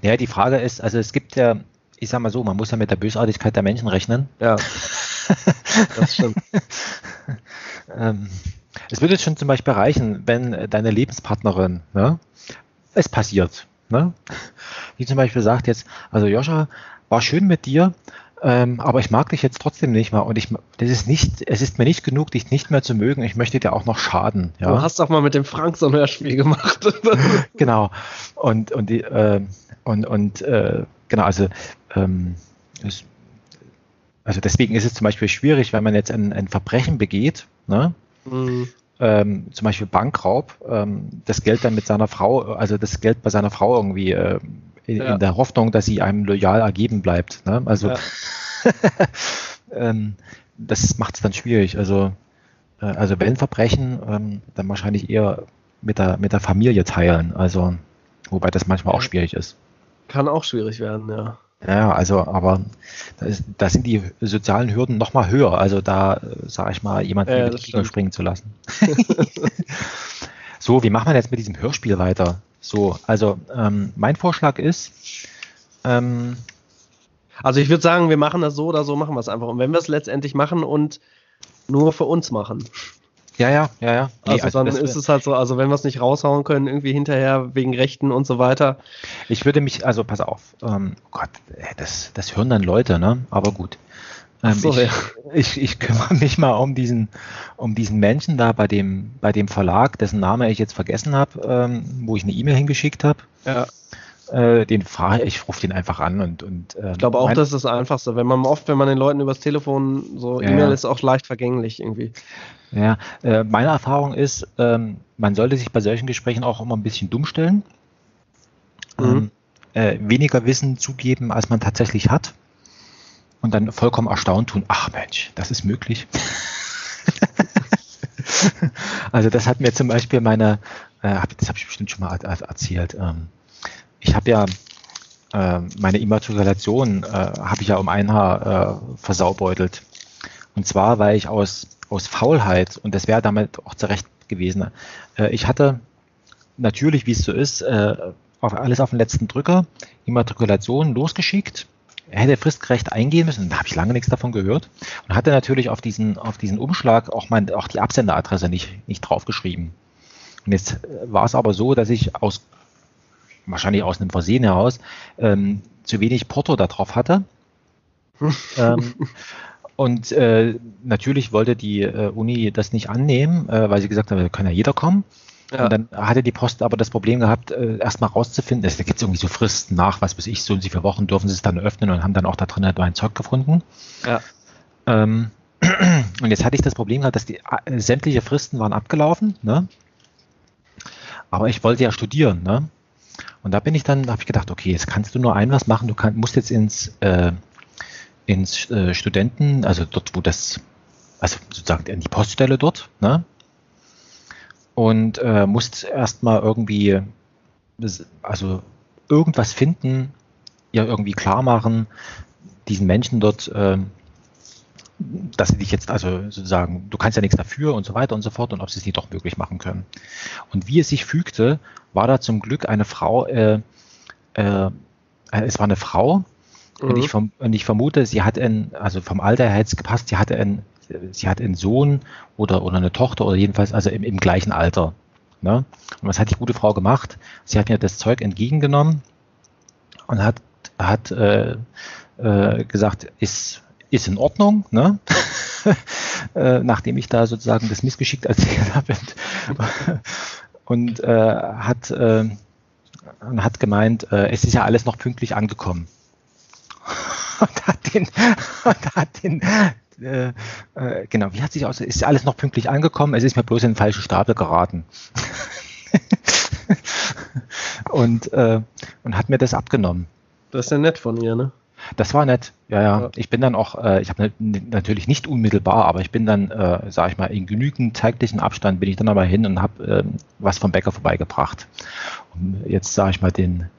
[0.01, 1.57] Ja, die Frage ist, also es gibt ja,
[1.97, 4.27] ich sag mal so, man muss ja mit der Bösartigkeit der Menschen rechnen.
[4.39, 4.55] Ja.
[5.95, 6.37] das stimmt.
[7.95, 8.29] ähm,
[8.89, 12.19] es würde schon zum Beispiel reichen, wenn deine Lebenspartnerin, ne,
[12.93, 14.13] es passiert, ne?
[14.97, 16.67] Die zum Beispiel sagt jetzt, also Joscha,
[17.09, 17.93] war schön mit dir,
[18.41, 21.61] ähm, aber ich mag dich jetzt trotzdem nicht mehr und ich, das ist nicht, es
[21.61, 23.21] ist mir nicht genug, dich nicht mehr zu mögen.
[23.21, 24.53] Ich möchte dir auch noch schaden.
[24.59, 24.69] Ja?
[24.69, 26.87] Du hast doch mal mit dem Frank so ein Hörspiel gemacht.
[27.57, 27.91] genau.
[28.35, 29.41] Und und die, äh,
[29.83, 31.49] und und äh, genau, also
[31.95, 32.35] ähm,
[32.85, 33.03] es,
[34.23, 37.93] also deswegen ist es zum Beispiel schwierig, wenn man jetzt ein, ein Verbrechen begeht, ne?
[38.25, 38.69] Mhm.
[39.01, 43.29] Ähm, zum Beispiel Bankraub, ähm, das Geld dann mit seiner Frau, also das Geld bei
[43.29, 44.39] seiner Frau irgendwie äh,
[44.89, 45.13] in, ja.
[45.13, 47.45] in der Hoffnung, dass sie einem loyal ergeben bleibt.
[47.45, 47.61] Ne?
[47.65, 47.97] Also ja.
[49.73, 50.15] ähm,
[50.57, 51.77] das macht es dann schwierig.
[51.77, 52.11] Also,
[52.81, 55.43] äh, also wenn Verbrechen, ähm, dann wahrscheinlich eher
[55.81, 57.35] mit der, mit der Familie teilen.
[57.35, 57.75] Also,
[58.29, 59.55] wobei das manchmal auch schwierig ist.
[60.07, 61.37] Kann auch schwierig werden, ja.
[61.65, 62.61] Ja, also, aber
[63.17, 65.57] da, ist, da sind die sozialen Hürden noch mal höher.
[65.57, 68.53] Also da, sage ich mal, jemanden ja, über die Klinge springen zu lassen.
[70.59, 72.41] so, wie machen wir jetzt mit diesem Hörspiel weiter?
[72.61, 74.91] So, also ähm, mein Vorschlag ist,
[75.83, 76.37] ähm,
[77.41, 79.47] also ich würde sagen, wir machen das so oder so, machen wir es einfach.
[79.47, 80.99] Und wenn wir es letztendlich machen und
[81.67, 82.63] nur für uns machen.
[83.37, 84.11] Ja, ja, ja, ja.
[84.25, 86.67] Nee, also, also dann ist es halt so, also wenn wir es nicht raushauen können,
[86.67, 88.77] irgendwie hinterher wegen Rechten und so weiter.
[89.29, 91.29] Ich würde mich, also pass auf, ähm, Gott,
[91.77, 93.19] das, das hören dann Leute, ne?
[93.29, 93.77] Aber gut.
[94.41, 94.91] Ähm, so, ich, ja.
[95.33, 97.09] ich, ich kümmere mich mal um diesen,
[97.57, 101.41] um diesen Menschen da bei dem, bei dem Verlag, dessen Name ich jetzt vergessen habe,
[101.43, 103.19] ähm, wo ich eine E-Mail hingeschickt habe.
[103.45, 103.67] Ja.
[104.31, 107.51] Äh, den frage ich, rufe den einfach an und, und ähm, ich glaube auch, das
[107.51, 108.15] ist das Einfachste.
[108.15, 111.25] Wenn man oft, wenn man den Leuten übers Telefon so ja, E-Mail ist auch leicht
[111.25, 112.11] vergänglich irgendwie.
[112.71, 116.83] Ja, äh, meine Erfahrung ist, ähm, man sollte sich bei solchen Gesprächen auch immer ein
[116.83, 117.63] bisschen dumm stellen.
[118.99, 119.05] Mhm.
[119.05, 119.31] Ähm,
[119.73, 122.33] äh, weniger Wissen zugeben, als man tatsächlich hat.
[123.41, 126.07] Und dann vollkommen erstaunt tun, ach Mensch, das ist möglich.
[129.11, 130.59] also das hat mir zum Beispiel meine,
[131.01, 133.27] äh, das habe ich bestimmt schon mal erzählt, ähm,
[134.01, 134.45] ich habe ja
[135.33, 139.83] äh, meine Immatrikulation äh, habe ich ja um ein Haar äh, versaubeutelt.
[140.55, 144.67] Und zwar, weil ich aus, aus Faulheit, und das wäre damit auch zurecht gewesen,
[145.17, 145.79] äh, ich hatte
[146.57, 147.95] natürlich, wie es so ist, äh,
[148.41, 149.65] auf alles auf den letzten Drücker,
[150.05, 151.67] Immatrikulation losgeschickt,
[152.09, 154.69] hätte fristgerecht eingehen müssen, da habe ich lange nichts davon gehört
[155.07, 159.01] und hatte natürlich auf diesen, auf diesen Umschlag auch, mein, auch die Absenderadresse nicht, nicht
[159.01, 159.71] draufgeschrieben.
[160.45, 162.41] Und jetzt äh, war es aber so, dass ich aus
[163.45, 164.79] wahrscheinlich aus einem Versehen heraus,
[165.17, 167.23] ähm, zu wenig Porto da drauf hatte.
[168.57, 168.93] ähm,
[169.75, 174.19] und äh, natürlich wollte die äh, Uni das nicht annehmen, äh, weil sie gesagt haben,
[174.21, 175.03] da kann ja jeder kommen.
[175.51, 175.63] Ja.
[175.63, 179.01] Und dann hatte die Post aber das Problem gehabt, äh, erstmal rauszufinden, da gibt es
[179.01, 181.41] irgendwie so Fristen nach, was weiß ich, so und so viele Wochen dürfen sie es
[181.41, 183.63] dann öffnen und haben dann auch da drin ein Zeug gefunden.
[184.05, 184.21] Ja.
[184.85, 185.31] Ähm,
[186.21, 189.67] und jetzt hatte ich das Problem gehabt, dass die äh, sämtliche Fristen waren abgelaufen, ne?
[191.31, 192.69] Aber ich wollte ja studieren, ne?
[193.41, 195.67] Und da bin ich dann, habe ich gedacht, okay, jetzt kannst du nur ein was
[195.67, 197.31] machen, du kann, musst jetzt ins, äh,
[198.25, 200.59] ins äh, Studenten, also dort, wo das,
[201.19, 203.23] also sozusagen in die Poststelle dort, ne?
[204.79, 207.01] Und äh, musst erstmal irgendwie,
[208.21, 208.61] also
[209.09, 210.13] irgendwas finden,
[210.71, 211.87] ja irgendwie klar machen,
[212.69, 213.77] diesen Menschen dort, äh,
[215.35, 218.21] dass sie dich jetzt, also sozusagen, du kannst ja nichts dafür und so weiter und
[218.21, 219.85] so fort und ob sie es nicht doch möglich machen können.
[220.53, 221.59] Und wie es sich fügte,
[221.91, 223.59] war da zum Glück eine Frau, äh,
[224.35, 224.71] äh,
[225.29, 226.23] es war eine Frau
[226.81, 226.89] mhm.
[226.89, 230.07] und, ich, und ich vermute, sie hat ein, also vom Alter her hätte es gepasst,
[230.07, 230.63] sie hatte ein,
[231.11, 232.01] sie hat einen Sohn
[232.37, 234.93] oder, oder eine Tochter oder jedenfalls also im, im gleichen Alter.
[235.41, 235.65] Ne?
[236.01, 237.17] Und was hat die gute Frau gemacht?
[237.45, 239.01] Sie hat mir das Zeug entgegengenommen
[240.07, 240.41] und hat,
[240.77, 241.55] hat äh,
[242.17, 244.99] äh, gesagt, ist ist in Ordnung, ne?
[246.35, 248.93] äh, nachdem ich da sozusagen das missgeschickt erzählt habe.
[250.65, 252.29] Und äh, hat, äh,
[253.37, 255.87] hat gemeint, äh, es ist ja alles noch pünktlich angekommen.
[257.39, 258.07] und hat den,
[258.63, 259.41] und hat den
[260.01, 260.33] äh,
[260.75, 263.63] äh, genau, wie hat sich aus, ist alles noch pünktlich angekommen, es ist mir bloß
[263.63, 264.85] in den falschen Stapel geraten.
[267.91, 268.61] und, äh,
[269.03, 270.07] und hat mir das abgenommen.
[270.51, 271.51] Das ist ja nett von ihr, ne?
[271.95, 273.01] Das war nett, ja, ja.
[273.01, 273.09] ja.
[273.15, 276.91] Ich bin dann auch, äh, ich habe natürlich nicht unmittelbar, aber ich bin dann, äh,
[276.91, 280.03] sage ich mal, in genügend zeitlichen Abstand bin ich dann aber hin und habe äh,
[280.39, 281.67] was vom Bäcker vorbeigebracht.
[282.33, 283.69] Um jetzt, sage ich mal, den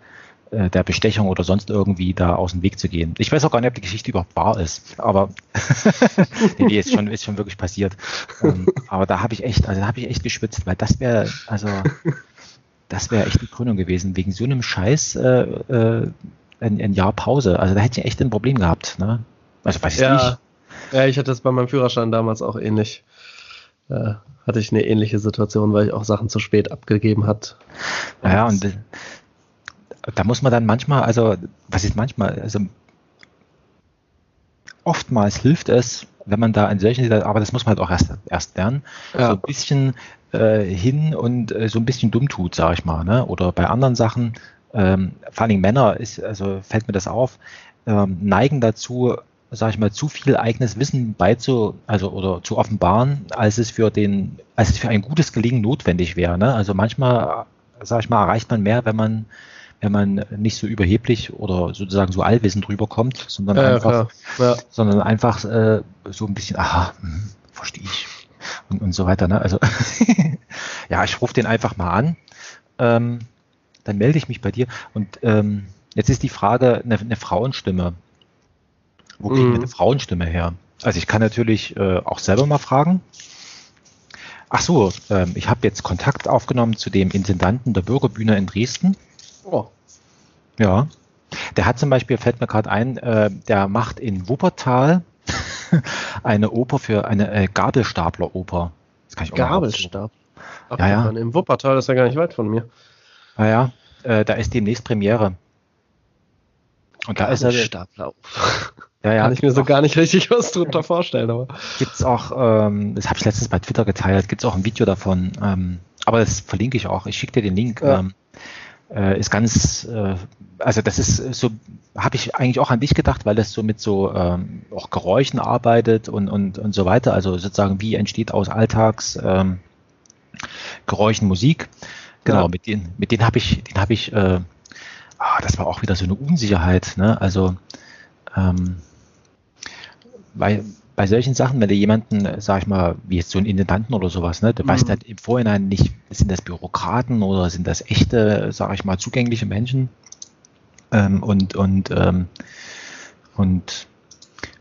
[0.50, 3.14] äh, der Bestechung oder sonst irgendwie da aus dem Weg zu gehen.
[3.18, 5.30] Ich weiß auch gar nicht, ob die Geschichte überhaupt wahr ist, aber
[6.58, 7.96] nee, nee, ist schon, ist schon wirklich passiert.
[8.42, 11.28] Ähm, aber da habe ich echt, also da habe ich echt geschwitzt, weil das wäre,
[11.46, 11.68] also
[12.88, 14.16] das wäre echt die Krönung gewesen.
[14.16, 16.10] Wegen so einem Scheiß äh, äh,
[16.60, 17.58] ein, ein Jahr Pause.
[17.58, 18.98] Also da hätte ich echt ein Problem gehabt.
[18.98, 19.20] Ne?
[19.64, 20.38] Also weiß ich ja, nicht.
[20.92, 23.04] Ja, ich hatte es bei meinem Führerschein damals auch ähnlich.
[23.88, 24.14] Äh,
[24.46, 27.56] hatte ich eine ähnliche Situation, weil ich auch Sachen zu spät abgegeben hat.
[28.24, 28.64] Ja, und
[30.14, 31.36] da muss man dann manchmal, also
[31.68, 32.60] was ist manchmal, also
[34.84, 38.12] oftmals hilft es, wenn man da in solchen, aber das muss man halt auch erst,
[38.26, 38.82] erst lernen,
[39.14, 39.28] ja.
[39.28, 39.94] so ein bisschen
[40.32, 43.26] äh, hin und äh, so ein bisschen dumm tut, sag ich mal, ne?
[43.26, 44.34] Oder bei anderen Sachen
[44.72, 47.38] ähm, vor allem Männer ist, also fällt mir das auf,
[47.86, 49.16] ähm, neigen dazu,
[49.50, 53.90] sage ich mal, zu viel eigenes Wissen beizu, also oder zu offenbaren, als es für
[53.90, 56.38] den, als es für ein gutes Gelingen notwendig wäre.
[56.38, 56.54] Ne?
[56.54, 57.46] Also manchmal,
[57.82, 59.24] sage ich mal, erreicht man mehr, wenn man
[59.80, 64.56] wenn man nicht so überheblich oder sozusagen so allwissend rüberkommt, sondern ja, einfach, ja.
[64.68, 68.06] sondern einfach äh, so ein bisschen, aha, hm, verstehe ich
[68.68, 69.26] und, und so weiter.
[69.26, 69.40] Ne?
[69.40, 69.58] Also
[70.88, 72.16] ja, ich rufe den einfach mal an.
[72.78, 73.20] Ähm,
[73.84, 74.66] dann melde ich mich bei dir.
[74.92, 77.94] Und ähm, Jetzt ist die Frage, eine, eine Frauenstimme.
[79.18, 79.52] Wo kriegen mhm.
[79.52, 80.54] wir eine Frauenstimme her?
[80.82, 83.02] Also ich kann natürlich äh, auch selber mal fragen.
[84.48, 88.96] Ach so, ähm, ich habe jetzt Kontakt aufgenommen zu dem Intendanten der Bürgerbühne in Dresden.
[89.50, 89.68] Oh.
[90.58, 90.86] Ja.
[91.56, 95.02] Der hat zum Beispiel, fällt mir gerade ein, äh, der macht in Wuppertal
[96.22, 98.72] eine Oper für eine äh, Gabelstapler-Oper.
[99.34, 100.10] Gabelstapler?
[100.78, 101.08] ja, ja.
[101.10, 102.68] Im Wuppertal ist ja gar nicht weit von mir.
[103.36, 103.72] Naja,
[104.02, 105.34] äh, da ist demnächst Premiere.
[107.06, 107.52] Und da ist er.
[107.52, 108.12] Stapler.
[109.02, 109.22] Ja, ja.
[109.22, 111.30] Kann ich mir so gar nicht richtig was drunter vorstellen.
[111.30, 111.48] Aber.
[111.78, 115.32] Gibt's auch, ähm, das habe ich letztens bei Twitter geteilt, gibt's auch ein Video davon.
[115.42, 117.06] Ähm, aber das verlinke ich auch.
[117.06, 117.80] Ich schicke dir den Link.
[117.80, 118.00] Ja.
[118.00, 118.12] Ähm,
[118.94, 120.16] äh, ist ganz, äh,
[120.58, 121.50] also das ist so,
[121.96, 125.38] habe ich eigentlich auch an dich gedacht, weil das so mit so ähm, auch Geräuschen
[125.38, 127.14] arbeitet und, und, und so weiter.
[127.14, 129.60] Also sozusagen, wie entsteht aus Alltags ähm,
[131.22, 131.68] Musik.
[132.24, 132.48] Genau, ja.
[132.48, 134.40] mit denen, mit denen habe ich, den habe ich, äh,
[135.18, 136.94] ah, das war auch wieder so eine Unsicherheit.
[136.96, 137.20] Ne?
[137.20, 137.56] Also
[138.36, 138.76] ähm,
[140.34, 140.62] bei,
[141.00, 144.10] bei solchen Sachen, wenn du jemanden, sag ich mal, wie jetzt so einen Intendanten oder
[144.10, 144.68] sowas, ne, der mhm.
[144.68, 148.98] weiß halt im Vorhinein nicht, sind das Bürokraten oder sind das echte, sag ich mal,
[148.98, 149.88] zugängliche Menschen?
[150.92, 152.26] Ähm, und, und, ähm,
[153.34, 153.86] und,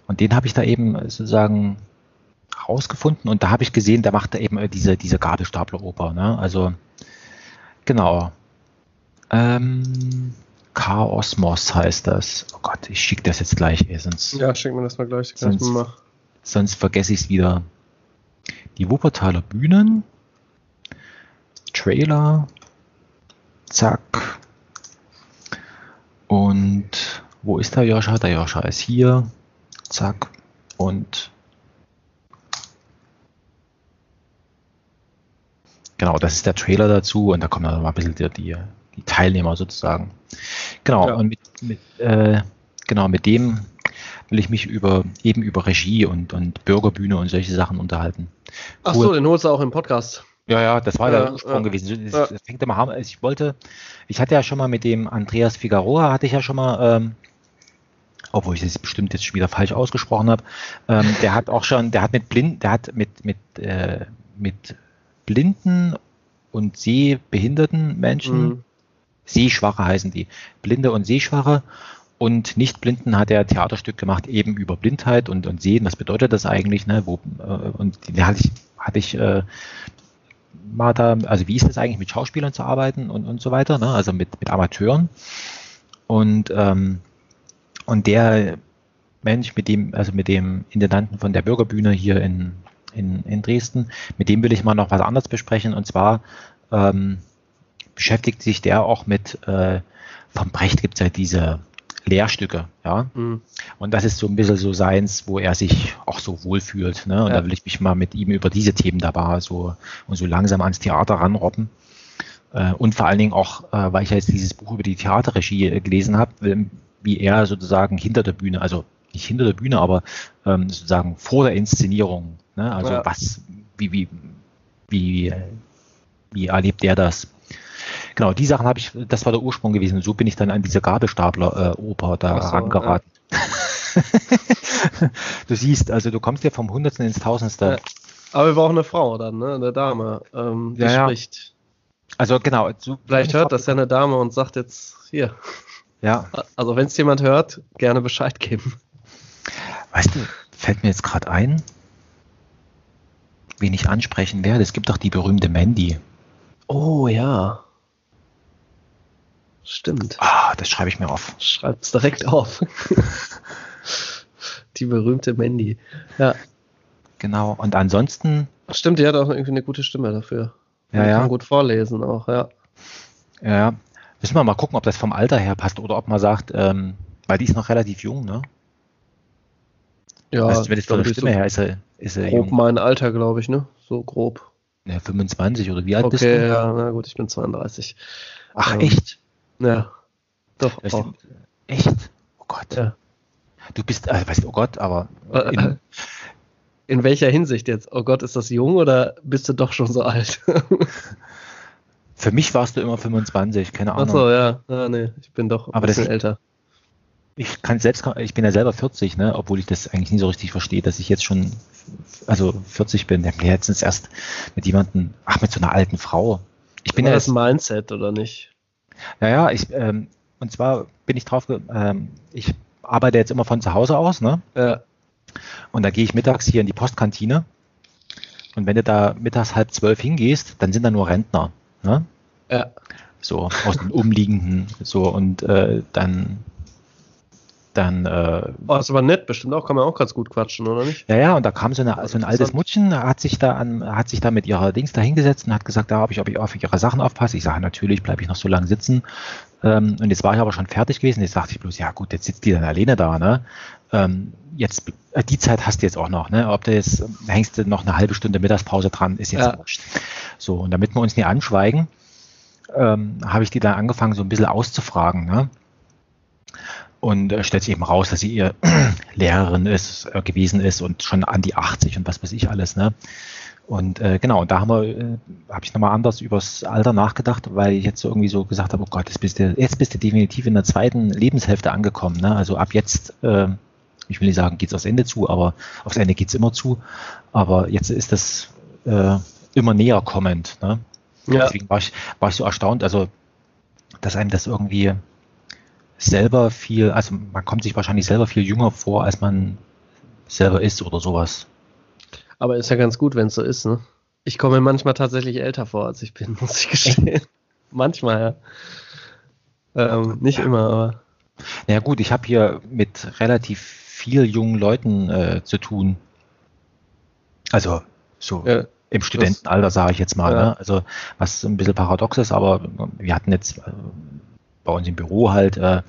[0.08, 1.76] und den habe ich da eben sozusagen
[2.70, 6.40] rausgefunden und da habe ich gesehen, der macht da eben diese, diese Gabelstapleroper, ne?
[6.40, 6.72] Also,
[7.84, 8.32] genau.
[9.30, 10.34] Ähm,
[10.74, 12.46] Chaosmos heißt das.
[12.56, 14.36] Oh Gott, ich schicke das jetzt gleich, ey, sonst.
[14.36, 15.34] Ja, schick mir das mal gleich.
[15.36, 15.88] Sonst, mal.
[16.52, 17.64] Sonst vergesse ich es wieder.
[18.78, 20.04] Die Wuppertaler Bühnen.
[21.74, 22.48] Trailer.
[23.66, 24.40] Zack.
[26.28, 28.18] Und wo ist der Joscha?
[28.18, 29.30] Der Joscha ist hier.
[29.84, 30.30] Zack.
[30.78, 31.32] Und
[35.98, 38.56] genau, das ist der Trailer dazu und da kommen dann mal ein bisschen die, die,
[38.96, 40.12] die Teilnehmer sozusagen.
[40.84, 41.16] Genau, ja.
[41.16, 42.42] und mit, mit äh,
[42.88, 43.60] genau, mit dem
[44.30, 48.28] will ich mich über eben über Regie und, und Bürgerbühne und solche Sachen unterhalten.
[48.84, 50.24] Ach so, den holst du auch im Podcast.
[50.48, 52.10] Ja, ja, das war ja, der Ursprung ja, gewesen.
[52.12, 53.00] Das, das fängt immer an.
[53.00, 53.56] Ich wollte,
[54.08, 57.16] ich hatte ja schon mal mit dem Andreas Figueroa, hatte ich ja schon mal, ähm,
[58.32, 60.44] obwohl ich das bestimmt jetzt schon wieder falsch ausgesprochen habe,
[60.88, 64.06] ähm, der hat auch schon, der hat mit blind, der hat mit, mit, äh,
[64.38, 64.76] mit
[65.28, 65.96] blinden
[66.52, 68.64] und sehbehinderten Menschen mhm.
[69.30, 70.28] Sehschwache heißen die.
[70.62, 71.62] Blinde und Sehschwache.
[72.20, 75.86] Und Nichtblinden hat er Theaterstück gemacht, eben über Blindheit und, und Sehen.
[75.86, 76.86] Was bedeutet das eigentlich?
[76.86, 77.04] Ne?
[77.06, 79.44] Wo, äh, und da hatte ich, hatte ich äh,
[80.70, 83.78] mal da, also wie ist das eigentlich mit Schauspielern zu arbeiten und, und so weiter,
[83.78, 83.88] ne?
[83.88, 85.08] also mit, mit Amateuren.
[86.08, 87.00] Und, ähm,
[87.86, 88.58] und der
[89.22, 92.52] Mensch, mit dem, also mit dem Intendanten von der Bürgerbühne hier in,
[92.94, 95.74] in, in Dresden, mit dem will ich mal noch was anderes besprechen.
[95.74, 96.22] Und zwar
[96.70, 97.20] ähm,
[97.96, 99.80] beschäftigt sich der auch mit, äh,
[100.32, 101.60] vom Brecht gibt es ja diese
[102.10, 103.08] Lehrstücke, ja.
[103.14, 103.42] Mhm.
[103.78, 107.08] Und das ist so ein bisschen so seins, wo er sich auch so wohlfühlt.
[107.08, 107.24] Ne?
[107.24, 107.40] Und ja.
[107.40, 109.76] da will ich mich mal mit ihm über diese Themen dabei so
[110.08, 111.70] und so langsam ans Theater ranrobben.
[112.54, 114.96] Äh, und vor allen Dingen auch, äh, weil ich ja jetzt dieses Buch über die
[114.96, 116.32] Theaterregie äh, gelesen habe,
[117.02, 120.04] wie er sozusagen hinter der Bühne, also nicht hinter der Bühne, aber
[120.46, 122.74] ähm, sozusagen vor der Inszenierung, ne?
[122.74, 123.06] also ja.
[123.06, 123.42] was,
[123.78, 124.08] wie, wie,
[124.90, 125.34] wie,
[126.32, 127.28] wie erlebt er das?
[128.20, 130.02] Genau, die Sachen habe ich, das war der Ursprung gewesen.
[130.02, 133.10] So bin ich dann an diese Gabelstapler-Oper da so, rangeraten.
[133.32, 135.10] Ja.
[135.48, 137.66] du siehst, also du kommst ja vom Hundertsten ins Tausendste.
[137.66, 137.78] Ja.
[138.34, 139.56] Aber wir brauchen eine Frau dann, ne?
[139.56, 141.54] Eine Dame, ähm, die ja, spricht.
[142.18, 142.70] Also genau.
[142.78, 145.34] So, Vielleicht hört das ja eine Dame und sagt jetzt hier.
[146.02, 146.26] Ja.
[146.58, 148.74] Also wenn es jemand hört, gerne Bescheid geben.
[149.94, 150.20] Weißt du,
[150.52, 151.64] fällt mir jetzt gerade ein,
[153.60, 154.62] wen ich ansprechen werde.
[154.62, 156.00] Es gibt doch die berühmte Mandy.
[156.68, 157.64] Oh ja.
[159.72, 160.18] Stimmt.
[160.20, 161.36] Ah, das schreibe ich mir auf.
[161.38, 162.66] Schreib es direkt auf.
[164.78, 165.78] die berühmte Mandy.
[166.18, 166.34] Ja.
[167.20, 167.54] Genau.
[167.56, 168.48] Und ansonsten.
[168.72, 170.56] Stimmt, die hat auch irgendwie eine gute Stimme dafür.
[170.92, 171.20] Ja, ja.
[171.20, 172.50] Kann gut vorlesen auch, ja.
[173.44, 173.76] Ja.
[174.22, 176.96] Müssen wir mal gucken, ob das vom Alter her passt oder ob man sagt, ähm,
[177.28, 178.42] weil die ist noch relativ jung, ne?
[180.34, 180.48] Ja.
[180.48, 182.56] Weißt wenn es von der Stimme so her ist, er, ist er grob jung.
[182.56, 183.68] mein Alter, glaube ich, ne?
[183.88, 184.52] So grob.
[184.86, 186.28] Ja, 25 oder wie alt okay, bist du?
[186.28, 187.96] Okay, ja, na gut, ich bin 32.
[188.56, 189.20] Ach, ähm, echt?
[189.60, 189.92] Ja.
[190.58, 190.84] Doch.
[190.84, 191.14] Weißt du,
[191.68, 191.94] echt?
[192.38, 192.76] Oh Gott.
[192.76, 192.96] Ja.
[193.74, 195.10] Du bist, äh, weißt du, oh Gott, aber.
[195.32, 195.80] Äh, in,
[196.88, 197.92] in, welcher Hinsicht jetzt?
[197.92, 200.42] Oh Gott, ist das jung oder bist du doch schon so alt?
[202.16, 204.08] Für mich warst du immer 25, keine Ahnung.
[204.08, 204.60] Achso, ja.
[204.68, 206.40] Ah, nee, ich bin doch ein aber bisschen das, älter.
[207.38, 210.28] Ich kann selbst, ich bin ja selber 40, ne, obwohl ich das eigentlich nie so
[210.28, 211.54] richtig verstehe, dass ich jetzt schon,
[212.28, 213.24] also 40 bin.
[213.24, 214.10] Ich habe letztens erst
[214.56, 216.42] mit jemandem, ach, mit so einer alten Frau.
[216.84, 218.52] Ich bin ja das Mindset, oder nicht?
[219.22, 220.08] Ja, ja, ich, ähm,
[220.40, 224.42] Und zwar bin ich drauf, ähm, ich arbeite jetzt immer von zu Hause aus, ne?
[224.56, 224.82] Ja.
[225.72, 227.46] Und da gehe ich mittags hier in die Postkantine.
[228.56, 231.52] Und wenn du da mittags halb zwölf hingehst, dann sind da nur Rentner.
[231.84, 232.04] Ne?
[232.50, 232.72] Ja.
[233.22, 236.40] So aus den umliegenden, so und äh, dann
[237.74, 238.06] dann.
[238.06, 240.86] Äh, oh, das ist aber nett, bestimmt auch, kann man auch ganz gut quatschen, oder
[240.86, 241.08] nicht?
[241.08, 243.86] Ja, ja, und da kam so, eine, so ein altes Mutchen, hat sich da an,
[243.86, 246.30] hat sich da mit ihrer Dings da hingesetzt und hat gesagt, da habe ich, ob
[246.30, 247.38] ich auf ihre Sachen aufpasse.
[247.38, 249.04] Ich sage, natürlich bleibe ich noch so lange sitzen.
[249.64, 251.22] Ähm, und jetzt war ich aber schon fertig gewesen.
[251.22, 253.46] Jetzt dachte ich bloß, ja gut, jetzt sitzt die dann alleine da, ne?
[253.92, 256.50] Ähm, jetzt, äh, die Zeit hast du jetzt auch noch, ne?
[256.50, 259.58] Ob du jetzt, hängst du noch eine halbe Stunde Mittagspause dran, ist jetzt ja.
[259.58, 259.82] wurscht.
[260.38, 261.88] So, und damit wir uns nicht anschweigen,
[262.76, 265.50] ähm, habe ich die dann angefangen, so ein bisschen auszufragen, ne?
[267.00, 268.54] Und äh, stellt sich eben raus, dass sie ihr
[269.16, 272.76] Lehrerin ist, äh, gewesen ist und schon an die 80 und was weiß ich alles,
[272.76, 272.94] ne?
[273.68, 275.18] Und äh, genau, und da haben wir, äh,
[275.48, 278.82] habe ich nochmal anders übers Alter nachgedacht, weil ich jetzt so irgendwie so gesagt habe,
[278.82, 282.18] oh Gott, jetzt bist du, jetzt bist du definitiv in der zweiten Lebenshälfte angekommen.
[282.20, 282.36] Ne?
[282.36, 283.48] Also ab jetzt, äh,
[284.08, 285.54] ich will nicht sagen, geht's aufs Ende zu, aber
[285.86, 286.82] aufs Ende geht's immer zu.
[287.32, 288.48] Aber jetzt ist das
[288.86, 289.18] äh,
[289.54, 290.58] immer näher kommend.
[290.64, 290.80] Ne?
[291.28, 291.44] Ja.
[291.46, 293.08] Deswegen war ich, war ich so erstaunt, also
[294.02, 294.94] dass einem das irgendwie
[296.00, 299.58] selber viel, also man kommt sich wahrscheinlich selber viel jünger vor, als man
[300.28, 301.46] selber ist oder sowas.
[302.40, 303.80] Aber ist ja ganz gut, wenn es so ist, ne?
[304.24, 307.22] Ich komme manchmal tatsächlich älter vor, als ich bin, muss ich gestehen.
[307.70, 308.36] manchmal,
[309.76, 309.96] ja.
[309.98, 311.02] Ähm, nicht immer, aber.
[311.68, 315.98] Ja gut, ich habe hier mit relativ viel jungen Leuten äh, zu tun.
[317.52, 317.82] Also
[318.20, 320.34] so ja, im Studentenalter, sage ich jetzt mal.
[320.34, 320.42] Ja.
[320.42, 320.58] Ne?
[320.58, 320.84] Also
[321.18, 322.62] was ein bisschen paradox ist, aber
[322.98, 323.62] wir hatten jetzt
[324.64, 325.82] bei uns im Büro halt äh,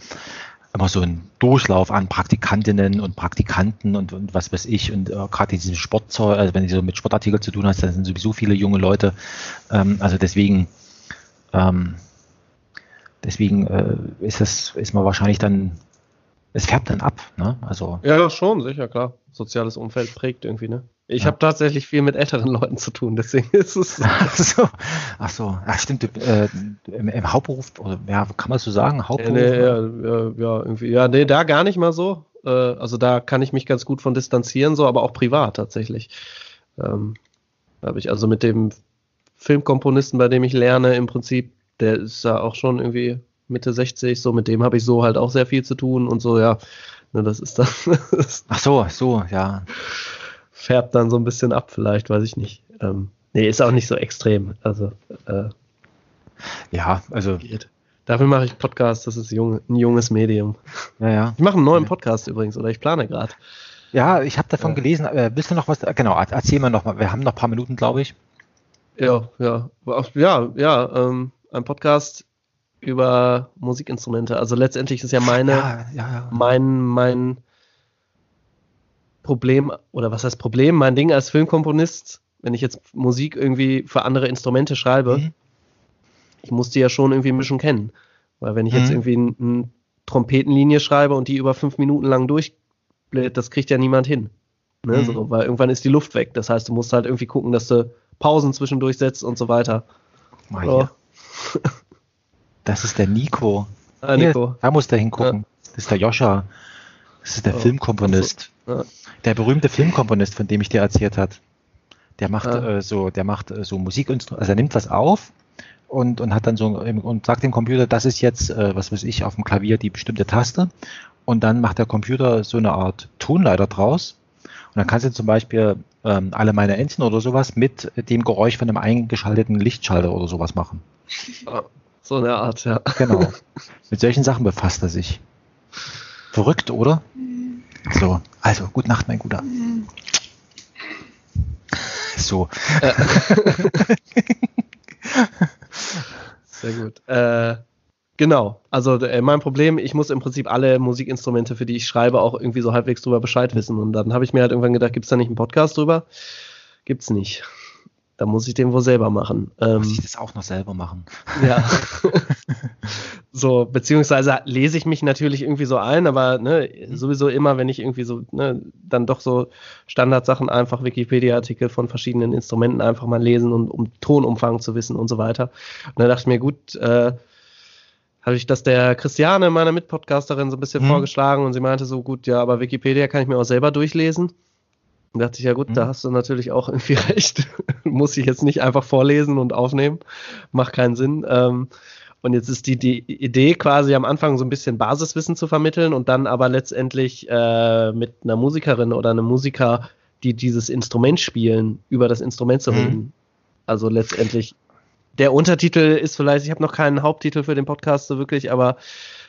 [0.73, 5.15] immer so ein Durchlauf an Praktikantinnen und Praktikanten und, und was weiß ich und äh,
[5.31, 8.33] gerade diese Sportzeug, also wenn du so mit Sportartikeln zu tun hast, dann sind sowieso
[8.33, 9.15] viele junge Leute.
[9.71, 10.69] Ähm, also deswegen
[11.53, 11.97] ähm,
[13.25, 15.73] deswegen äh, ist das ist man wahrscheinlich dann
[16.53, 17.57] es färbt dann ab, ne?
[17.61, 19.15] Also ja, schon sicher klar.
[19.33, 20.83] Soziales Umfeld prägt irgendwie, ne?
[21.07, 21.27] Ich ja.
[21.27, 24.01] habe tatsächlich viel mit älteren Leuten zu tun, deswegen ist es.
[24.03, 24.69] Ach so,
[25.19, 25.59] ach so.
[25.67, 26.05] Ach, stimmt.
[26.17, 26.49] Äh,
[26.87, 29.09] im, im, Hauptberuf, oder ja, kann man so sagen?
[29.09, 29.35] Hauptberuf?
[29.35, 30.89] Nee, ja, ja, ja, irgendwie.
[30.89, 32.27] Ja, nee, da gar nicht mal so.
[32.45, 36.11] Äh, also da kann ich mich ganz gut von distanzieren, so, aber auch privat tatsächlich.
[36.79, 37.15] Ähm,
[37.83, 38.71] habe ich also mit dem
[39.37, 43.19] Filmkomponisten, bei dem ich lerne, im Prinzip, der ist da auch schon irgendwie
[43.51, 46.21] Mitte 60, so mit dem habe ich so halt auch sehr viel zu tun und
[46.21, 46.59] so, ja.
[47.13, 47.69] Ne, das ist dann.
[48.49, 49.63] ach so, so, ja
[50.61, 52.63] färbt dann so ein bisschen ab, vielleicht, weiß ich nicht.
[52.81, 54.55] Ähm, nee, ist auch nicht so extrem.
[54.63, 54.93] Also,
[55.27, 55.45] äh,
[56.71, 57.39] ja, also.
[57.39, 57.69] Geht.
[58.05, 60.57] Dafür mache ich Podcast, das ist jung, ein junges Medium.
[60.99, 61.35] Ja, ja.
[61.37, 63.33] Ich mache einen neuen Podcast übrigens, oder ich plane gerade.
[63.93, 64.75] Ja, ich habe davon ja.
[64.75, 65.07] gelesen.
[65.07, 65.81] Äh, willst du noch was?
[65.81, 66.99] Genau, erzähl mal noch mal.
[66.99, 68.15] Wir haben noch ein paar Minuten, glaube ich.
[68.99, 69.71] Ja, ja.
[70.15, 70.95] Ja, ja.
[70.95, 72.27] Ähm, ein Podcast
[72.81, 74.39] über Musikinstrumente.
[74.39, 77.39] Also letztendlich ist ja meine, ja, ja, mein, mein
[79.23, 80.75] Problem, oder was heißt Problem?
[80.75, 85.33] Mein Ding als Filmkomponist, wenn ich jetzt Musik irgendwie für andere Instrumente schreibe, mhm.
[86.43, 87.93] ich muss die ja schon irgendwie ein bisschen kennen.
[88.41, 88.79] Weil wenn ich mhm.
[88.81, 89.73] jetzt irgendwie eine ein
[90.07, 94.31] Trompetenlinie schreibe und die über fünf Minuten lang durchbläht, das kriegt ja niemand hin.
[94.85, 94.99] Ne?
[94.99, 95.05] Mhm.
[95.05, 96.35] So, weil irgendwann ist die Luft weg.
[96.35, 99.85] Das heißt, du musst halt irgendwie gucken, dass du Pausen zwischendurch setzt und so weiter.
[100.49, 100.89] Mal so.
[102.65, 103.67] Das ist der Nico.
[104.01, 104.47] Ah, Nico.
[104.49, 105.41] Hier, da muss der hingucken.
[105.41, 105.45] Ja.
[105.63, 106.45] Das ist der Joscha.
[107.23, 107.59] Das ist der oh.
[107.59, 108.51] Filmkomponist.
[108.67, 108.85] Ja.
[109.25, 111.41] Der berühmte Filmkomponist, von dem ich dir erzählt hat,
[112.19, 112.79] der macht ja.
[112.79, 115.33] äh, so, der macht äh, so Musikinstrumente, also er nimmt was auf
[115.89, 119.03] und, und hat dann so und sagt dem Computer, das ist jetzt, äh, was weiß
[119.05, 120.69] ich, auf dem Klavier die bestimmte Taste.
[121.25, 124.17] Und dann macht der Computer so eine Art Tonleiter draus.
[124.45, 128.57] Und dann kannst du zum Beispiel ähm, alle meine Entchen oder sowas mit dem Geräusch
[128.57, 130.81] von einem eingeschalteten Lichtschalter oder sowas machen.
[132.11, 132.81] So eine Art, ja.
[132.99, 133.21] Genau.
[133.91, 135.21] Mit solchen Sachen befasst er sich.
[136.33, 137.03] Verrückt, oder?
[138.01, 139.45] So, also, gute Nacht, mein Guter.
[142.17, 142.49] So.
[146.49, 147.01] Sehr gut.
[147.07, 147.59] Äh,
[148.17, 148.61] genau.
[148.73, 152.35] Also äh, mein Problem, ich muss im Prinzip alle Musikinstrumente, für die ich schreibe, auch
[152.35, 153.79] irgendwie so halbwegs drüber Bescheid wissen.
[153.79, 156.07] Und dann habe ich mir halt irgendwann gedacht, gibt es da nicht einen Podcast drüber?
[156.85, 157.45] Gibt's nicht.
[158.21, 159.51] Da muss ich den wohl selber machen.
[159.63, 161.07] Ähm, muss ich das auch noch selber machen?
[161.43, 161.65] Ja.
[163.33, 166.97] so, beziehungsweise lese ich mich natürlich irgendwie so ein, aber ne, mhm.
[166.99, 169.47] sowieso immer, wenn ich irgendwie so, ne, dann doch so
[169.87, 175.09] Standardsachen einfach Wikipedia-Artikel von verschiedenen Instrumenten einfach mal lesen und um Tonumfang zu wissen und
[175.09, 175.45] so weiter.
[175.87, 177.13] Und dann dachte ich mir, gut, äh,
[178.21, 180.89] habe ich das der Christiane, meiner Mitpodcasterin, so ein bisschen mhm.
[180.89, 184.35] vorgeschlagen und sie meinte so, gut, ja, aber Wikipedia kann ich mir auch selber durchlesen.
[185.13, 185.75] Und dachte ich, ja gut, mhm.
[185.75, 187.49] da hast du natürlich auch irgendwie recht.
[187.85, 189.99] Muss ich jetzt nicht einfach vorlesen und aufnehmen.
[190.53, 191.27] Macht keinen Sinn.
[191.29, 191.69] Ähm,
[192.23, 195.95] Und jetzt ist die, die Idee quasi am Anfang so ein bisschen Basiswissen zu vermitteln
[195.95, 199.89] und dann aber letztendlich äh, mit einer Musikerin oder einem Musiker,
[200.23, 202.79] die dieses Instrument spielen, über das Instrument zu mhm.
[202.79, 202.97] reden.
[202.97, 203.13] Mhm.
[203.67, 204.55] Also letztendlich,
[205.19, 208.77] der Untertitel ist vielleicht, ich habe noch keinen Haupttitel für den Podcast so wirklich, aber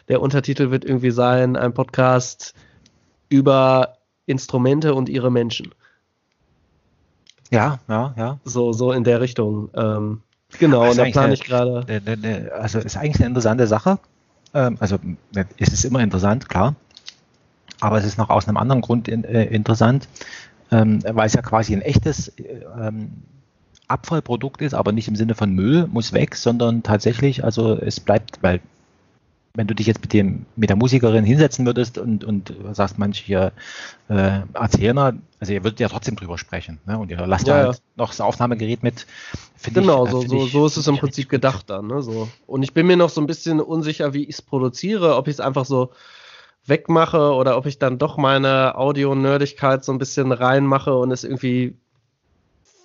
[0.09, 2.53] der Untertitel wird irgendwie sein, ein Podcast
[3.29, 3.97] über
[4.31, 5.73] Instrumente und ihre Menschen.
[7.51, 8.39] Ja, ja, ja.
[8.45, 9.69] So, so in der Richtung.
[9.75, 10.21] Ähm,
[10.57, 11.85] genau, und da plane ich gerade.
[12.57, 13.99] Also ist eigentlich eine interessante Sache.
[14.53, 14.97] Ähm, also
[15.57, 16.75] es ist immer interessant, klar.
[17.81, 20.07] Aber es ist noch aus einem anderen Grund in, äh, interessant,
[20.71, 23.11] ähm, weil es ja quasi ein echtes äh, ähm,
[23.87, 28.41] Abfallprodukt ist, aber nicht im Sinne von Müll, muss weg, sondern tatsächlich, also es bleibt,
[28.41, 28.61] weil
[29.53, 33.23] wenn du dich jetzt mit dem mit der Musikerin hinsetzen würdest und und sagst manche
[33.23, 33.51] hier
[34.09, 36.97] äh, Erzähler, also ihr würdet ja trotzdem drüber sprechen, ne?
[36.97, 37.81] Und ihr lasst ja, halt ja.
[37.95, 39.07] noch das Aufnahmegerät mit.
[39.73, 42.01] Genau, ich, so, so, so ist es im Prinzip gedacht dann, ne?
[42.01, 42.29] So.
[42.47, 45.35] Und ich bin mir noch so ein bisschen unsicher, wie ich es produziere, ob ich
[45.35, 45.91] es einfach so
[46.65, 51.75] wegmache oder ob ich dann doch meine Audio-Nerdigkeit so ein bisschen reinmache und es irgendwie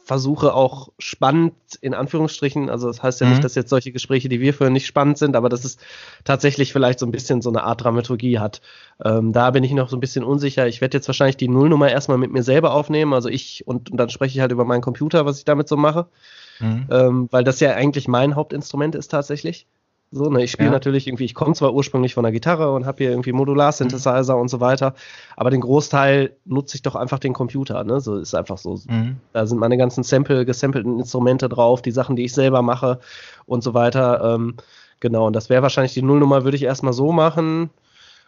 [0.06, 3.32] versuche auch spannend in Anführungsstrichen, also das heißt ja mhm.
[3.32, 5.78] nicht, dass jetzt solche Gespräche, die wir führen, nicht spannend sind, aber dass es
[6.22, 8.60] tatsächlich vielleicht so ein bisschen so eine Art Dramaturgie hat.
[9.04, 10.68] Ähm, da bin ich noch so ein bisschen unsicher.
[10.68, 13.96] Ich werde jetzt wahrscheinlich die Nullnummer erstmal mit mir selber aufnehmen, also ich und, und
[13.96, 16.06] dann spreche ich halt über meinen Computer, was ich damit so mache,
[16.60, 16.86] mhm.
[16.88, 19.66] ähm, weil das ja eigentlich mein Hauptinstrument ist tatsächlich.
[20.12, 20.72] So, ne, ich spiele ja.
[20.72, 24.42] natürlich irgendwie, ich komme zwar ursprünglich von der Gitarre und habe hier irgendwie Modular-Synthesizer mhm.
[24.42, 24.94] und so weiter,
[25.36, 28.00] aber den Großteil nutze ich doch einfach den Computer, ne?
[28.00, 28.80] So ist einfach so.
[28.86, 29.16] Mhm.
[29.32, 33.00] Da sind meine ganzen Sample, gesampelten Instrumente drauf, die Sachen, die ich selber mache
[33.46, 34.34] und so weiter.
[34.34, 34.54] Ähm,
[35.00, 37.70] genau, und das wäre wahrscheinlich die Nullnummer, würde ich erstmal so machen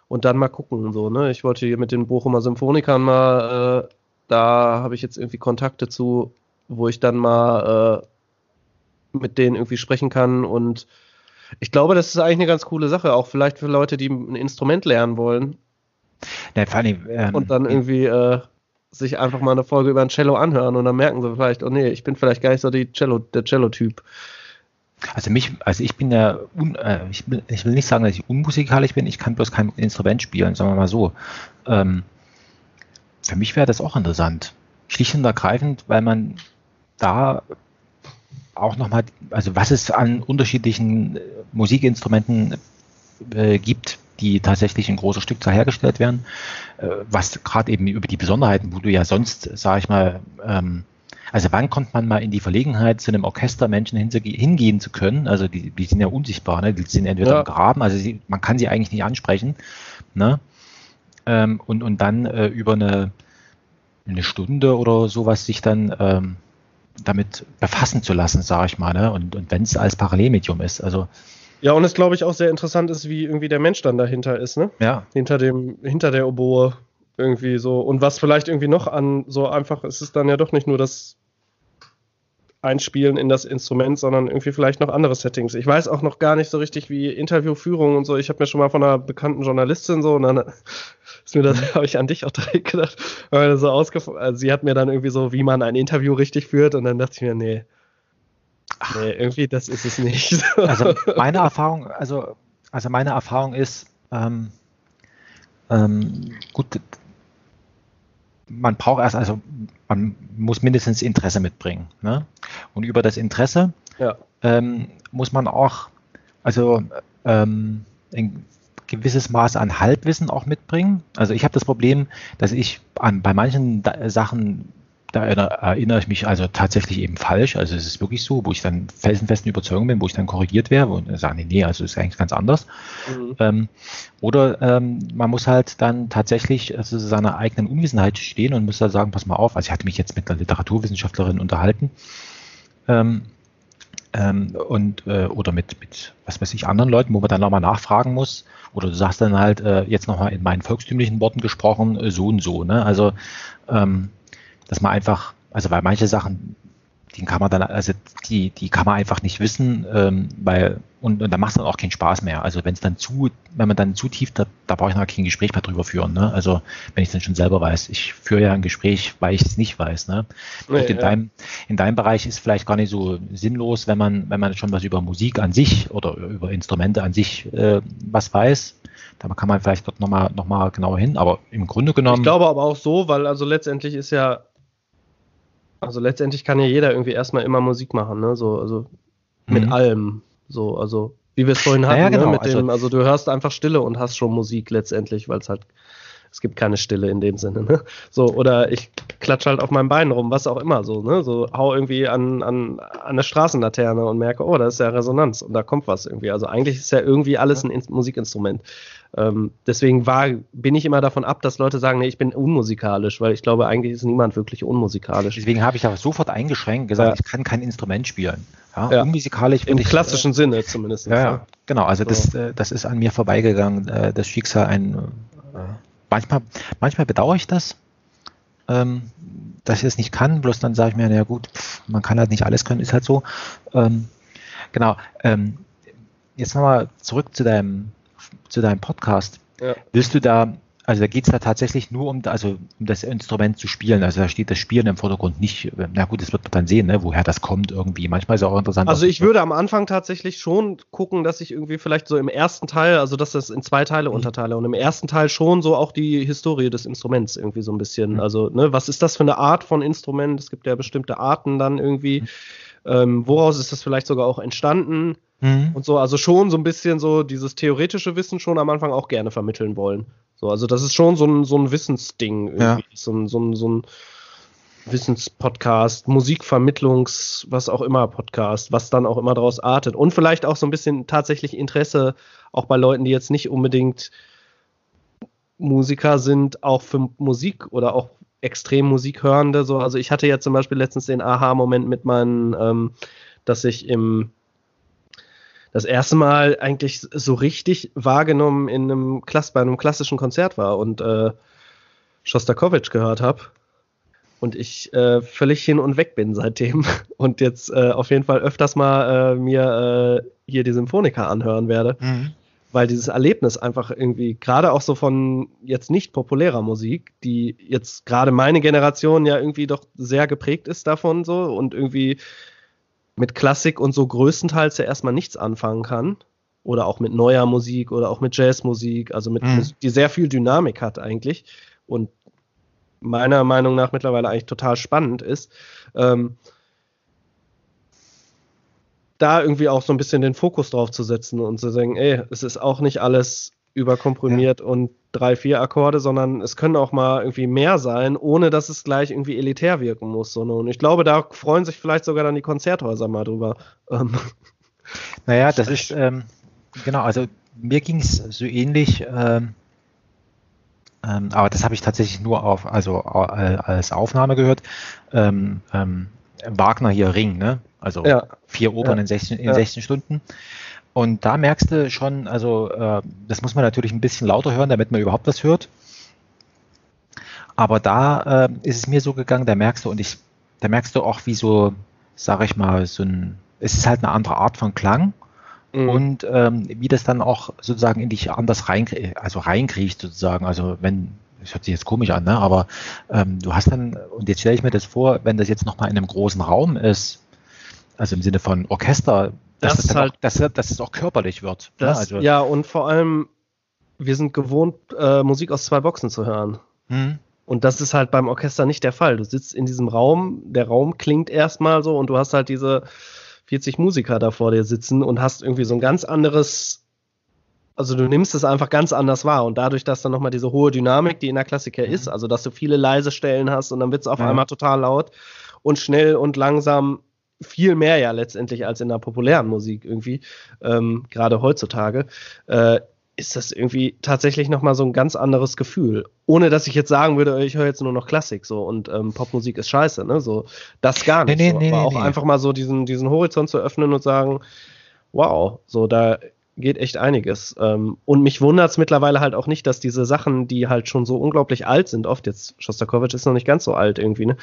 [0.09, 0.93] und dann mal gucken.
[0.93, 1.31] So, ne?
[1.31, 3.95] Ich wollte hier mit den Bochumer Symphonikern mal, äh,
[4.27, 6.33] da habe ich jetzt irgendwie Kontakte zu,
[6.67, 10.87] wo ich dann mal äh, mit denen irgendwie sprechen kann und
[11.61, 14.37] ich glaube, das ist eigentlich eine ganz coole Sache, auch vielleicht für Leute, die ein
[14.37, 15.57] Instrument lernen wollen.
[16.55, 18.41] Ja, allem, ähm, und dann irgendwie äh,
[18.91, 21.71] sich einfach mal eine Folge über ein Cello anhören und dann merken sie vielleicht, oh
[21.71, 24.03] nee, ich bin vielleicht gar nicht so die Cello, der Cello-Typ.
[25.15, 28.15] Also mich, also ich bin ja, un, äh, ich, will, ich will nicht sagen, dass
[28.15, 31.13] ich unmusikalisch bin, ich kann bloß kein Instrument spielen, sagen wir mal so.
[31.67, 32.03] Ähm,
[33.23, 34.55] für mich wäre das auch interessant.
[34.89, 36.35] Schlicht und ergreifend, weil man
[36.99, 37.43] da
[38.59, 41.21] auch nochmal, also was es an unterschiedlichen äh,
[41.53, 42.57] Musikinstrumenten
[43.35, 46.25] äh, gibt, die tatsächlich in großer Stückzahl hergestellt werden,
[46.79, 50.85] äh, was gerade eben über die Besonderheiten, wo du ja sonst, sage ich mal, ähm,
[51.31, 55.29] also wann kommt man mal in die Verlegenheit, zu einem Orchester Menschen hingehen zu können?
[55.29, 56.73] Also die, die sind ja unsichtbar, ne?
[56.73, 57.39] die sind entweder ja.
[57.41, 59.55] im Graben, also sie, man kann sie eigentlich nicht ansprechen.
[60.15, 60.41] Ne?
[61.27, 63.11] Ähm, und, und dann äh, über eine,
[64.07, 66.37] eine Stunde oder sowas sich dann ähm,
[67.05, 68.93] damit befassen zu lassen, sage ich mal.
[68.93, 69.13] Ne?
[69.13, 70.81] Und, und wenn es als Parallelmedium ist.
[70.81, 71.09] Also
[71.61, 74.39] ja, und es glaube ich auch sehr interessant ist, wie irgendwie der Mensch dann dahinter
[74.39, 74.71] ist, ne?
[74.79, 75.07] Ja.
[75.13, 76.75] Hinter dem, hinter der Oboe
[77.17, 77.81] irgendwie so.
[77.81, 80.79] Und was vielleicht irgendwie noch an so einfach ist es dann ja doch nicht nur
[80.79, 81.17] das
[82.61, 85.55] Einspielen in das Instrument, sondern irgendwie vielleicht noch andere Settings.
[85.55, 88.17] Ich weiß auch noch gar nicht so richtig, wie Interviewführung und so.
[88.17, 90.39] Ich habe mir schon mal von einer bekannten Journalistin so, und dann
[91.25, 91.75] ist mir das, mhm.
[91.75, 92.97] habe ich an dich auch direkt gedacht,
[93.31, 96.49] weil so ausgefallen, also sie hat mir dann irgendwie so, wie man ein Interview richtig
[96.49, 97.65] führt, und dann dachte ich mir, nee,
[98.97, 100.43] nee, irgendwie das ist es nicht.
[100.57, 102.37] Also meine Erfahrung, also,
[102.73, 104.51] also meine Erfahrung ist, ähm,
[105.71, 106.67] ähm, gut,
[108.49, 109.41] man braucht erst, also
[109.89, 111.89] man muss mindestens Interesse mitbringen.
[112.03, 112.27] Ne?
[112.75, 114.17] Und über das Interesse ja.
[114.43, 115.89] ähm, muss man auch,
[116.43, 116.83] also
[117.25, 117.85] ähm,
[118.15, 118.45] ein
[118.87, 121.03] gewisses Maß an Halbwissen auch mitbringen.
[121.17, 122.07] Also ich habe das Problem,
[122.39, 124.73] dass ich an, bei manchen Sachen
[125.13, 127.57] da erinnere ich mich also tatsächlich eben falsch.
[127.57, 130.71] Also es ist wirklich so, wo ich dann felsenfesten Überzeugung bin, wo ich dann korrigiert
[130.71, 132.67] wäre und sage, nee, also ist eigentlich ganz anders.
[133.09, 133.37] Mhm.
[133.39, 133.69] Ähm,
[134.21, 138.91] oder ähm, man muss halt dann tatsächlich also seiner eigenen Unwissenheit stehen und muss da
[138.91, 141.91] sagen, pass mal auf, also ich hatte mich jetzt mit einer Literaturwissenschaftlerin unterhalten
[142.87, 143.23] ähm,
[144.13, 147.61] ähm, und äh, oder mit, mit, was weiß ich, anderen Leuten, wo man dann nochmal
[147.63, 148.45] nachfragen muss.
[148.75, 152.27] Oder du sagst dann halt äh, jetzt nochmal in meinen volkstümlichen Worten gesprochen, äh, so
[152.27, 152.65] und so.
[152.65, 152.85] Ne?
[152.85, 153.13] Also
[153.69, 154.11] ähm,
[154.69, 156.57] dass man einfach, also weil manche Sachen,
[157.17, 157.93] die kann man dann, also
[158.29, 161.67] die, die kann man einfach nicht wissen, ähm, weil, und, und da macht es dann
[161.67, 162.45] auch keinen Spaß mehr.
[162.45, 165.07] Also wenn es dann zu, wenn man dann zu tief, da, da brauche ich noch
[165.07, 166.13] kein Gespräch mehr drüber führen.
[166.13, 166.33] Ne?
[166.33, 166.61] Also
[166.95, 167.89] wenn ich es dann schon selber weiß.
[167.89, 170.09] Ich führe ja ein Gespräch, weil ich es nicht weiß.
[170.09, 170.27] Ne?
[170.69, 171.03] Nee, in, ja.
[171.03, 171.31] deinem,
[171.69, 174.85] in deinem Bereich ist vielleicht gar nicht so sinnlos, wenn man, wenn man schon was
[174.85, 177.81] über Musik an sich oder über Instrumente an sich äh,
[178.11, 178.75] was weiß.
[179.19, 182.19] Da kann man vielleicht dort nochmal noch mal genauer hin, aber im Grunde genommen.
[182.19, 184.41] Ich glaube aber auch so, weil also letztendlich ist ja
[185.81, 188.37] also letztendlich kann ja jeder irgendwie erstmal immer Musik machen, ne?
[188.37, 188.87] So, also
[189.47, 189.73] mit mhm.
[189.73, 190.23] allem.
[190.49, 192.31] So, also Wie wir es vorhin hatten, naja, genau.
[192.33, 192.41] ne?
[192.41, 195.67] also, dem, also, du hörst einfach Stille und hast schon Musik letztendlich, weil es halt
[196.31, 197.83] es gibt keine Stille in dem Sinne, ne?
[198.11, 198.91] So, oder ich
[199.21, 201.23] klatsche halt auf meinem Bein rum, was auch immer so, ne?
[201.23, 205.43] So hau irgendwie an, an, an der Straßenlaterne und merke, oh, da ist ja Resonanz
[205.43, 206.31] und da kommt was irgendwie.
[206.31, 208.63] Also eigentlich ist ja irgendwie alles ein Musikinstrument.
[209.17, 213.21] Ähm, deswegen war, bin ich immer davon ab, dass Leute sagen, nee, ich bin unmusikalisch,
[213.21, 215.37] weil ich glaube, eigentlich ist niemand wirklich unmusikalisch.
[215.37, 217.25] Deswegen habe ich aber sofort eingeschränkt und gesagt, ja.
[217.25, 218.47] ich kann kein Instrument spielen.
[218.77, 219.03] Ja, ja.
[219.03, 221.07] Unmusikalisch Im ich, klassischen äh, Sinne zumindest.
[221.07, 221.47] Ja, ja.
[221.67, 221.85] genau.
[221.85, 222.11] Also so.
[222.11, 225.59] das, äh, das ist an mir vorbeigegangen, äh, das Schicksal ein äh,
[226.11, 226.43] manchmal,
[226.81, 227.77] manchmal bedauere ich das,
[228.69, 229.03] ähm,
[229.65, 232.19] dass ich es nicht kann, bloß dann sage ich mir, na gut, pff, man kann
[232.19, 233.23] halt nicht alles können, ist halt so.
[233.73, 234.09] Ähm,
[234.73, 234.97] genau.
[235.25, 235.59] Ähm,
[236.37, 237.93] jetzt nochmal zurück zu deinem,
[238.49, 239.41] zu deinem Podcast.
[239.61, 239.75] Ja.
[239.93, 240.55] Willst du da
[240.89, 244.03] also da geht es da tatsächlich nur um, also um das Instrument zu spielen.
[244.03, 245.71] Also da steht das Spielen im Vordergrund nicht.
[245.93, 248.09] Na gut, das wird man dann sehen, ne, woher das kommt irgendwie.
[248.09, 248.89] Manchmal ist es auch interessant.
[248.89, 252.67] Also ich würde am Anfang tatsächlich schon gucken, dass ich irgendwie vielleicht so im ersten
[252.67, 254.15] Teil, also dass das in zwei Teile mhm.
[254.15, 257.77] unterteile und im ersten Teil schon so auch die Historie des Instruments irgendwie so ein
[257.77, 258.15] bisschen.
[258.15, 258.21] Mhm.
[258.21, 260.41] Also ne, was ist das für eine Art von Instrument?
[260.41, 262.23] Es gibt ja bestimmte Arten dann irgendwie.
[262.23, 262.29] Mhm.
[262.87, 265.17] Ähm, woraus ist das vielleicht sogar auch entstanden?
[265.41, 265.71] Mhm.
[265.75, 269.09] Und so, also schon so ein bisschen so dieses theoretische Wissen schon am Anfang auch
[269.09, 270.07] gerne vermitteln wollen.
[270.37, 272.79] So, also das ist schon so ein, so ein Wissensding irgendwie, ja.
[272.95, 273.83] so, ein, so, ein, so ein
[274.87, 279.95] Wissenspodcast, Musikvermittlungs, was auch immer Podcast, was dann auch immer daraus artet.
[279.97, 282.15] Und vielleicht auch so ein bisschen tatsächlich Interesse
[282.53, 284.11] auch bei Leuten, die jetzt nicht unbedingt
[285.59, 288.11] Musiker sind, auch für Musik oder auch
[288.41, 289.65] extrem Musikhörende.
[289.65, 292.93] So, also ich hatte ja zum Beispiel letztens den Aha-Moment mit meinen, ähm,
[293.45, 294.31] dass ich im
[295.79, 300.77] das erste Mal eigentlich so richtig wahrgenommen in einem Klass bei einem klassischen Konzert war
[300.77, 301.31] und äh,
[302.25, 303.43] Shostakovich gehört habe
[304.41, 306.85] und ich äh, völlig hin und weg bin seitdem
[307.17, 311.69] und jetzt äh, auf jeden Fall öfters mal äh, mir äh, hier die Symphoniker anhören
[311.69, 312.33] werde, mhm.
[312.73, 318.05] weil dieses Erlebnis einfach irgendwie gerade auch so von jetzt nicht populärer Musik, die jetzt
[318.05, 322.19] gerade meine Generation ja irgendwie doch sehr geprägt ist davon so und irgendwie
[323.19, 326.17] mit Klassik und so größtenteils ja erstmal nichts anfangen kann.
[326.65, 329.57] Oder auch mit neuer Musik oder auch mit Jazzmusik, also mit mhm.
[329.57, 331.45] Musik, die sehr viel Dynamik hat eigentlich
[331.87, 332.11] und
[333.01, 335.51] meiner Meinung nach mittlerweile eigentlich total spannend ist.
[335.95, 336.37] Ähm,
[339.19, 342.23] da irgendwie auch so ein bisschen den Fokus drauf zu setzen und zu sagen, ey,
[342.31, 344.67] es ist auch nicht alles überkomprimiert ja.
[344.67, 348.85] und drei, vier Akkorde, sondern es können auch mal irgendwie mehr sein, ohne dass es
[348.85, 350.33] gleich irgendwie elitär wirken muss.
[350.33, 350.53] So, ne?
[350.53, 353.57] und ich glaube, da freuen sich vielleicht sogar dann die Konzerthäuser mal drüber.
[353.91, 354.15] Ähm.
[355.27, 356.25] Naja, das ist, ähm,
[356.85, 357.27] genau, also
[357.61, 359.55] mir ging es so ähnlich, ähm,
[361.07, 364.63] ähm, aber das habe ich tatsächlich nur auf, also äh, als Aufnahme gehört.
[365.13, 366.09] Ähm, ähm,
[366.47, 367.59] Wagner hier Ring, ne?
[367.81, 368.25] Also ja.
[368.47, 369.03] vier Opern ja.
[369.03, 369.55] in 16, in ja.
[369.55, 370.21] 16 Stunden.
[370.99, 374.69] Und da merkst du schon, also äh, das muss man natürlich ein bisschen lauter hören,
[374.69, 375.69] damit man überhaupt was hört.
[377.55, 380.19] Aber da äh, ist es mir so gegangen, da merkst du, und ich,
[380.59, 381.73] da merkst du auch, wie so,
[382.17, 385.13] sag ich mal, so ein, es ist halt eine andere Art von Klang.
[385.73, 385.89] Mhm.
[385.89, 390.47] Und ähm, wie das dann auch sozusagen in dich anders rein, also reinkriegt sozusagen.
[390.47, 392.37] Also wenn, das hört sich jetzt komisch an, ne?
[392.37, 392.67] aber
[393.09, 395.91] ähm, du hast dann, und jetzt stelle ich mir das vor, wenn das jetzt nochmal
[395.91, 397.21] in einem großen Raum ist,
[397.97, 401.43] also im Sinne von Orchester, dass das, das halt, auch, dass, dass es auch körperlich
[401.43, 401.73] wird.
[401.79, 401.87] Ne?
[401.87, 402.01] Das, ne?
[402.01, 403.29] also, ja, und vor allem,
[403.99, 406.59] wir sind gewohnt, äh, Musik aus zwei Boxen zu hören.
[406.89, 407.19] Mhm.
[407.45, 409.17] Und das ist halt beim Orchester nicht der Fall.
[409.17, 412.83] Du sitzt in diesem Raum, der Raum klingt erstmal so und du hast halt diese
[413.47, 416.85] 40 Musiker da vor dir sitzen und hast irgendwie so ein ganz anderes,
[417.75, 420.71] also du nimmst es einfach ganz anders wahr und dadurch, dass dann nochmal diese hohe
[420.71, 421.93] Dynamik, die in der Klassiker mhm.
[421.95, 424.29] ist, also dass du viele leise Stellen hast und dann wird es auf ja.
[424.29, 425.11] einmal total laut
[425.63, 427.01] und schnell und langsam
[427.41, 430.21] viel mehr ja letztendlich als in der populären Musik irgendwie,
[430.63, 432.07] ähm, gerade heutzutage,
[432.47, 432.81] äh,
[433.19, 436.05] ist das irgendwie tatsächlich nochmal so ein ganz anderes Gefühl.
[436.27, 439.13] Ohne dass ich jetzt sagen würde, ich höre jetzt nur noch Klassik so und ähm,
[439.13, 440.21] Popmusik ist scheiße, ne?
[440.21, 440.45] So,
[440.81, 441.37] das gar nicht.
[441.37, 441.59] Nee, nee, so.
[441.59, 444.39] nee, Aber auch einfach mal so diesen, diesen Horizont zu öffnen und sagen,
[445.11, 446.19] wow, so da
[446.57, 447.57] geht echt einiges.
[447.59, 451.05] Ähm, und mich wundert es mittlerweile halt auch nicht, dass diese Sachen, die halt schon
[451.05, 454.37] so unglaublich alt sind, oft jetzt, Shostakovich ist noch nicht ganz so alt irgendwie, ne?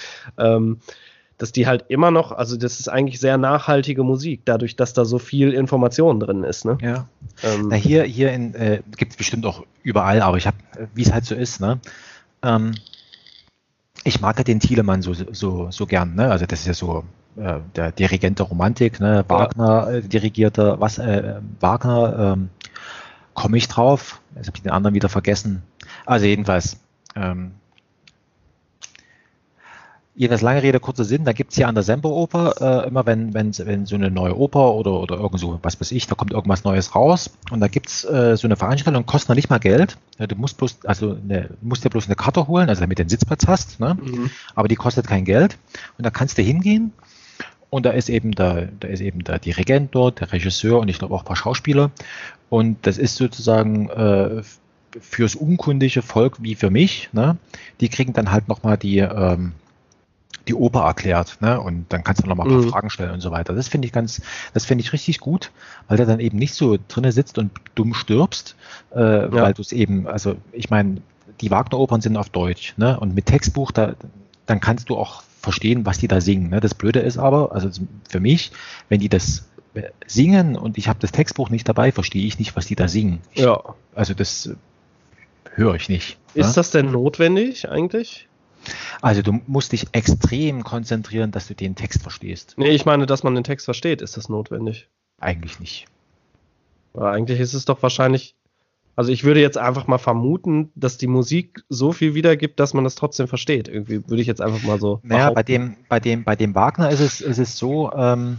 [1.38, 5.04] Dass die halt immer noch, also das ist eigentlich sehr nachhaltige Musik, dadurch, dass da
[5.04, 6.64] so viel Information drin ist.
[6.64, 6.78] Ne?
[6.82, 7.08] Ja.
[7.44, 10.58] Ähm, Na hier hier äh, gibt es bestimmt auch überall, aber ich habe,
[10.94, 11.80] wie es halt so ist, ne?
[12.42, 12.76] Ähm,
[14.06, 16.32] ich mag ja den Thielemann so, so, so gern, ne?
[16.32, 17.04] Also das ist ja so
[17.38, 19.26] äh, der Dirigent der Romantik, ne?
[19.28, 22.50] Wagner äh, dirigierte, was, äh, Wagner, ähm,
[23.34, 24.22] komme ich drauf?
[24.36, 25.64] Jetzt habe ich den anderen wieder vergessen.
[26.06, 26.80] Also jedenfalls,
[27.16, 27.52] ähm,
[30.18, 33.34] Jedenfalls lange Rede, kurzer Sinn, da gibt es hier an der Semperoper äh, immer, wenn,
[33.34, 36.32] wenn, wenn so eine neue Oper oder, oder irgend so, was weiß ich, da kommt
[36.32, 39.60] irgendwas Neues raus und da gibt es äh, so eine Veranstaltung, kostet noch nicht mal
[39.60, 39.98] Geld.
[40.18, 43.04] Ja, du musst bloß, also eine, musst dir bloß eine Karte holen, also damit du
[43.04, 43.98] den Sitzplatz hast, ne?
[44.02, 44.30] Mhm.
[44.56, 45.58] aber die kostet kein Geld.
[45.98, 46.94] Und da kannst du hingehen
[47.70, 50.98] und da ist eben der, da ist eben der Dirigent dort, der Regisseur und ich
[50.98, 51.92] glaube auch ein paar Schauspieler.
[52.50, 54.44] Und das ist sozusagen äh,
[55.02, 57.38] fürs unkundige Volk wie für mich, ne?
[57.82, 59.52] die kriegen dann halt nochmal die, ähm,
[60.48, 61.60] die Oper erklärt, ne?
[61.60, 62.70] Und dann kannst du noch mal ein paar mhm.
[62.70, 63.54] Fragen stellen und so weiter.
[63.54, 64.22] Das finde ich ganz,
[64.54, 65.52] das finde ich richtig gut,
[65.88, 68.56] weil der dann eben nicht so drinne sitzt und dumm stirbst,
[68.96, 69.32] äh, ja.
[69.32, 71.02] weil du es eben, also ich meine,
[71.42, 73.00] die Wagner-Opern sind auf Deutsch, ne?
[73.00, 73.96] Und mit Textbuch, da,
[74.46, 76.50] dann kannst du auch verstehen, was die da singen.
[76.50, 76.60] Ne?
[76.60, 77.70] Das Blöde ist aber, also
[78.10, 78.52] für mich,
[78.90, 82.56] wenn die das äh, singen und ich habe das Textbuch nicht dabei, verstehe ich nicht,
[82.56, 83.20] was die da singen.
[83.34, 83.62] ja.
[83.94, 84.50] Also das
[85.54, 86.18] höre ich nicht.
[86.34, 86.54] Ist ne?
[86.56, 88.28] das denn notwendig eigentlich?
[89.02, 92.56] Also du musst dich extrem konzentrieren, dass du den Text verstehst.
[92.58, 94.02] Nee, ich meine, dass man den Text versteht.
[94.02, 94.90] Ist das notwendig?
[95.20, 95.86] Eigentlich nicht.
[96.94, 98.36] Aber eigentlich ist es doch wahrscheinlich.
[98.96, 102.86] Also ich würde jetzt einfach mal vermuten, dass die Musik so viel wiedergibt, dass man
[102.86, 103.68] das trotzdem versteht.
[103.68, 105.02] Irgendwie würde ich jetzt einfach mal so.
[105.04, 108.38] Naja, bei dem, bei dem, bei dem Wagner ist es, ist es so, ähm,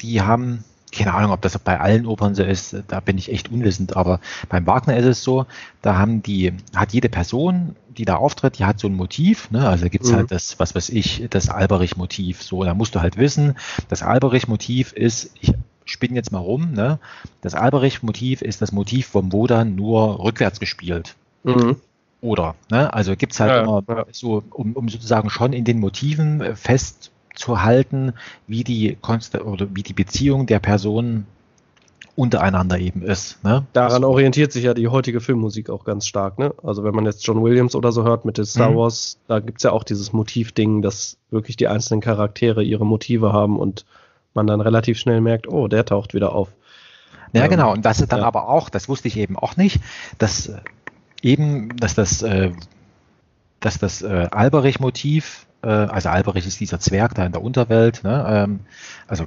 [0.00, 3.50] die haben keine Ahnung, ob das bei allen Opern so ist, da bin ich echt
[3.50, 5.46] unwissend, aber beim Wagner ist es so,
[5.80, 9.66] da haben die, hat jede Person, die da auftritt, die hat so ein Motiv, ne?
[9.66, 10.16] also gibt's mhm.
[10.16, 13.56] halt das, was weiß ich, das Alberich-Motiv, so, da musst du halt wissen,
[13.88, 15.54] das Alberich-Motiv ist, ich
[15.84, 16.98] spinne jetzt mal rum, ne?
[17.40, 21.16] das Alberich-Motiv ist das Motiv vom Wodan nur rückwärts gespielt.
[21.42, 21.76] Mhm.
[22.20, 22.92] Oder, ne?
[22.92, 24.04] also gibt's halt ja, immer ja.
[24.12, 28.12] so, um, um sozusagen schon in den Motiven fest zu halten,
[28.46, 31.26] wie die Konst oder wie die Beziehung der Personen
[32.14, 33.42] untereinander eben ist.
[33.42, 33.64] Ne?
[33.72, 36.38] Daran orientiert sich ja die heutige Filmmusik auch ganz stark.
[36.38, 36.52] Ne?
[36.62, 38.76] Also wenn man jetzt John Williams oder so hört mit den Star mhm.
[38.76, 43.32] Wars, da gibt es ja auch dieses Motivding, dass wirklich die einzelnen Charaktere ihre Motive
[43.32, 43.86] haben und
[44.34, 46.48] man dann relativ schnell merkt, oh, der taucht wieder auf.
[47.32, 47.72] Ja, ähm, genau.
[47.72, 48.26] Und das ist dann ja.
[48.26, 49.80] aber auch, das wusste ich eben auch nicht,
[50.18, 50.60] dass äh,
[51.22, 52.50] eben, dass das, äh,
[53.60, 58.04] dass das äh, Alberich-Motiv äh, also Alberich ist dieser Zwerg da in der Unterwelt.
[58.04, 58.24] Ne?
[58.28, 58.60] Ähm,
[59.06, 59.26] also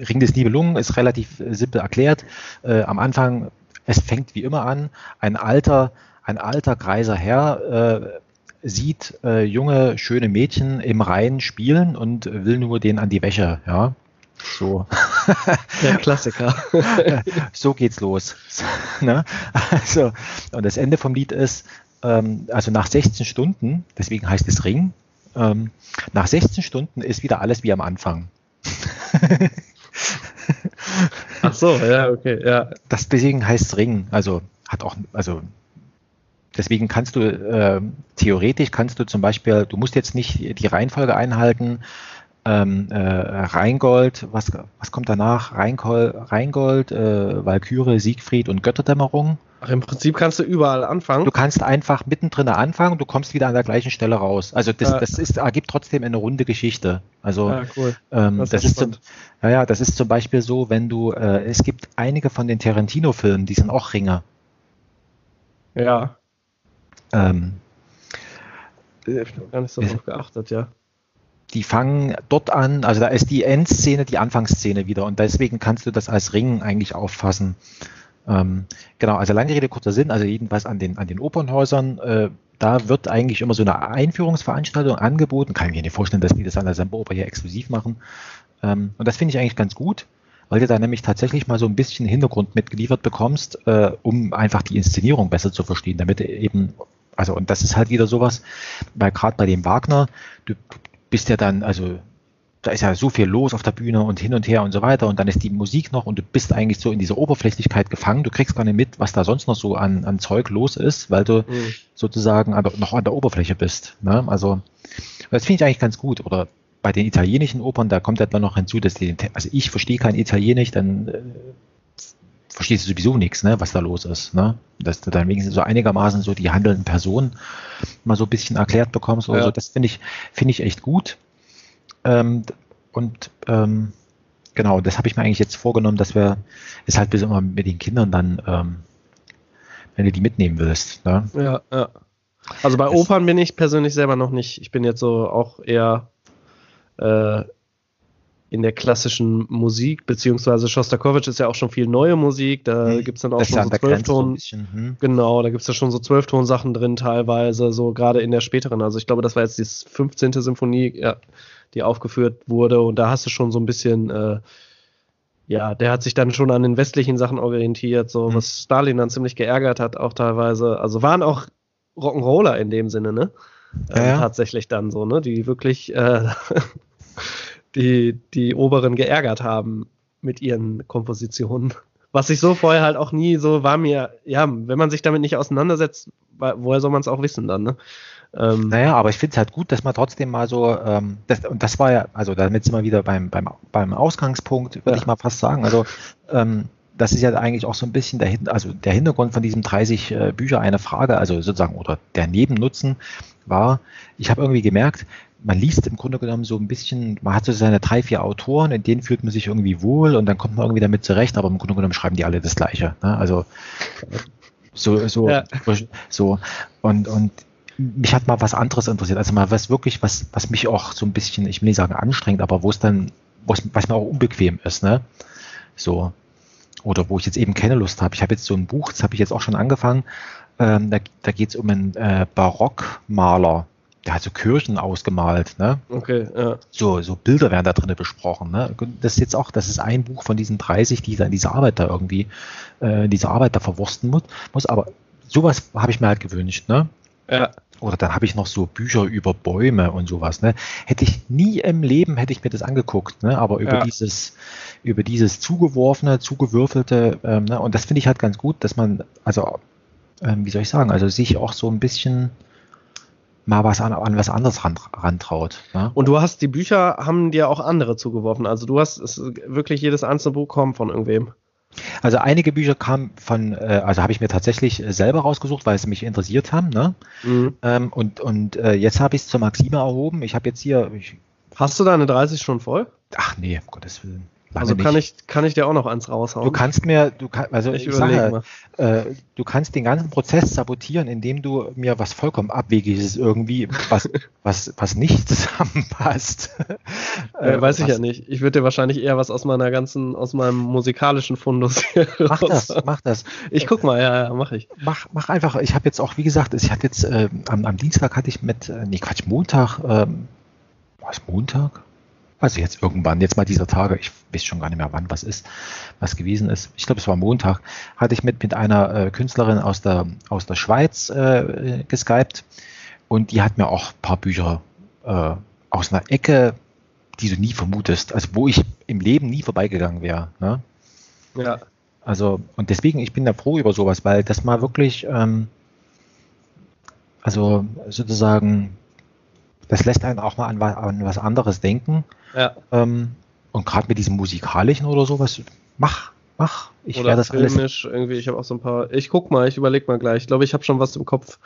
[0.00, 2.24] Ring des Nibelungen ist relativ äh, simpel erklärt.
[2.62, 3.50] Äh, am Anfang,
[3.86, 5.92] es fängt wie immer an, ein alter,
[6.24, 8.20] ein alter greiser Herr äh,
[8.62, 13.60] sieht äh, junge, schöne Mädchen im Rhein spielen und will nur denen an die Wäsche,
[13.66, 13.94] ja.
[14.58, 14.86] So.
[15.82, 16.54] Der Klassiker.
[17.52, 18.36] so geht's los.
[19.00, 19.24] ne?
[19.70, 20.12] Also,
[20.52, 21.66] und das Ende vom Lied ist,
[22.02, 24.92] ähm, also nach 16 Stunden, deswegen heißt es Ring,
[25.36, 25.70] ähm,
[26.12, 28.28] nach 16 Stunden ist wieder alles wie am Anfang.
[31.42, 32.70] Ach so, ja, okay, ja.
[32.88, 35.42] Das deswegen heißt es Ring, also hat auch, also
[36.56, 37.80] deswegen kannst du äh,
[38.16, 41.80] theoretisch kannst du zum Beispiel, du musst jetzt nicht die Reihenfolge einhalten,
[42.44, 45.54] ähm, äh, Rheingold, was, was kommt danach?
[45.54, 49.38] Rheingold, Rheingold äh, Walküre, Siegfried und Götterdämmerung.
[49.64, 51.24] Ach, im Prinzip kannst du überall anfangen.
[51.24, 54.54] Du kannst einfach mittendrin anfangen, du kommst wieder an der gleichen Stelle raus.
[54.54, 54.98] Also das, ja.
[54.98, 57.00] das ist, ergibt trotzdem eine runde Geschichte.
[57.22, 57.94] Also ja, cool.
[58.10, 58.92] ähm, das, das ist zum,
[59.40, 63.46] ja, das ist zum Beispiel so, wenn du, äh, es gibt einige von den Tarantino-Filmen,
[63.46, 64.24] die sind auch Ringe.
[65.76, 66.16] Ja.
[67.12, 67.54] Ähm,
[69.06, 70.68] ich habe gar nicht so drauf geachtet, ja
[71.54, 75.84] die fangen dort an, also da ist die Endszene die Anfangsszene wieder und deswegen kannst
[75.84, 77.56] du das als Ring eigentlich auffassen.
[78.28, 78.66] Ähm,
[78.98, 82.88] genau, also lange Rede, kurzer Sinn, also jedenfalls an den, an den Opernhäusern, äh, da
[82.88, 85.52] wird eigentlich immer so eine Einführungsveranstaltung angeboten.
[85.52, 87.96] Kann ich mir nicht vorstellen, dass die das an der Semperoper hier exklusiv machen.
[88.62, 90.06] Ähm, und das finde ich eigentlich ganz gut,
[90.48, 94.62] weil du da nämlich tatsächlich mal so ein bisschen Hintergrund mitgeliefert bekommst, äh, um einfach
[94.62, 96.74] die Inszenierung besser zu verstehen, damit eben,
[97.16, 98.42] also und das ist halt wieder sowas,
[98.94, 100.06] weil gerade bei dem Wagner,
[100.44, 100.54] du,
[101.12, 101.98] bist ja dann, also
[102.62, 104.82] da ist ja so viel los auf der Bühne und hin und her und so
[104.82, 107.90] weiter und dann ist die Musik noch und du bist eigentlich so in dieser Oberflächlichkeit
[107.90, 108.22] gefangen.
[108.22, 111.10] Du kriegst gar nicht mit, was da sonst noch so an, an Zeug los ist,
[111.10, 111.74] weil du mhm.
[111.94, 113.96] sozusagen noch an der Oberfläche bist.
[114.00, 114.24] Ne?
[114.28, 114.60] Also
[115.32, 116.24] das finde ich eigentlich ganz gut.
[116.24, 116.46] Oder
[116.82, 119.98] bei den italienischen Opern, da kommt halt dann noch hinzu, dass die, also ich verstehe
[119.98, 121.20] kein Italienisch, dann äh,
[122.48, 124.34] verstehst du sowieso nichts, ne, was da los ist.
[124.34, 124.56] Ne?
[124.78, 127.32] Dass du dann wenigstens so einigermaßen so die handelnden Personen
[128.04, 129.44] mal so ein bisschen erklärt bekommst oder ja.
[129.46, 129.50] so.
[129.50, 129.98] Das finde ich,
[130.32, 131.16] finde ich echt gut.
[132.04, 132.42] Ähm,
[132.92, 133.92] und ähm,
[134.54, 136.38] genau, das habe ich mir eigentlich jetzt vorgenommen, dass wir
[136.86, 138.76] es halt bis immer mit den Kindern dann, ähm,
[139.96, 141.04] wenn du die mitnehmen willst.
[141.04, 141.28] Ne?
[141.34, 141.88] Ja, ja.
[142.62, 144.60] Also bei das, Opern bin ich persönlich selber noch nicht.
[144.60, 146.08] Ich bin jetzt so auch eher
[146.98, 147.44] äh,
[148.52, 153.02] in der klassischen Musik, beziehungsweise Shostakovich ist ja auch schon viel neue Musik, da hm,
[153.02, 154.36] gibt es dann auch schon so Zwölfton.
[154.36, 154.96] Hm.
[155.00, 158.82] Genau, da gibt es ja schon so Zwölfton-Sachen drin teilweise, so gerade in der späteren.
[158.82, 160.34] Also ich glaube, das war jetzt die 15.
[160.34, 161.16] Symphonie, ja,
[161.72, 164.40] die aufgeführt wurde und da hast du schon so ein bisschen, äh,
[165.46, 168.34] ja, der hat sich dann schon an den westlichen Sachen orientiert, so hm.
[168.34, 170.78] was Stalin dann ziemlich geärgert hat, auch teilweise.
[170.78, 171.46] Also waren auch
[171.96, 173.30] Rock'n'Roller in dem Sinne, ne?
[173.88, 174.18] Ja, äh, ja.
[174.18, 175.22] Tatsächlich dann so, ne?
[175.22, 176.28] Die wirklich äh,
[177.74, 179.86] die, die Oberen geärgert haben
[180.20, 181.74] mit ihren Kompositionen.
[182.12, 185.22] Was ich so vorher halt auch nie so war mir, ja, wenn man sich damit
[185.22, 187.76] nicht auseinandersetzt, woher soll man es auch wissen dann, ne?
[188.34, 191.44] Ähm, naja, aber ich finde es halt gut, dass man trotzdem mal so, ähm, das,
[191.44, 194.96] und das war ja, also damit sind wir wieder beim, beim, beim Ausgangspunkt, würde ja.
[194.96, 195.64] ich mal fast sagen.
[195.64, 195.84] Also
[196.30, 199.62] ähm, das ist ja eigentlich auch so ein bisschen der, also der Hintergrund von diesem
[199.62, 202.96] 30 äh, Bücher eine Frage, also sozusagen, oder der Nebennutzen
[203.44, 203.80] war,
[204.16, 205.06] ich habe irgendwie gemerkt,
[205.44, 208.70] man liest im Grunde genommen so ein bisschen, man hat so seine drei, vier Autoren,
[208.70, 211.48] in denen fühlt man sich irgendwie wohl und dann kommt man irgendwie damit zurecht, aber
[211.48, 212.94] im Grunde genommen schreiben die alle das Gleiche.
[213.02, 213.16] Ne?
[213.16, 213.44] Also
[214.74, 215.44] so, so, ja.
[216.08, 216.38] so
[216.80, 217.30] und, und
[217.78, 221.06] mich hat mal was anderes interessiert, also mal was wirklich, was, was mich auch so
[221.06, 223.10] ein bisschen, ich will nicht sagen anstrengt, aber wo es dann,
[223.46, 225.00] was mir auch unbequem ist, ne?
[225.74, 226.12] So.
[226.84, 228.14] Oder wo ich jetzt eben keine Lust habe.
[228.14, 230.04] Ich habe jetzt so ein Buch, das habe ich jetzt auch schon angefangen,
[230.58, 233.66] ähm, da da geht es um einen äh, Barockmaler,
[234.06, 235.78] der hat so Kirchen ausgemalt, ne?
[235.88, 236.58] Okay, ja.
[236.70, 238.74] So, so Bilder werden da drinnen besprochen, ne?
[239.00, 241.52] Das ist jetzt auch, das ist ein Buch von diesen 30, die da in diese
[241.52, 242.26] Arbeit da irgendwie,
[242.80, 244.22] äh, diese Arbeit da verwursten muss,
[244.52, 244.88] muss aber
[245.28, 246.88] sowas habe ich mir halt gewünscht, ne?
[247.30, 247.50] Ja.
[247.80, 250.54] Oder dann habe ich noch so Bücher über Bäume und sowas, ne?
[250.86, 253.38] Hätte ich nie im Leben, hätte ich mir das angeguckt, ne?
[253.38, 253.84] Aber über ja.
[253.84, 254.34] dieses,
[254.82, 257.60] über dieses zugeworfene, zugewürfelte, ähm, ne?
[257.60, 259.58] Und das finde ich halt ganz gut, dass man, also,
[260.22, 262.30] ähm, wie soll ich sagen, also sich auch so ein bisschen,
[263.44, 265.60] mal was an, an was anderes ran, rantraut.
[265.74, 265.90] Ne?
[265.94, 268.46] Und du hast die Bücher, haben dir auch andere zugeworfen.
[268.46, 271.32] Also du hast es, wirklich jedes einzelne Buch kommen von irgendwem.
[272.02, 275.88] Also einige Bücher kamen von, äh, also habe ich mir tatsächlich selber rausgesucht, weil sie
[275.88, 276.68] mich interessiert haben.
[276.68, 276.94] Ne?
[277.22, 277.56] Mhm.
[277.62, 280.22] Ähm, und und äh, jetzt habe ich es zur Maxime erhoben.
[280.22, 280.90] Ich habe jetzt hier.
[280.92, 281.16] Ich,
[281.54, 282.86] Hast du deine 30 schon voll?
[283.16, 284.26] Ach nee, um Gottes Willen.
[284.54, 286.44] Also kann ich, kann ich dir auch noch eins raushauen?
[286.44, 288.42] Du kannst mir, du kann, also ich, ich sage,
[288.76, 289.02] äh,
[289.34, 294.08] du kannst den ganzen Prozess sabotieren, indem du mir was vollkommen abwegiges irgendwie, was,
[294.42, 296.50] was, was nicht zusammenpasst.
[297.40, 298.28] äh, weiß ich ja nicht.
[298.28, 301.82] Ich würde dir wahrscheinlich eher was aus meiner ganzen, aus meinem musikalischen Fundus
[302.18, 303.24] Mach das, mach das.
[303.50, 304.68] Ich guck mal, ja, ja, mach ich.
[304.82, 305.56] Mach, mach einfach.
[305.56, 308.42] Ich habe jetzt auch, wie gesagt, ich hatte jetzt äh, am, am Dienstag hatte ich
[308.42, 310.28] mit, äh, nee Quatsch, Montag, ähm,
[311.00, 311.82] was Montag?
[312.42, 315.22] Also jetzt irgendwann, jetzt mal dieser Tage, ich weiß schon gar nicht mehr, wann was
[315.22, 315.46] ist,
[316.00, 316.70] was gewesen ist.
[316.76, 317.60] Ich glaube, es war Montag,
[317.96, 322.44] hatte ich mit, mit einer äh, Künstlerin aus der, aus der Schweiz äh, geskypt
[323.06, 324.60] und die hat mir auch ein paar Bücher
[325.04, 325.34] äh,
[325.70, 326.54] aus einer Ecke,
[327.20, 330.28] die du nie vermutest, also wo ich im Leben nie vorbeigegangen wäre.
[330.40, 330.60] Ne?
[331.36, 331.60] Ja.
[332.04, 335.46] Also, und deswegen, ich bin da froh über sowas, weil das mal wirklich, ähm,
[337.22, 338.76] also sozusagen
[339.72, 342.04] das lässt einen auch mal an, an was anderes denken.
[342.36, 342.54] Ja.
[342.72, 343.12] Ähm,
[343.52, 345.40] und gerade mit diesem musikalischen oder sowas,
[345.78, 346.70] mach, mach.
[346.84, 348.16] Ich oder das filmisch alles irgendwie.
[348.16, 348.92] Ich habe auch so ein paar.
[348.92, 350.24] Ich guck mal, ich überleg mal gleich.
[350.24, 351.38] Ich glaube, ich habe schon was im Kopf.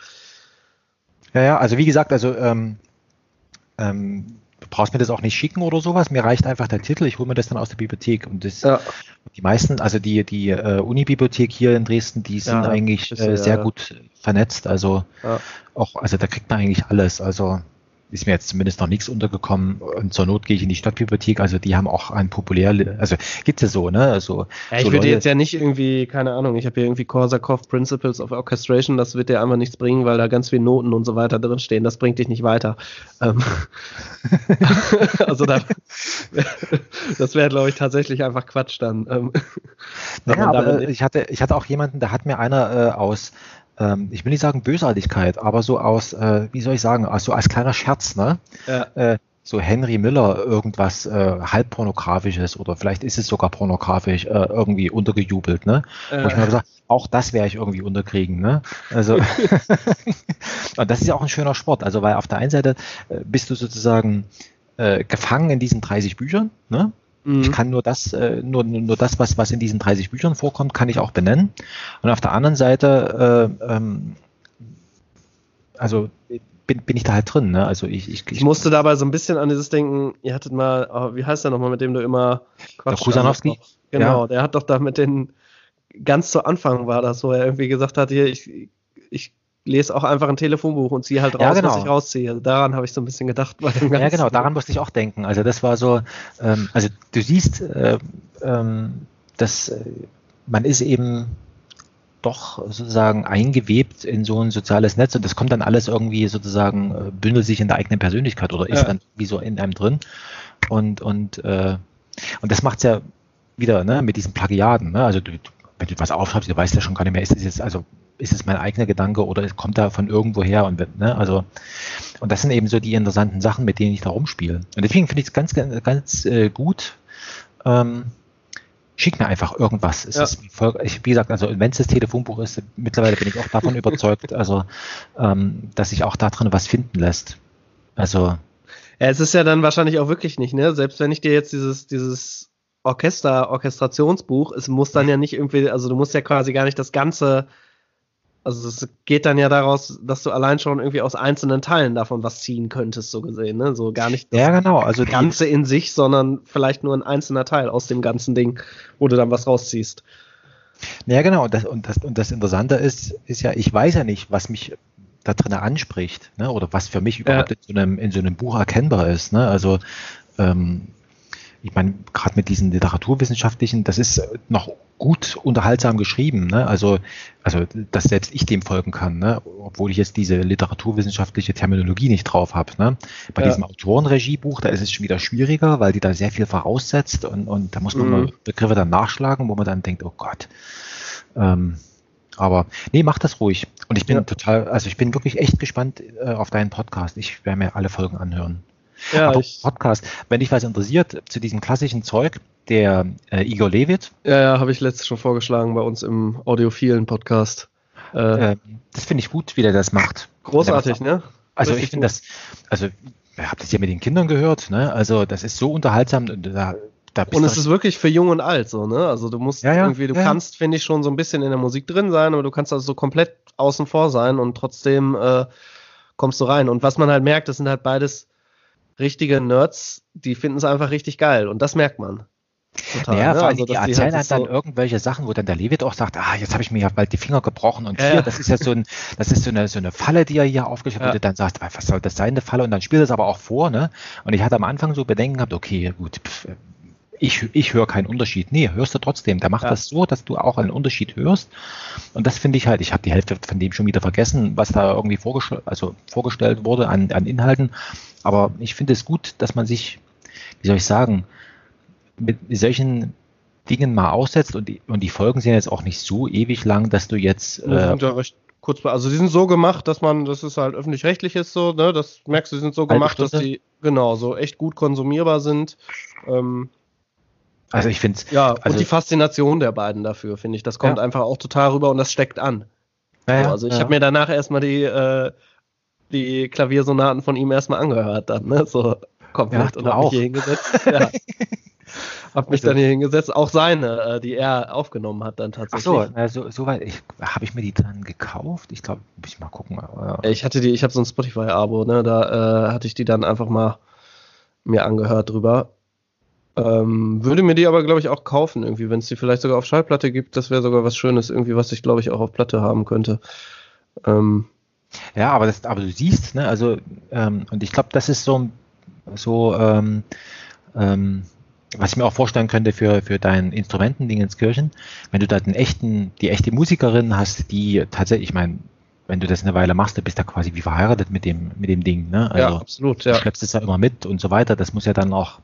[1.35, 1.59] Ja, ja.
[1.59, 2.79] Also wie gesagt, also ähm,
[3.79, 6.11] ähm, du brauchst mir das auch nicht schicken oder sowas.
[6.11, 7.05] Mir reicht einfach der Titel.
[7.05, 8.27] Ich hole mir das dann aus der Bibliothek.
[8.27, 8.81] Und das, ja.
[9.37, 13.37] die meisten, also die die äh, Uni-Bibliothek hier in Dresden, die sind ja, eigentlich äh,
[13.37, 13.63] sehr ja.
[13.63, 14.67] gut vernetzt.
[14.67, 15.05] Also
[15.75, 17.21] auch, also da kriegt man eigentlich alles.
[17.21, 17.61] Also
[18.11, 19.81] ist mir jetzt zumindest noch nichts untergekommen.
[19.81, 21.41] Und zur Not gehe ich in die Stadtbibliothek.
[21.41, 24.07] Also die haben auch ein populär, also gibt's ja so, ne?
[24.07, 27.05] Also, ja, ich so würde jetzt ja nicht irgendwie, keine Ahnung, ich habe hier irgendwie
[27.05, 30.93] Korsakov Principles of Orchestration, das wird dir einfach nichts bringen, weil da ganz viele Noten
[30.93, 31.83] und so weiter drin stehen.
[31.83, 32.77] Das bringt dich nicht weiter.
[33.21, 33.43] Ähm,
[35.27, 35.61] also da,
[37.19, 39.07] das wäre, glaube ich, tatsächlich einfach Quatsch dann.
[39.11, 39.33] Ähm,
[40.27, 43.33] ja, aber ich hatte, ich hatte auch jemanden, da hat mir einer äh, aus
[43.79, 47.33] ähm, ich will nicht sagen Bösartigkeit, aber so aus, äh, wie soll ich sagen, also
[47.33, 48.39] als kleiner Scherz, ne?
[48.67, 48.87] Ja.
[48.95, 54.29] Äh, so Henry Miller irgendwas äh, halb pornografisches oder vielleicht ist es sogar pornografisch äh,
[54.29, 55.83] irgendwie untergejubelt, ne?
[56.11, 56.25] Äh.
[56.25, 58.63] Wo ich mir gesagt, auch das werde ich irgendwie unterkriegen, ne?
[58.91, 59.17] Also
[60.77, 62.75] und das ist ja auch ein schöner Sport, also weil auf der einen Seite
[63.09, 64.25] äh, bist du sozusagen
[64.79, 66.93] äh, gefangen in diesen 30 Büchern, ne?
[67.27, 67.41] Mhm.
[67.43, 70.73] Ich kann nur das, äh, nur, nur das, was, was in diesen 30 Büchern vorkommt,
[70.75, 71.53] kann ich auch benennen.
[72.03, 74.15] Und auf der anderen Seite, äh, ähm,
[75.77, 76.09] also
[76.69, 77.51] bin, bin ich da halt drin.
[77.51, 77.67] Ne?
[77.67, 80.89] Also ich, ich, ich, musste dabei so ein bisschen an dieses Denken, ihr hattet mal,
[80.93, 82.43] oh, wie heißt der nochmal, mit dem du immer
[82.79, 83.59] Quatsch, der Kusanowski?
[83.91, 84.27] Genau, ja.
[84.29, 85.33] der hat doch da mit den,
[86.05, 88.69] ganz zu Anfang war das, wo er irgendwie gesagt hat, hier, ich,
[89.11, 89.33] ich
[89.67, 91.69] lese auch einfach ein Telefonbuch und ziehe halt raus, ja, genau.
[91.69, 92.31] was ich rausziehe.
[92.31, 93.57] Also daran habe ich so ein bisschen gedacht.
[93.61, 95.25] ja, genau, daran musste ich auch denken.
[95.25, 96.01] Also das war so,
[96.41, 97.99] ähm, also du siehst, äh,
[98.43, 99.07] ähm,
[99.37, 99.85] dass äh,
[100.47, 101.27] man ist eben
[102.23, 106.93] doch sozusagen eingewebt in so ein soziales Netz und das kommt dann alles irgendwie sozusagen,
[106.93, 108.85] äh, bündelt sich in der eigenen Persönlichkeit oder ist ja.
[108.85, 110.01] dann wie so in einem drin.
[110.69, 111.77] Und, und, äh,
[112.41, 113.01] und das macht es ja
[113.57, 114.93] wieder ne, mit diesen Plagiaten.
[114.93, 115.05] Ne?
[115.05, 115.33] Also du,
[115.79, 117.85] wenn du was aufschreibst, du weißt ja schon gar nicht mehr, ist es jetzt, also
[118.19, 121.45] ist es mein eigener Gedanke oder kommt da von irgendwo her und ne, also
[122.21, 124.61] und das sind eben so die interessanten Sachen, mit denen ich da rumspiele.
[124.75, 126.97] Und deswegen finde ich es ganz, ganz, ganz äh, gut.
[127.65, 128.07] Ähm,
[128.97, 130.07] schick mir einfach irgendwas.
[130.07, 130.23] Es ja.
[130.23, 134.33] ist wie gesagt, also wenn es das Telefonbuch ist, mittlerweile bin ich auch davon überzeugt,
[134.33, 134.65] also
[135.19, 137.37] ähm, dass sich auch da drin was finden lässt.
[137.95, 138.39] Also
[138.99, 140.75] ja, es ist ja dann wahrscheinlich auch wirklich nicht, ne?
[140.75, 142.51] Selbst wenn ich dir jetzt dieses, dieses
[142.83, 146.79] Orchester, Orchestrationsbuch, es muss dann ja nicht irgendwie, also du musst ja quasi gar nicht
[146.79, 147.47] das ganze,
[148.47, 152.23] also es geht dann ja daraus, dass du allein schon irgendwie aus einzelnen Teilen davon
[152.23, 153.75] was ziehen könntest, so gesehen, ne?
[153.75, 157.45] So gar nicht das ja, genau, also Ganze in sich, sondern vielleicht nur ein einzelner
[157.45, 158.61] Teil aus dem ganzen Ding,
[159.01, 160.05] wo du dann was rausziehst.
[161.07, 164.05] Ja, genau, und das, und das, und das Interessante ist, ist ja, ich weiß ja
[164.05, 164.77] nicht, was mich
[165.25, 166.49] da drin anspricht, ne?
[166.49, 167.57] oder was für mich überhaupt ja.
[167.57, 169.33] in, so einem, in so einem Buch erkennbar ist.
[169.33, 169.49] Ne?
[169.49, 169.81] Also
[170.39, 170.83] ähm,
[171.67, 176.67] ich meine, gerade mit diesen literaturwissenschaftlichen, das ist noch gut unterhaltsam geschrieben, ne?
[176.69, 176.99] Also,
[177.43, 179.43] also dass selbst ich dem folgen kann, ne?
[179.61, 182.73] obwohl ich jetzt diese literaturwissenschaftliche Terminologie nicht drauf habe.
[182.79, 182.97] Ne?
[183.35, 183.49] Bei ja.
[183.49, 187.49] diesem Autorenregiebuch, da ist es schon wieder schwieriger, weil die da sehr viel voraussetzt und,
[187.49, 188.33] und da muss man mhm.
[188.45, 190.49] Begriffe dann nachschlagen, wo man dann denkt, oh Gott.
[191.35, 191.79] Ähm,
[192.37, 193.67] aber nee, mach das ruhig.
[193.89, 194.23] Und ich bin ja.
[194.23, 197.17] total, also ich bin wirklich echt gespannt äh, auf deinen Podcast.
[197.17, 198.63] Ich werde mir alle Folgen anhören.
[199.13, 204.11] Ja, Aber Podcast, wenn dich was interessiert zu diesem klassischen Zeug, der äh, Igor Levit.
[204.25, 207.69] Ja, ja, habe ich letztes schon vorgeschlagen bei uns im audiophilen Podcast.
[208.15, 208.57] Äh, äh,
[208.93, 210.29] das finde ich gut, wie der das macht.
[210.45, 211.23] Großartig, ne?
[211.55, 212.23] Also Richtig ich finde das,
[212.69, 212.87] also
[213.37, 214.93] ihr habt es ja mit den Kindern gehört, ne?
[214.93, 216.27] Also das ist so unterhaltsam.
[216.27, 216.75] Da,
[217.15, 219.07] da und es ist wirklich für jung und alt so, ne?
[219.07, 220.23] Also du musst ja, ja, irgendwie, du ja.
[220.23, 222.73] kannst, finde ich, schon so ein bisschen in der Musik drin sein, aber du kannst
[222.73, 225.47] also so komplett außen vor sein und trotzdem äh,
[226.17, 226.69] kommst du rein.
[226.69, 228.29] Und was man halt merkt, das sind halt beides
[228.99, 232.27] richtige Nerds, die finden es einfach richtig geil und das merkt man.
[232.93, 233.39] Total, ja, ne?
[233.39, 235.95] vor allem, also, die erzählen halt dann so irgendwelche Sachen, wo dann der Levit auch
[235.95, 238.39] sagt, ah, jetzt habe ich mir ja bald die Finger gebrochen und ja, hier, das
[238.39, 238.85] ist ja so ein,
[239.19, 241.15] das ist so eine, so eine Falle, die er hier aufgestellt hat, ja.
[241.15, 243.39] und dann sagt, was soll das sein, eine Falle, und dann spielt es aber auch
[243.39, 243.91] vor, ne?
[244.25, 246.49] Und ich hatte am Anfang so Bedenken gehabt, okay, gut, pff,
[247.19, 248.53] ich, ich höre keinen Unterschied.
[248.53, 249.41] Nee, hörst du trotzdem.
[249.41, 249.71] Der macht ja.
[249.71, 251.49] das so, dass du auch einen Unterschied hörst.
[252.15, 254.69] Und das finde ich halt, ich habe die Hälfte von dem schon wieder vergessen, was
[254.69, 257.71] da irgendwie vorgestell, also vorgestellt wurde an, an Inhalten.
[258.27, 260.01] Aber ich finde es gut, dass man sich,
[260.61, 261.25] wie soll ich sagen,
[262.19, 263.15] mit solchen
[263.71, 266.91] Dingen mal aussetzt und die, und die Folgen sind jetzt auch nicht so ewig lang,
[266.91, 267.61] dass du jetzt.
[267.61, 267.97] Äh,
[268.61, 271.93] kurz, also die sind so gemacht, dass man, das ist halt öffentlich-rechtlich ist so, ne?
[271.93, 275.77] Das merkst du, die sind so gemacht, dass die genau so echt gut konsumierbar sind.
[276.27, 276.69] Ähm,
[277.71, 280.99] also ich finde Ja, also und die Faszination der beiden dafür, finde ich, das kommt
[280.99, 281.05] ja.
[281.05, 282.65] einfach auch total rüber und das steckt an.
[283.29, 283.81] Ja, so, also ich ja.
[283.81, 285.31] habe mir danach erstmal die äh,
[286.13, 288.67] die Klaviersonaten von ihm erstmal angehört dann, ne?
[288.67, 288.97] So
[289.33, 290.81] komplett ja, und hab mich hier hingesetzt.
[290.87, 291.11] ja.
[292.35, 295.87] hab mich also, dann hier hingesetzt, auch seine, äh, die er aufgenommen hat dann tatsächlich.
[295.87, 298.73] Ach so, also, soweit, ich, habe ich mir die dann gekauft?
[298.73, 299.79] Ich glaube, muss ich mal gucken.
[299.79, 302.03] Aber, ich hatte die, ich habe so ein Spotify-Abo, ne?
[302.03, 303.79] Da äh, hatte ich die dann einfach mal
[304.65, 305.71] mir angehört drüber.
[306.57, 309.59] Ähm, würde mir die aber, glaube ich, auch kaufen, irgendwie, wenn es die vielleicht sogar
[309.59, 312.33] auf Schallplatte gibt, das wäre sogar was Schönes, irgendwie, was ich, glaube ich, auch auf
[312.33, 313.21] Platte haben könnte.
[314.07, 314.47] Ähm,
[315.15, 316.79] ja, aber, das, aber du siehst, ne, also,
[317.11, 318.49] ähm, und ich glaube, das ist so,
[319.15, 320.03] so ähm,
[320.75, 321.23] ähm,
[321.77, 324.71] was ich mir auch vorstellen könnte für, für dein Instrumentending ins Kirchen,
[325.11, 328.59] wenn du da den echten, die echte Musikerin hast, die tatsächlich, ich meine,
[329.09, 331.71] wenn du das eine Weile machst, du bist da quasi wie verheiratet mit dem, mit
[331.71, 332.31] dem Ding, ne?
[332.31, 333.13] Also, ja, absolut, ja.
[333.13, 334.57] Du schleppst es ja immer mit und so weiter.
[334.57, 335.39] Das muss ja dann auch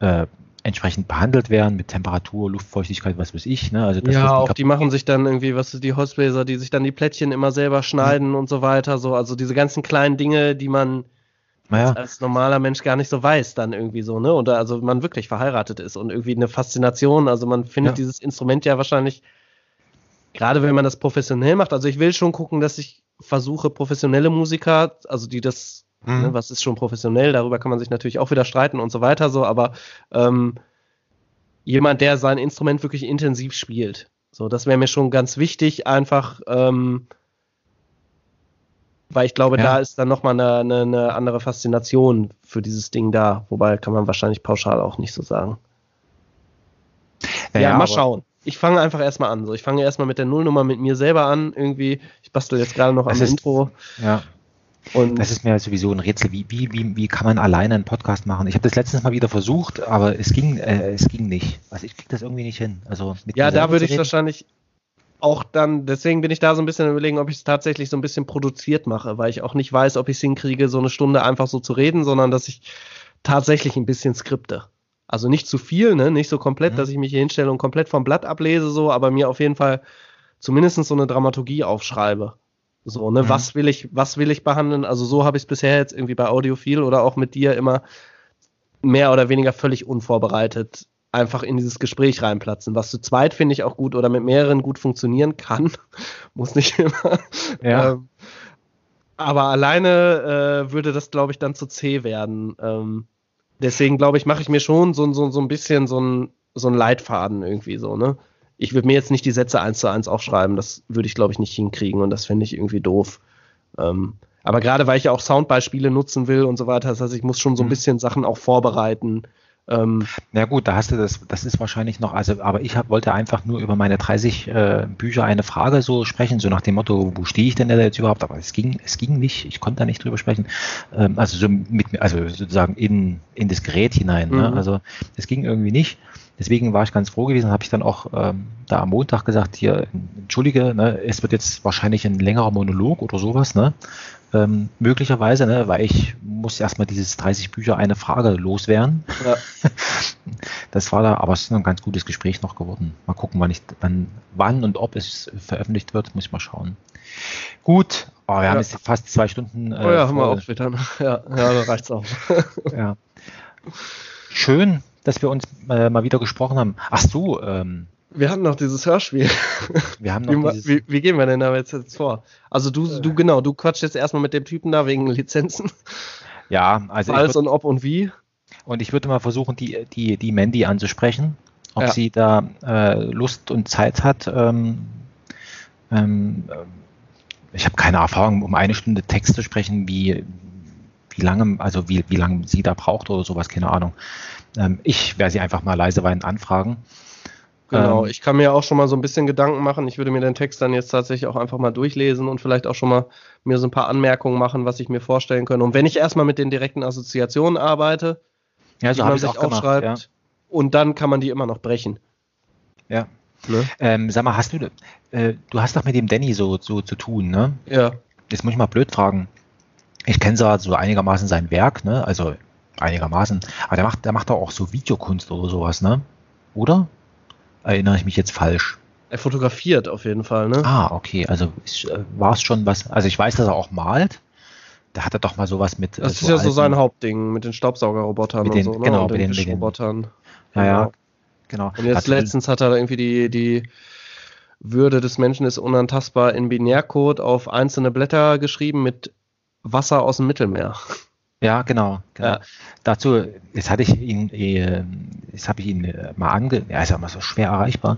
[0.00, 0.26] äh,
[0.62, 3.72] entsprechend behandelt werden mit Temperatur, Luftfeuchtigkeit, was weiß ich.
[3.72, 3.86] Ne?
[3.86, 6.84] Also das, ja, auch die machen sich dann irgendwie, was die Holzbläser, die sich dann
[6.84, 8.34] die Plättchen immer selber schneiden mhm.
[8.36, 8.98] und so weiter.
[8.98, 11.04] So, also diese ganzen kleinen Dinge, die man
[11.70, 11.92] naja.
[11.92, 14.32] als, normaler Mensch gar nicht so weiß, dann irgendwie so, ne?
[14.32, 17.28] Oder also man wirklich verheiratet ist und irgendwie eine Faszination.
[17.28, 17.96] Also man findet ja.
[17.96, 19.22] dieses Instrument ja wahrscheinlich,
[20.34, 24.30] gerade wenn man das professionell macht, also ich will schon gucken, dass ich versuche, professionelle
[24.30, 26.22] Musiker, also die das mhm.
[26.22, 27.32] Ne, was ist schon professionell?
[27.32, 29.72] Darüber kann man sich natürlich auch wieder streiten und so weiter, so, aber
[30.12, 30.54] ähm,
[31.64, 34.10] jemand, der sein Instrument wirklich intensiv spielt.
[34.32, 37.06] So, das wäre mir schon ganz wichtig, einfach, ähm,
[39.08, 39.64] weil ich glaube, ja.
[39.64, 43.44] da ist dann nochmal eine, eine, eine andere Faszination für dieses Ding da.
[43.48, 45.58] Wobei kann man wahrscheinlich pauschal auch nicht so sagen.
[47.54, 48.22] Ja, ja mal schauen.
[48.44, 49.46] ich fange einfach erstmal an.
[49.46, 51.52] So, ich fange erstmal mit der Nullnummer mit mir selber an.
[51.54, 53.70] Irgendwie, ich bastel jetzt gerade noch am Intro.
[53.98, 54.22] Ja.
[54.94, 56.32] Und das ist mir sowieso ein Rätsel.
[56.32, 58.46] Wie, wie, wie, wie kann man alleine einen Podcast machen?
[58.46, 61.60] Ich habe das letztens mal wieder versucht, aber es ging, äh, es ging nicht.
[61.70, 62.82] Also ich kriege das irgendwie nicht hin.
[62.86, 64.46] Also ja, da würde ich wahrscheinlich
[65.20, 67.96] auch dann, deswegen bin ich da so ein bisschen überlegen, ob ich es tatsächlich so
[67.96, 70.90] ein bisschen produziert mache, weil ich auch nicht weiß, ob ich es hinkriege, so eine
[70.90, 72.62] Stunde einfach so zu reden, sondern dass ich
[73.22, 74.64] tatsächlich ein bisschen skripte.
[75.06, 76.10] Also nicht zu viel, ne?
[76.10, 76.76] nicht so komplett, mhm.
[76.78, 79.56] dass ich mich hier hinstelle und komplett vom Blatt ablese, so, aber mir auf jeden
[79.56, 79.82] Fall
[80.38, 82.34] zumindest so eine Dramaturgie aufschreibe.
[82.84, 83.28] So, ne, mhm.
[83.28, 84.84] was will ich, was will ich behandeln?
[84.84, 87.82] Also so habe ich es bisher jetzt irgendwie bei Audiophil oder auch mit dir immer
[88.82, 93.62] mehr oder weniger völlig unvorbereitet einfach in dieses Gespräch reinplatzen, was zu zweit finde ich
[93.64, 95.72] auch gut oder mit mehreren gut funktionieren kann.
[96.34, 97.18] Muss nicht immer.
[97.62, 97.92] Ja.
[97.92, 98.08] Ähm,
[99.16, 102.56] aber alleine äh, würde das, glaube ich, dann zu zäh werden.
[102.60, 103.06] Ähm,
[103.58, 106.68] deswegen, glaube ich, mache ich mir schon so, so, so ein bisschen so ein, so
[106.68, 108.16] ein Leitfaden irgendwie so, ne?
[108.60, 111.32] Ich würde mir jetzt nicht die Sätze eins zu eins aufschreiben, das würde ich, glaube
[111.32, 113.20] ich, nicht hinkriegen und das finde ich irgendwie doof.
[113.78, 117.14] Ähm, aber gerade weil ich ja auch Soundbeispiele nutzen will und so weiter, das heißt,
[117.14, 117.70] ich muss schon so ein mhm.
[117.70, 119.22] bisschen Sachen auch vorbereiten,
[119.70, 122.88] ähm, Na gut, da hast du das, das ist wahrscheinlich noch, also, aber ich hab,
[122.88, 126.74] wollte einfach nur über meine 30 äh, Bücher eine Frage so sprechen, so nach dem
[126.74, 128.24] Motto, wo stehe ich denn da jetzt überhaupt?
[128.24, 130.46] Aber es ging, es ging nicht, ich konnte da nicht drüber sprechen.
[130.92, 134.30] Ähm, also so mit, also sozusagen in, in das Gerät hinein.
[134.30, 134.36] Ne?
[134.36, 134.42] Mhm.
[134.42, 134.52] Ne?
[134.54, 134.80] Also
[135.16, 135.98] es ging irgendwie nicht.
[136.40, 139.56] Deswegen war ich ganz froh gewesen, habe ich dann auch ähm, da am Montag gesagt,
[139.56, 139.86] hier,
[140.16, 143.74] entschuldige, ne, es wird jetzt wahrscheinlich ein längerer Monolog oder sowas, ne?
[144.32, 149.04] Ähm, möglicherweise, ne, weil ich muss erstmal dieses 30 Bücher eine Frage loswerden.
[149.24, 149.36] Ja.
[150.70, 152.94] Das war da, aber es ist ein ganz gutes Gespräch noch geworden.
[153.06, 154.06] Mal gucken, wann, ich, wann,
[154.36, 156.76] wann und ob es veröffentlicht wird, muss ich mal schauen.
[157.64, 158.50] Gut, oh, wir ja.
[158.50, 159.72] haben jetzt fast zwei Stunden.
[159.72, 160.70] Äh, oh ja, haben wir auch später.
[161.00, 162.04] Ja, ja, da reicht's auch.
[162.72, 162.96] ja.
[164.30, 166.76] Schön, dass wir uns äh, mal wieder gesprochen haben.
[166.90, 169.30] Ach so, ähm, wir hatten noch dieses Hörspiel.
[170.00, 172.24] Wir haben noch wie, dieses wie, wie, gehen wir denn da jetzt, jetzt vor?
[172.50, 175.70] Also du, du genau, du quatschst jetzt erstmal mit dem Typen da wegen Lizenzen.
[176.48, 177.12] Ja, also.
[177.12, 178.10] Alles und ob und wie.
[178.64, 181.36] Und ich würde mal versuchen, die, die, die Mandy anzusprechen,
[181.74, 181.92] ob ja.
[181.92, 184.26] sie da äh, Lust und Zeit hat.
[184.26, 184.78] Ähm,
[185.92, 186.44] ähm,
[187.52, 190.24] ich habe keine Erfahrung, um eine Stunde Text zu sprechen, wie,
[191.10, 193.92] wie lange, also wie, wie lange sie da braucht oder sowas, keine Ahnung.
[194.56, 196.78] Ähm, ich werde sie einfach mal leise anfragen.
[197.70, 199.86] Genau, ähm, ich kann mir auch schon mal so ein bisschen Gedanken machen.
[199.86, 202.74] Ich würde mir den Text dann jetzt tatsächlich auch einfach mal durchlesen und vielleicht auch
[202.74, 203.06] schon mal
[203.44, 205.64] mir so ein paar Anmerkungen machen, was ich mir vorstellen könnte.
[205.64, 208.20] Und wenn ich erstmal mit den direkten Assoziationen arbeite,
[208.82, 210.56] ja, so die man sich auch aufschreibt, gemacht, ja.
[210.56, 212.00] und dann kann man die immer noch brechen.
[212.88, 213.06] Ja.
[213.48, 213.64] Ne?
[213.78, 214.70] Ähm, sag mal, hast du,
[215.12, 217.52] äh, du hast doch mit dem Danny so, so zu tun, ne?
[217.66, 217.92] Ja.
[218.30, 219.28] Jetzt muss ich mal blöd fragen.
[220.06, 222.06] Ich kenne zwar so einigermaßen sein Werk, ne?
[222.06, 222.34] Also
[222.82, 226.00] einigermaßen, aber der macht, der macht doch auch so Videokunst oder sowas, ne?
[226.54, 226.88] Oder?
[227.62, 228.78] erinnere ich mich jetzt falsch?
[229.10, 230.62] Er fotografiert auf jeden Fall, ne?
[230.64, 231.26] Ah, okay.
[231.26, 232.88] Also äh, war es schon was.
[232.90, 234.20] Also ich weiß, dass er auch malt.
[234.92, 235.98] Da hat er doch mal sowas mit.
[235.98, 238.84] Das so ist ja so sein Hauptding mit den Staubsaugerrobotern mit den, und so, ne?
[238.84, 240.06] Genau, und mit den, den Robotern.
[240.54, 240.90] Ja, ja,
[241.48, 241.72] genau.
[241.76, 243.62] Und jetzt hat letztens hat er irgendwie die, die
[244.60, 249.12] Würde des Menschen ist unantastbar in Binärcode auf einzelne Blätter geschrieben mit
[249.62, 250.74] Wasser aus dem Mittelmeer.
[251.42, 252.00] Ja, genau.
[252.14, 252.28] genau.
[252.28, 252.40] Ja.
[252.84, 254.84] Dazu, jetzt hatte ich ihn, äh,
[255.32, 257.96] jetzt habe ich ihn äh, mal ange, er ist ja immer so schwer erreichbar,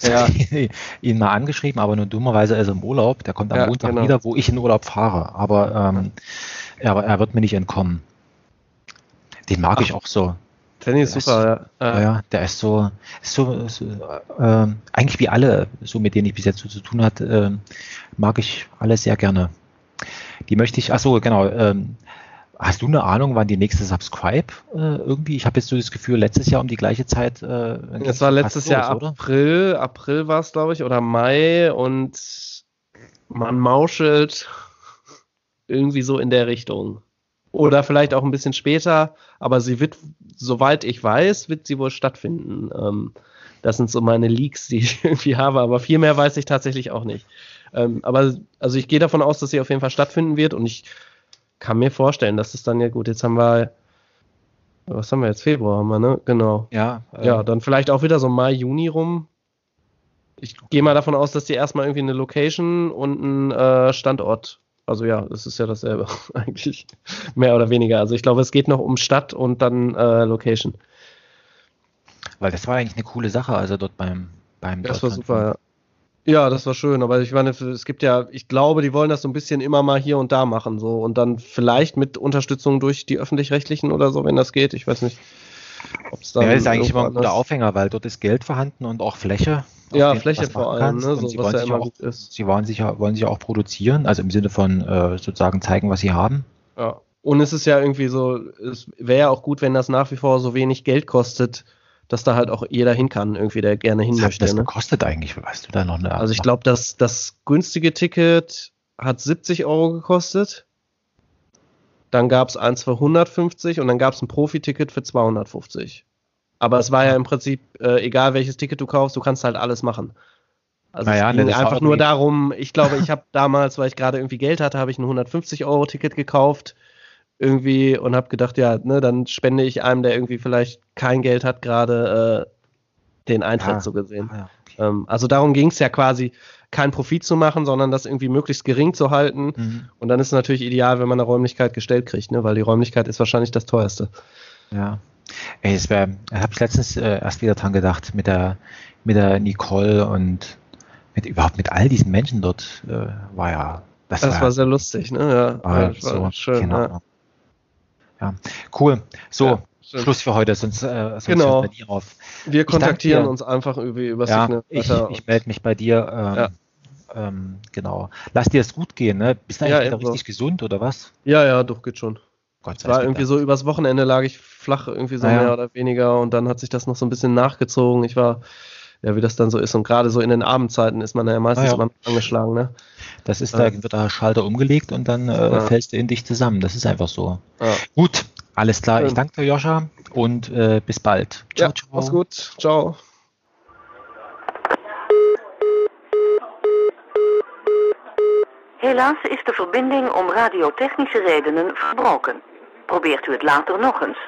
[0.00, 0.28] ja.
[1.02, 3.24] ihn mal angeschrieben, aber nur dummerweise ist er im Urlaub.
[3.24, 4.02] Der kommt am ja, Montag genau.
[4.02, 5.34] wieder, wo ich in Urlaub fahre.
[5.34, 6.12] Aber, ähm,
[6.78, 8.02] er, er wird mir nicht entkommen.
[9.48, 10.34] Den mag Ach, ich auch so.
[10.84, 12.00] Danny ist super, ja.
[12.00, 12.22] ja.
[12.30, 12.90] der ist so,
[13.22, 13.86] ist so, so
[14.38, 17.72] äh, eigentlich wie alle, so mit denen ich bis jetzt so zu tun hatte, äh,
[18.18, 19.48] mag ich alle sehr gerne.
[20.48, 21.96] Die möchte ich, ach so, genau, ähm,
[22.58, 25.36] Hast du eine Ahnung, wann die nächste Subscribe äh, irgendwie?
[25.36, 27.42] Ich habe jetzt so das Gefühl, letztes Jahr um die gleiche Zeit.
[27.42, 29.80] Äh, es war letztes Jahr los, April, oder?
[29.80, 32.18] April war es, glaube ich, oder Mai und
[33.28, 34.48] man mauschelt
[35.66, 37.02] irgendwie so in der Richtung.
[37.50, 39.96] Oder vielleicht auch ein bisschen später, aber sie wird,
[40.36, 42.70] soweit ich weiß, wird sie wohl stattfinden.
[42.76, 43.12] Ähm,
[43.62, 46.90] das sind so meine Leaks, die ich irgendwie habe, aber viel mehr weiß ich tatsächlich
[46.90, 47.26] auch nicht.
[47.72, 50.66] Ähm, aber also ich gehe davon aus, dass sie auf jeden Fall stattfinden wird und
[50.66, 50.84] ich
[51.64, 53.72] kann mir vorstellen, dass es dann ja gut, jetzt haben wir,
[54.86, 56.20] was haben wir jetzt, Februar haben wir, ne?
[56.26, 56.68] Genau.
[56.70, 57.02] Ja.
[57.12, 59.28] Äh, ja, dann vielleicht auch wieder so Mai, Juni rum.
[60.38, 64.60] Ich gehe mal davon aus, dass die erstmal irgendwie eine Location und einen äh, Standort,
[64.84, 66.86] also ja, das ist ja dasselbe eigentlich,
[67.34, 67.98] mehr oder weniger.
[67.98, 70.74] Also ich glaube, es geht noch um Stadt und dann äh, Location.
[72.40, 74.28] Weil das war eigentlich eine coole Sache, also dort beim
[74.60, 75.54] beim Das war super, ja.
[76.26, 79.20] Ja, das war schön, aber ich meine, es gibt ja, ich glaube, die wollen das
[79.22, 82.80] so ein bisschen immer mal hier und da machen, so und dann vielleicht mit Unterstützung
[82.80, 84.72] durch die öffentlich-rechtlichen oder so, wenn das geht.
[84.72, 85.18] Ich weiß nicht.
[86.12, 88.86] Ob's dann ja, das ist eigentlich immer ein guter Aufhänger, weil dort ist Geld vorhanden
[88.86, 89.64] und auch Fläche.
[89.92, 91.16] Ja, Fläche vor allem, ne?
[91.16, 92.32] so, was ja immer auch, gut ist.
[92.32, 96.00] Sie wollen sich, wollen sich auch produzieren, also im Sinne von äh, sozusagen zeigen, was
[96.00, 96.44] sie haben.
[96.76, 97.00] Ja.
[97.22, 100.16] Und es ist ja irgendwie so, es wäre ja auch gut, wenn das nach wie
[100.16, 101.64] vor so wenig Geld kostet,
[102.14, 104.44] dass da halt auch jeder hin kann, irgendwie, der gerne hin möchte.
[104.44, 104.62] Was das ne?
[104.62, 109.20] kostet eigentlich, weißt du da noch eine Also ich glaube, dass das günstige Ticket hat
[109.20, 110.64] 70 Euro gekostet.
[112.12, 116.04] Dann gab es eins für 150 und dann gab es ein Profi-Ticket für 250.
[116.60, 119.56] Aber es war ja im Prinzip, äh, egal welches Ticket du kaufst, du kannst halt
[119.56, 120.12] alles machen.
[120.92, 123.96] Also naja, es ging ne, einfach nur darum, ich glaube, ich habe damals, weil ich
[123.96, 126.76] gerade irgendwie Geld hatte, habe ich ein 150-Euro-Ticket gekauft
[127.38, 131.44] irgendwie und habe gedacht, ja, ne, dann spende ich einem, der irgendwie vielleicht kein Geld
[131.44, 134.30] hat, gerade äh, den Eintritt ah, so gesehen.
[134.32, 134.76] Ah, ja, okay.
[134.78, 136.32] ähm, also darum ging es ja quasi,
[136.74, 139.52] keinen Profit zu machen, sondern das irgendwie möglichst gering zu halten.
[139.56, 139.88] Mhm.
[140.00, 142.42] Und dann ist es natürlich ideal, wenn man eine Räumlichkeit gestellt kriegt, ne?
[142.44, 144.08] weil die Räumlichkeit ist wahrscheinlich das teuerste.
[144.70, 144.98] Ja.
[145.62, 148.58] Ey, es wäre, habe ich letztens äh, erst wieder dran gedacht, mit der,
[149.04, 150.58] mit der Nicole und
[151.14, 153.06] mit überhaupt mit all diesen Menschen dort äh,
[153.36, 153.82] war ja.
[154.08, 155.20] Das, das war, war, sehr lustig, ne?
[155.20, 156.60] Ja, war, war so, schön.
[156.60, 156.80] Genau.
[156.80, 157.00] Ja.
[158.20, 158.34] Ja.
[158.78, 159.02] cool.
[159.30, 159.62] So, ja.
[160.00, 161.62] Schluss für heute, sonst, äh, sonst genau.
[161.62, 162.16] hört nie auf.
[162.46, 164.64] Wir kontaktieren uns einfach über, über ja, Signal.
[164.68, 166.08] Ich, ich melde mich bei dir.
[166.10, 166.48] Ähm, ja.
[167.14, 168.10] ähm, genau.
[168.32, 169.34] Lass dir es gut gehen, ne?
[169.34, 171.12] Bist du eigentlich ja, richtig gesund oder was?
[171.24, 172.18] Ja, ja, doch, geht schon.
[172.62, 172.98] Gott sei Dank.
[172.98, 175.42] War irgendwie so übers Wochenende lag ich flach, irgendwie so naja.
[175.42, 178.04] mehr oder weniger und dann hat sich das noch so ein bisschen nachgezogen.
[178.04, 178.40] Ich war,
[179.04, 181.38] ja, wie das dann so ist und gerade so in den Abendzeiten ist man ja
[181.38, 181.74] meistens naja.
[181.74, 182.70] immer angeschlagen, ne?
[183.24, 185.60] Das ist, da wird der Schalter umgelegt und dann äh, ja.
[185.60, 186.60] fällst du in dich zusammen.
[186.60, 187.38] Das ist einfach so.
[187.60, 187.74] Ja.
[187.94, 188.24] Gut,
[188.54, 188.98] alles klar.
[188.98, 189.08] Schön.
[189.08, 191.44] Ich danke dir, Joscha, und äh, bis bald.
[191.54, 191.88] Ciao, ja, ciao.
[191.92, 192.32] Mach's gut.
[192.58, 192.96] Ciao.
[198.78, 202.40] Helaas is de verbinding om radiotechnische redenen verbroken.
[202.86, 204.18] Probeert u het later nog eens.